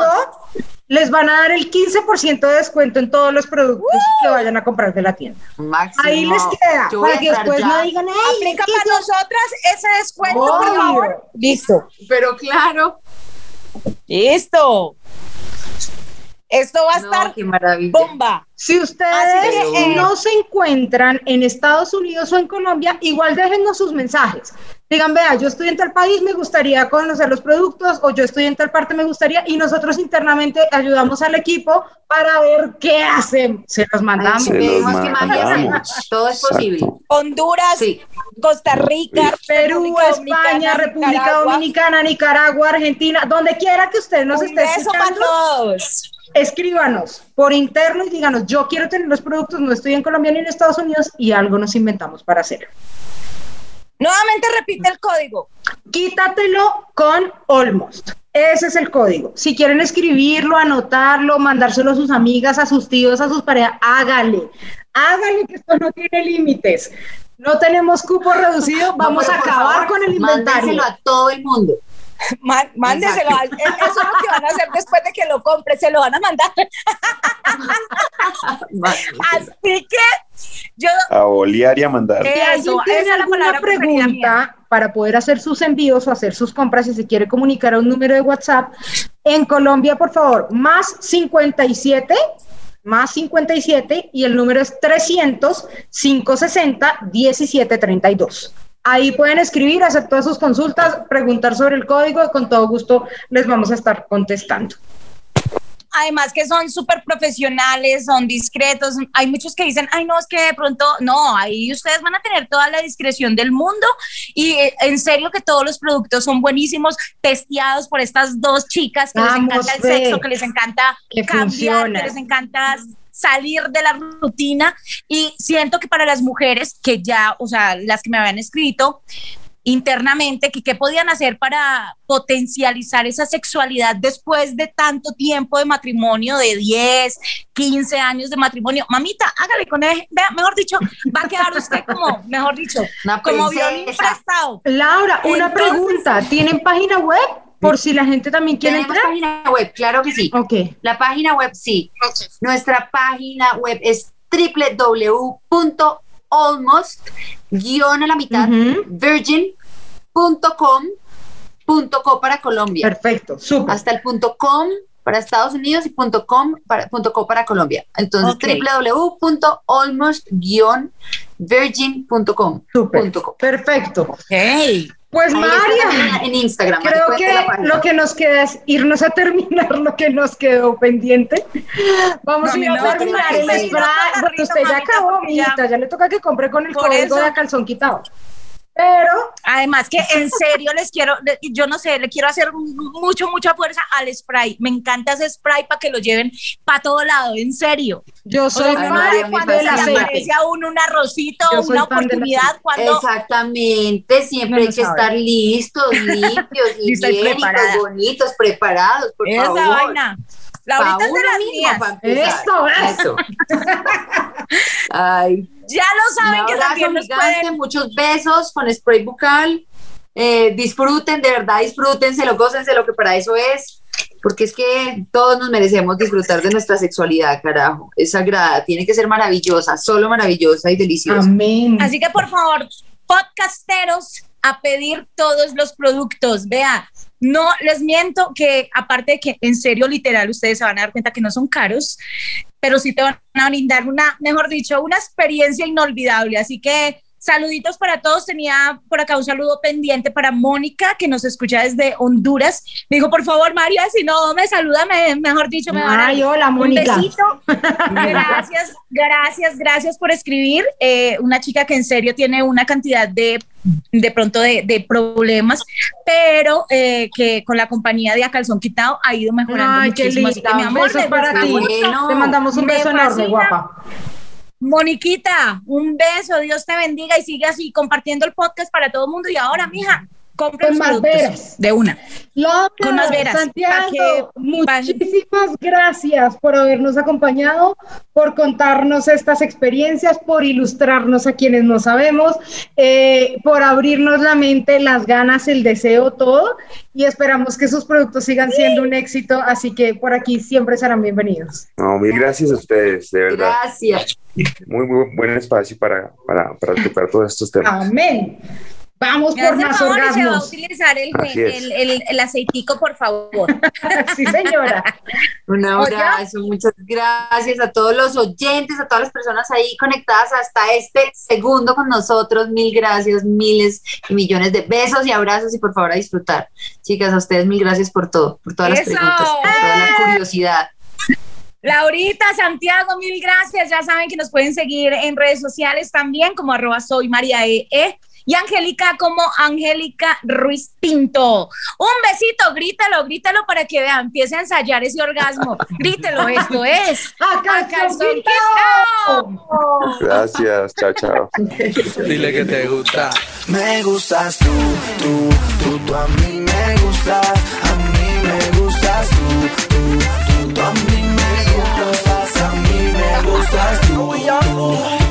les 0.87 1.09
van 1.09 1.29
a 1.29 1.41
dar 1.41 1.51
el 1.51 1.71
15% 1.71 2.47
de 2.47 2.55
descuento 2.57 2.99
en 2.99 3.09
todos 3.09 3.33
los 3.33 3.47
productos 3.47 3.89
que 4.21 4.29
vayan 4.29 4.55
a 4.57 4.63
comprar 4.63 4.93
de 4.93 5.01
la 5.01 5.13
tienda. 5.13 5.39
Máximo. 5.57 6.03
Ahí 6.05 6.25
les 6.25 6.43
queda, 6.43 6.89
para 7.01 7.17
que 7.19 7.31
después 7.31 7.59
ya. 7.59 7.67
no 7.67 7.81
digan, 7.81 8.05
ay, 8.07 8.35
Aplica 8.35 8.65
para 8.65 8.83
yo- 8.83 8.91
nosotras 8.91 9.43
ese 9.73 9.87
descuento, 9.97 10.39
por 10.39 10.67
Obvio. 10.67 10.75
favor. 10.75 11.25
Listo. 11.33 11.87
Pero 12.07 12.35
claro. 12.37 12.99
Listo. 14.05 14.95
Esto 16.49 16.79
va 16.85 16.93
a 16.97 16.99
No, 16.99 17.05
estar 17.11 17.33
qué 17.33 17.43
maravilla. 17.43 17.91
bomba. 17.91 18.47
Si 18.53 18.79
ustedes 18.79 19.33
que, 19.73 19.83
eh, 19.91 19.95
no 19.95 20.15
se 20.15 20.29
encuentran 20.31 21.19
en 21.25 21.43
Estados 21.43 21.93
Unidos 21.93 22.31
o 22.33 22.37
en 22.37 22.47
Colombia, 22.47 22.97
igual 23.01 23.35
déjennos 23.35 23.77
sus 23.77 23.91
mensajes. 23.93 24.53
Digan, 24.95 25.13
vea, 25.13 25.35
yo 25.35 25.49
estoy 25.49 25.67
en 25.67 25.75
tal 25.75 25.91
país, 25.91 26.21
me 26.21 26.31
gustaría 26.31 26.89
conocer 26.89 27.27
los 27.27 27.41
productos, 27.41 27.99
o 28.01 28.11
yo 28.11 28.23
estoy 28.23 28.45
en 28.45 28.55
tal 28.55 28.71
parte, 28.71 28.93
me 28.93 29.03
gustaría, 29.03 29.43
y 29.45 29.57
nosotros 29.57 29.99
internamente 29.99 30.61
ayudamos 30.71 31.21
al 31.21 31.35
equipo 31.35 31.83
para 32.07 32.39
ver 32.39 32.75
qué 32.79 33.03
hacen. 33.03 33.65
Se 33.67 33.85
los 33.91 34.01
mandamos. 34.01 34.45
Se 34.45 34.53
los 34.53 34.83
mandamos. 34.83 36.07
Todo 36.09 36.29
es 36.29 36.39
posible. 36.39 36.77
Exacto. 36.77 37.01
Honduras, 37.09 37.77
Sí. 37.77 38.01
Costa 38.41 38.75
Rica, 38.75 39.33
Perú, 39.45 39.97
España, 39.99 40.75
República 40.75 41.11
Nicaragua. 41.11 41.51
Dominicana, 41.53 42.01
Nicaragua, 42.03 42.69
Argentina, 42.69 43.25
donde 43.27 43.57
quiera 43.57 43.89
que 43.89 43.97
usted 43.99 44.23
nos 44.23 44.39
Un 44.39 44.45
esté 44.47 44.61
beso 44.61 44.91
para 44.91 45.03
escuchando, 45.03 45.25
todos. 45.25 46.11
escríbanos 46.35 47.21
por 47.35 47.51
interno 47.51 48.05
y 48.05 48.09
díganos, 48.09 48.45
yo 48.45 48.65
quiero 48.69 48.87
tener 48.87 49.09
los 49.09 49.19
productos, 49.19 49.59
no 49.59 49.73
estoy 49.73 49.93
en 49.93 50.03
Colombia 50.03 50.31
ni 50.31 50.39
en 50.39 50.47
Estados 50.47 50.77
Unidos, 50.77 51.11
y 51.17 51.33
algo 51.33 51.57
nos 51.57 51.75
inventamos 51.75 52.23
para 52.23 52.39
hacerlo. 52.39 52.67
Nuevamente 53.99 54.47
repite 54.57 54.89
el 54.89 54.99
código. 54.99 55.49
Quítatelo 55.91 56.87
con 56.93 57.31
Almost. 57.47 58.11
Ese 58.33 58.67
es 58.67 58.75
el 58.75 58.91
código. 58.91 59.31
Si 59.35 59.55
quieren 59.55 59.79
escribirlo, 59.79 60.57
anotarlo, 60.57 61.39
mandárselo 61.39 61.91
a 61.91 61.95
sus 61.95 62.11
amigas, 62.11 62.59
a 62.59 62.65
sus 62.65 62.89
tíos, 62.89 63.21
a 63.21 63.29
sus 63.29 63.41
parejas, 63.43 63.71
hágale. 63.81 64.49
Hágale 64.93 65.45
que 65.47 65.55
esto 65.55 65.77
no 65.77 65.91
tiene 65.91 66.25
límites. 66.25 66.91
No 67.37 67.57
tenemos 67.59 68.01
cupo 68.01 68.33
reducido, 68.33 68.95
vamos 68.97 69.29
a 69.29 69.35
acabar 69.35 69.75
favor, 69.75 69.87
con 69.87 70.03
el 70.03 70.15
inventario. 70.15 70.45
Mándenselo 70.45 70.83
a 70.83 70.99
todo 71.03 71.29
el 71.29 71.43
mundo. 71.43 71.75
Má- 72.41 72.69
Mándeselo. 72.75 73.29
a- 73.35 73.43
Eso 73.43 73.53
es 73.55 73.95
lo 73.95 74.17
que 74.21 74.27
van 74.31 74.43
a 74.45 74.47
hacer 74.47 74.67
después 74.73 75.01
de 75.03 75.11
que 75.11 75.25
lo 75.27 75.41
compre. 75.43 75.77
Se 75.77 75.91
lo 75.91 75.99
van 75.99 76.15
a 76.15 76.19
mandar. 76.19 76.51
Así 79.33 79.87
que 79.87 79.97
yo. 80.75 80.89
A 81.09 81.23
bolear 81.23 81.77
y 81.79 81.83
a 81.83 81.89
mandar. 81.89 82.23
Si 82.23 82.29
Eso, 82.29 82.39
alguien 82.49 82.75
esa 82.77 82.83
tiene 82.85 83.01
es 83.11 83.17
la 83.19 83.25
palabra 83.27 83.59
mía. 83.61 83.67
pregunta 83.69 84.55
para 84.67 84.91
poder 84.93 85.15
hacer 85.15 85.39
sus 85.39 85.61
envíos 85.61 86.07
o 86.07 86.11
hacer 86.11 86.33
sus 86.35 86.53
compras, 86.53 86.85
si 86.85 86.93
se 86.93 87.07
quiere 87.07 87.27
comunicar 87.27 87.73
a 87.73 87.79
un 87.79 87.87
número 87.87 88.13
de 88.13 88.21
WhatsApp, 88.21 88.73
en 89.23 89.45
Colombia, 89.45 89.95
por 89.95 90.11
favor, 90.11 90.47
más 90.51 90.97
57, 90.99 92.13
más 92.83 93.11
57, 93.11 94.09
y 94.11 94.23
el 94.25 94.35
número 94.35 94.59
es 94.61 94.77
300 94.79 95.67
560 95.91 96.99
1732. 97.13 98.53
Ahí 98.87 99.11
pueden 99.11 99.39
escribir, 99.39 99.83
hacer 99.83 100.07
todas 100.07 100.25
sus 100.25 100.37
consultas, 100.37 100.99
preguntar 101.09 101.55
sobre 101.55 101.75
el 101.75 101.87
código 101.87 102.23
y 102.23 102.29
con 102.29 102.47
todo 102.47 102.67
gusto 102.67 103.07
les 103.31 103.47
vamos 103.47 103.71
a 103.71 103.73
estar 103.73 104.05
contestando. 104.07 104.75
Además 105.97 106.31
que 106.31 106.45
son 106.45 106.69
súper 106.69 107.03
profesionales, 107.03 108.05
son 108.05 108.27
discretos. 108.27 108.95
Hay 109.13 109.25
muchos 109.25 109.55
que 109.55 109.63
dicen, 109.63 109.87
ay, 109.91 110.05
no, 110.05 110.19
es 110.19 110.27
que 110.27 110.39
de 110.39 110.53
pronto, 110.53 110.85
no, 110.99 111.35
ahí 111.35 111.71
ustedes 111.71 111.99
van 112.03 112.13
a 112.13 112.19
tener 112.19 112.47
toda 112.47 112.69
la 112.69 112.81
discreción 112.81 113.35
del 113.35 113.51
mundo 113.51 113.87
y 114.35 114.51
eh, 114.51 114.75
en 114.81 114.99
serio 114.99 115.31
que 115.31 115.41
todos 115.41 115.63
los 115.63 115.79
productos 115.79 116.23
son 116.23 116.41
buenísimos, 116.41 116.95
testeados 117.21 117.87
por 117.87 118.01
estas 118.01 118.39
dos 118.39 118.67
chicas 118.67 119.13
que 119.13 119.21
les 119.21 119.35
encanta 119.35 119.73
el 119.73 119.81
sexo, 119.81 120.19
que 120.19 120.27
les 120.27 120.41
encanta 120.43 120.97
Que 121.09 121.23
cambiar, 121.23 121.47
funciona. 121.47 122.01
que 122.01 122.07
les 122.07 122.17
encanta 122.17 122.75
salir 123.15 123.63
de 123.69 123.81
la 123.81 123.93
rutina 123.93 124.75
y 125.07 125.33
siento 125.39 125.79
que 125.79 125.87
para 125.87 126.05
las 126.05 126.21
mujeres 126.21 126.77
que 126.83 127.01
ya, 127.01 127.35
o 127.39 127.47
sea, 127.47 127.75
las 127.77 128.01
que 128.01 128.09
me 128.09 128.17
habían 128.17 128.37
escrito, 128.37 129.01
internamente 129.67 130.51
que 130.51 130.61
qué 130.61 130.75
podían 130.75 131.09
hacer 131.09 131.39
para 131.39 131.95
potencializar 132.05 133.07
esa 133.07 133.25
sexualidad 133.25 133.95
después 133.95 134.55
de 134.55 134.67
tanto 134.67 135.11
tiempo 135.13 135.57
de 135.57 135.65
matrimonio, 135.65 136.37
de 136.37 136.55
10, 136.57 137.17
15 137.53 137.97
años 137.97 138.29
de 138.29 138.37
matrimonio. 138.37 138.85
Mamita, 138.89 139.33
hágale 139.37 139.65
con 139.65 139.81
él, 139.83 140.05
vea, 140.11 140.29
mejor 140.35 140.53
dicho, 140.53 140.77
va 141.15 141.21
a 141.23 141.27
quedar 141.27 141.51
usted 141.57 141.83
como, 141.85 142.21
mejor 142.27 142.55
dicho, 142.55 142.81
como 143.23 143.49
violín 143.49 143.85
prestado. 143.85 144.61
Laura, 144.65 145.21
una 145.23 145.47
Entonces- 145.47 145.69
pregunta, 145.71 146.21
¿tienen 146.29 146.59
página 146.59 146.99
web? 146.99 147.44
Por 147.59 147.77
si 147.77 147.93
la 147.93 148.05
gente 148.05 148.31
también 148.31 148.57
quiere 148.57 148.77
Tenemos 148.77 148.95
entrar. 148.97 149.11
página 149.11 149.43
web, 149.51 149.71
claro 149.73 150.01
que 150.03 150.11
sí. 150.11 150.31
Ok. 150.33 150.53
La 150.81 150.97
página 150.97 151.35
web 151.35 151.51
sí. 151.53 151.91
Nuestra 152.41 152.89
página 152.91 153.53
web 153.57 153.79
es 153.81 154.11
www.almost 154.31 155.39
guion 157.49 158.03
a 158.03 158.07
la 158.07 158.15
mitad 158.15 158.49
Ujú. 158.49 158.83
virgin 158.87 159.51
punto 160.11 160.55
com, 160.57 160.83
punto 161.65 162.01
co 162.03 162.19
para 162.21 162.41
Colombia. 162.41 162.87
Perfecto, 162.87 163.37
súper. 163.39 163.73
Hasta 163.75 163.91
el 163.91 164.01
punto 164.01 164.35
com 164.37 164.67
para 165.03 165.19
Estados 165.19 165.53
Unidos 165.53 165.85
y 165.85 165.89
punto 165.89 166.25
com 166.25 166.55
para, 166.65 166.87
punto 166.87 167.13
co 167.13 167.27
para 167.27 167.45
Colombia. 167.45 167.85
Entonces, 167.95 168.33
Ok. 168.35 168.43
www.almostvirgin.com. 171.59 172.61
Súper. 172.71 173.01
punto 173.01 173.21
co. 173.23 173.35
Perfecto. 173.37 174.17
Hey, 174.29 174.89
Pues 175.15 175.33
Ahí 175.33 175.39
María, 175.39 176.19
en 176.23 176.35
Instagram. 176.35 176.83
creo 176.83 177.15
que 177.15 177.65
lo 177.65 177.79
que 177.79 177.93
nos 177.93 178.13
queda 178.13 178.41
es 178.43 178.59
irnos 178.65 179.01
a 179.01 179.09
terminar 179.11 179.77
lo 179.77 179.95
que 179.95 180.09
nos 180.09 180.35
quedó 180.35 180.75
pendiente. 180.77 181.45
Vamos 182.23 182.49
No, 182.49 182.53
a 182.53 182.57
ir 182.57 182.69
mi 182.69 182.77
a 182.77 182.97
terminar 182.97 183.23
el 183.33 183.47
Rito, 183.47 184.43
usted 184.43 184.61
ya 184.69 184.75
acabó, 184.75 185.21
ya- 185.21 185.27
mijita, 185.45 185.65
ya 185.67 185.77
le 185.77 185.87
toca 185.87 186.09
que 186.09 186.19
compre 186.19 186.51
con 186.51 186.65
el 186.65 186.75
código 186.75 187.15
de 187.15 187.31
calzón 187.31 187.63
quitado. 187.63 188.03
Pero 188.75 189.33
Además 189.43 189.87
que 189.89 189.99
en 190.15 190.29
serio 190.37 190.71
les 190.75 190.91
quiero, 190.91 191.15
yo 191.41 191.65
no 191.65 191.79
sé, 191.79 191.97
le 191.97 192.09
quiero 192.09 192.27
hacer 192.27 192.51
mucho, 192.53 193.29
mucha 193.29 193.53
fuerza 193.55 193.81
al 193.91 194.13
spray. 194.13 194.57
Me 194.59 194.69
encanta 194.69 195.13
ese 195.13 195.29
spray 195.29 195.65
para 195.67 195.79
que 195.79 195.89
lo 195.89 195.99
lleven 195.99 196.31
para 196.65 196.81
todo 196.81 197.03
lado, 197.05 197.33
en 197.37 197.53
serio. 197.53 198.03
yo 198.25 198.45
O 198.45 198.49
sea, 198.49 198.65
soy 198.65 198.75
fan 198.75 198.87
sabe 198.87 198.99
María, 198.99 199.29
cuándo 199.29 199.53
me 199.53 199.57
se 199.59 199.63
le 199.63 199.69
aparece 199.99 200.31
a 200.33 200.47
uno 200.47 200.67
un 200.67 200.79
arrocito, 200.79 201.45
Yo 201.53 201.61
una 201.61 201.83
oportunidad, 201.83 202.59
cuando 202.61 202.95
Exactamente, 202.97 204.23
siempre 204.23 204.61
hay 204.63 204.67
que 204.67 204.73
sabe. 204.73 204.87
estar 205.01 205.13
listos, 205.13 205.91
limpios, 205.93 206.69
higiénicos, 206.81 207.21
preparada. 207.35 207.77
bonitos, 207.77 208.33
preparados, 208.37 209.13
por 209.15 209.29
esa 209.29 209.45
favor. 209.45 209.59
vaina. 209.67 210.17
Laurita 210.65 210.97
Pa' 210.97 211.05
es 211.05 211.13
de 211.13 211.23
las 211.23 211.39
mías. 211.51 212.33
Eso, 212.43 212.67
Eso. 213.01 213.15
Ay, 214.89 215.49
Ya 215.67 215.83
lo 215.95 216.09
un 216.09 216.15
saben 216.15 216.45
que 216.45 216.55
también 216.55 216.93
nos 216.93 217.07
pueden. 217.07 217.57
muchos 217.57 217.93
besos 217.95 218.51
con 218.53 218.71
spray 218.73 219.03
bucal. 219.03 219.65
Eh, 220.17 220.53
disfruten, 220.55 221.21
de 221.21 221.29
verdad, 221.29 221.59
disfrútenselo, 221.61 222.37
gócenselo, 222.37 222.85
que 222.85 222.93
para 222.93 223.15
eso 223.15 223.35
es. 223.35 223.81
Porque 224.21 224.45
es 224.45 224.53
que 224.55 225.05
todos 225.11 225.37
nos 225.39 225.49
merecemos 225.49 225.97
disfrutar 225.97 226.41
de 226.41 226.49
nuestra 226.49 226.77
sexualidad, 226.77 227.41
carajo. 227.43 227.89
Es 227.95 228.11
sagrada, 228.11 228.63
tiene 228.65 228.85
que 228.85 228.93
ser 228.93 229.07
maravillosa, 229.07 229.77
solo 229.77 230.09
maravillosa 230.09 230.71
y 230.71 230.75
deliciosa. 230.77 231.19
amén. 231.27 231.77
Así 231.81 231.99
que 231.99 232.09
por 232.09 232.27
favor, 232.29 232.67
podcasteros, 233.05 234.23
a 234.41 234.61
pedir 234.61 235.07
todos 235.15 235.53
los 235.55 235.73
productos. 235.73 236.47
Vea, 236.47 236.89
no 237.19 237.49
les 237.61 237.81
miento 237.81 238.31
que 238.35 238.69
aparte 238.73 239.13
de 239.13 239.19
que 239.19 239.37
en 239.41 239.55
serio, 239.55 239.87
literal, 239.87 240.29
ustedes 240.29 240.57
se 240.57 240.63
van 240.63 240.77
a 240.77 240.81
dar 240.81 240.91
cuenta 240.91 241.11
que 241.11 241.21
no 241.21 241.31
son 241.31 241.47
caros, 241.47 241.97
pero 242.59 242.79
sí 242.79 242.93
te 242.93 243.01
van 243.01 243.19
a 243.33 243.49
brindar 243.49 243.87
una, 243.87 244.17
mejor 244.19 244.49
dicho, 244.49 244.81
una 244.81 244.97
experiencia 244.97 245.65
inolvidable. 245.65 246.37
Así 246.37 246.59
que 246.59 247.01
saluditos 247.25 247.77
para 247.77 248.01
todos. 248.01 248.25
Tenía 248.25 248.79
por 248.87 249.01
acá 249.01 249.17
un 249.17 249.23
saludo 249.25 249.59
pendiente 249.61 250.11
para 250.11 250.31
Mónica, 250.31 250.95
que 250.97 251.07
nos 251.07 251.25
escucha 251.25 251.63
desde 251.63 251.95
Honduras. 251.97 252.63
Me 252.89 252.97
dijo, 252.97 253.09
por 253.09 253.23
favor, 253.23 253.53
María, 253.53 253.81
si 253.91 254.03
no 254.03 254.33
me 254.33 254.47
saluda, 254.47 254.85
me- 254.85 255.15
mejor 255.15 255.49
dicho, 255.49 255.73
me 255.73 255.81
van 255.83 255.99
a 255.99 256.07
Ay, 256.07 256.21
hola, 256.23 256.49
un 256.49 256.55
Mónica. 256.55 256.95
besito. 256.97 257.23
Gracias, 257.91 258.73
gracias, 258.89 259.57
gracias 259.57 259.97
por 259.97 260.11
escribir. 260.11 260.63
Eh, 260.79 261.17
una 261.19 261.39
chica 261.39 261.65
que 261.65 261.75
en 261.75 261.83
serio 261.83 262.13
tiene 262.15 262.43
una 262.43 262.65
cantidad 262.65 263.07
de, 263.07 263.39
de 263.91 264.11
pronto, 264.11 264.39
de, 264.41 264.61
de 264.65 264.81
problemas, 264.87 265.63
pero 266.05 266.65
eh, 266.69 267.09
que 267.15 267.43
con 267.43 267.57
la 267.57 267.67
compañía 267.67 268.13
de 268.15 268.23
A 268.23 268.29
Calzón 268.31 268.59
Quitado 268.59 268.99
ha 269.03 269.15
ido 269.15 269.33
mejorando 269.33 269.81
Ay, 269.81 269.91
qué 269.91 270.03
muchísimo. 270.05 270.27
Así 270.27 270.35
linda. 270.35 270.49
que, 270.51 270.55
mi 270.57 270.63
amor, 270.63 270.83
Besos 270.87 271.01
me 271.01 271.07
para 271.09 271.41
ti. 271.41 271.55
Te 272.09 272.15
mandamos 272.15 272.57
un 272.57 272.65
beso 272.65 272.89
enorme, 272.91 273.27
guapa. 273.27 273.83
Moniquita, 274.59 275.61
un 275.65 275.97
beso, 275.97 276.39
Dios 276.39 276.65
te 276.65 276.75
bendiga 276.75 277.17
y 277.17 277.23
sigue 277.23 277.45
así 277.45 277.71
compartiendo 277.71 278.25
el 278.25 278.33
podcast 278.33 278.71
para 278.71 278.91
todo 278.91 279.05
el 279.05 279.11
mundo. 279.11 279.29
Y 279.29 279.37
ahora, 279.37 279.67
mija, 279.67 280.07
compra 280.35 280.67
Con 280.69 280.77
más 280.77 280.87
productos 280.89 281.13
veras. 281.21 281.55
de 281.57 281.71
una. 281.71 281.97
Laura, 282.33 282.69
Con 282.81 282.95
más 282.95 283.09
veras, 283.09 283.33
Santiago, 283.39 283.91
que- 283.91 284.25
muchísimas 284.35 285.55
gracias 285.59 286.35
por 286.37 286.55
habernos 286.55 286.97
acompañado, 286.97 287.77
por 288.11 288.35
contarnos 288.35 289.07
estas 289.07 289.41
experiencias, 289.41 290.19
por 290.19 290.43
ilustrarnos 290.43 291.27
a 291.27 291.33
quienes 291.33 291.63
no 291.63 291.79
sabemos, 291.79 292.35
eh, 292.75 293.37
por 293.43 293.63
abrirnos 293.63 294.19
la 294.19 294.35
mente, 294.35 294.79
las 294.79 295.05
ganas, 295.05 295.47
el 295.47 295.63
deseo, 295.63 296.11
todo. 296.11 296.57
Y 296.93 297.05
esperamos 297.05 297.57
que 297.57 297.67
sus 297.67 297.85
productos 297.85 298.25
sigan 298.25 298.51
siendo 298.51 298.81
un 298.81 298.93
éxito, 298.93 299.41
así 299.41 299.73
que 299.73 299.95
por 299.95 300.13
aquí 300.13 300.39
siempre 300.39 300.77
serán 300.77 301.01
bienvenidos. 301.01 301.67
No, 301.77 301.97
mil 301.99 302.17
gracias 302.19 302.51
a 302.51 302.55
ustedes, 302.55 303.11
de 303.11 303.19
verdad. 303.21 303.51
Gracias. 303.63 304.17
Muy, 304.67 304.85
muy 304.85 305.15
buen 305.15 305.31
espacio 305.37 305.77
para, 305.77 306.11
para, 306.27 306.53
para 306.57 306.75
tocar 306.83 307.09
todos 307.09 307.31
estos 307.31 307.49
temas. 307.51 307.87
Amén. 307.89 308.37
Vamos 308.97 309.35
Me 309.35 309.45
por 309.45 309.57
más 309.57 309.77
favor 309.77 309.99
se 310.13 310.25
va 310.25 310.37
a 310.37 310.43
utilizar 310.43 310.97
el, 310.97 311.11
el, 311.35 311.71
el, 311.73 312.03
el 312.07 312.19
aceitico, 312.19 312.79
por 312.79 312.95
favor. 312.95 313.47
Sí, 314.15 314.25
señora. 314.25 314.83
Un 315.47 315.65
abrazo, 315.65 316.39
muchas 316.39 316.73
gracias 316.77 317.59
a 317.59 317.71
todos 317.71 317.95
los 317.95 318.15
oyentes, 318.15 318.79
a 318.79 318.87
todas 318.87 319.05
las 319.05 319.11
personas 319.11 319.49
ahí 319.51 319.75
conectadas 319.77 320.31
hasta 320.31 320.73
este 320.73 321.11
segundo 321.13 321.75
con 321.75 321.89
nosotros. 321.89 322.49
Mil 322.49 322.73
gracias, 322.73 323.23
miles 323.23 323.81
y 324.07 324.13
millones 324.13 324.53
de 324.53 324.61
besos 324.61 325.05
y 325.05 325.11
abrazos 325.11 325.53
y 325.53 325.59
por 325.59 325.73
favor 325.73 325.91
a 325.91 325.95
disfrutar. 325.95 326.49
Chicas, 326.81 327.13
a 327.13 327.17
ustedes 327.17 327.45
mil 327.45 327.59
gracias 327.59 327.91
por 327.91 328.09
todo, 328.09 328.39
por 328.43 328.55
todas 328.55 328.71
las 328.71 328.81
preguntas, 328.81 329.17
por 329.17 329.51
toda 329.51 329.77
la 329.77 330.05
curiosidad. 330.05 330.69
Laurita, 331.61 332.25
Santiago, 332.35 332.97
mil 332.99 333.19
gracias. 333.21 333.69
Ya 333.69 333.81
saben 333.81 334.07
que 334.07 334.15
nos 334.15 334.29
pueden 334.31 334.53
seguir 334.53 334.93
en 334.93 335.15
redes 335.15 335.41
sociales 335.41 335.91
también 335.91 336.35
como 336.35 336.53
arroba 336.53 336.79
soy 336.79 337.09
María 337.09 337.45
E. 337.45 337.67
E. 337.71 337.99
Y 338.25 338.33
Angélica 338.33 338.95
como 338.97 339.21
Angélica 339.37 340.17
Ruiz 340.23 340.73
Pinto. 340.79 341.49
Un 341.77 341.87
besito, 342.03 342.53
grítalo, 342.53 343.05
grítalo 343.05 343.45
para 343.45 343.65
que 343.65 343.81
vean, 343.81 344.07
empiece 344.07 344.35
a 344.35 344.41
ensayar 344.41 344.83
ese 344.83 345.01
orgasmo. 345.01 345.57
Grítelo, 345.79 346.27
esto 346.27 346.65
es. 346.65 347.13
¡A 347.19 347.41
calzón. 347.67 348.23
Gracias, 349.99 350.73
chao, 350.75 350.93
chao. 350.93 351.29
Dile 352.05 352.31
que 352.31 352.45
te 352.45 352.67
gusta. 352.67 353.09
Me 353.47 353.83
gustas 353.83 354.39
tú, 354.39 354.45
tú, 354.97 355.29
tú, 355.63 355.79
tú 355.85 355.95
a 355.95 356.07
mí 356.07 356.39
me 356.39 356.75
gustas, 356.81 357.27
a 357.63 357.75
mí 357.75 357.93
me 358.23 358.59
gustas 358.59 359.09
tú, 359.09 359.47
tú, 359.69 359.99
tú, 360.47 360.53
tú 360.53 360.61
a 360.61 360.71
mí 360.73 361.01
me 361.03 361.85
gustas, 361.85 362.37
a 362.41 362.49
mí 362.49 362.91
me 362.91 363.31
gustas 363.31 363.81
tú, 363.81 364.15
tú, 364.17 365.04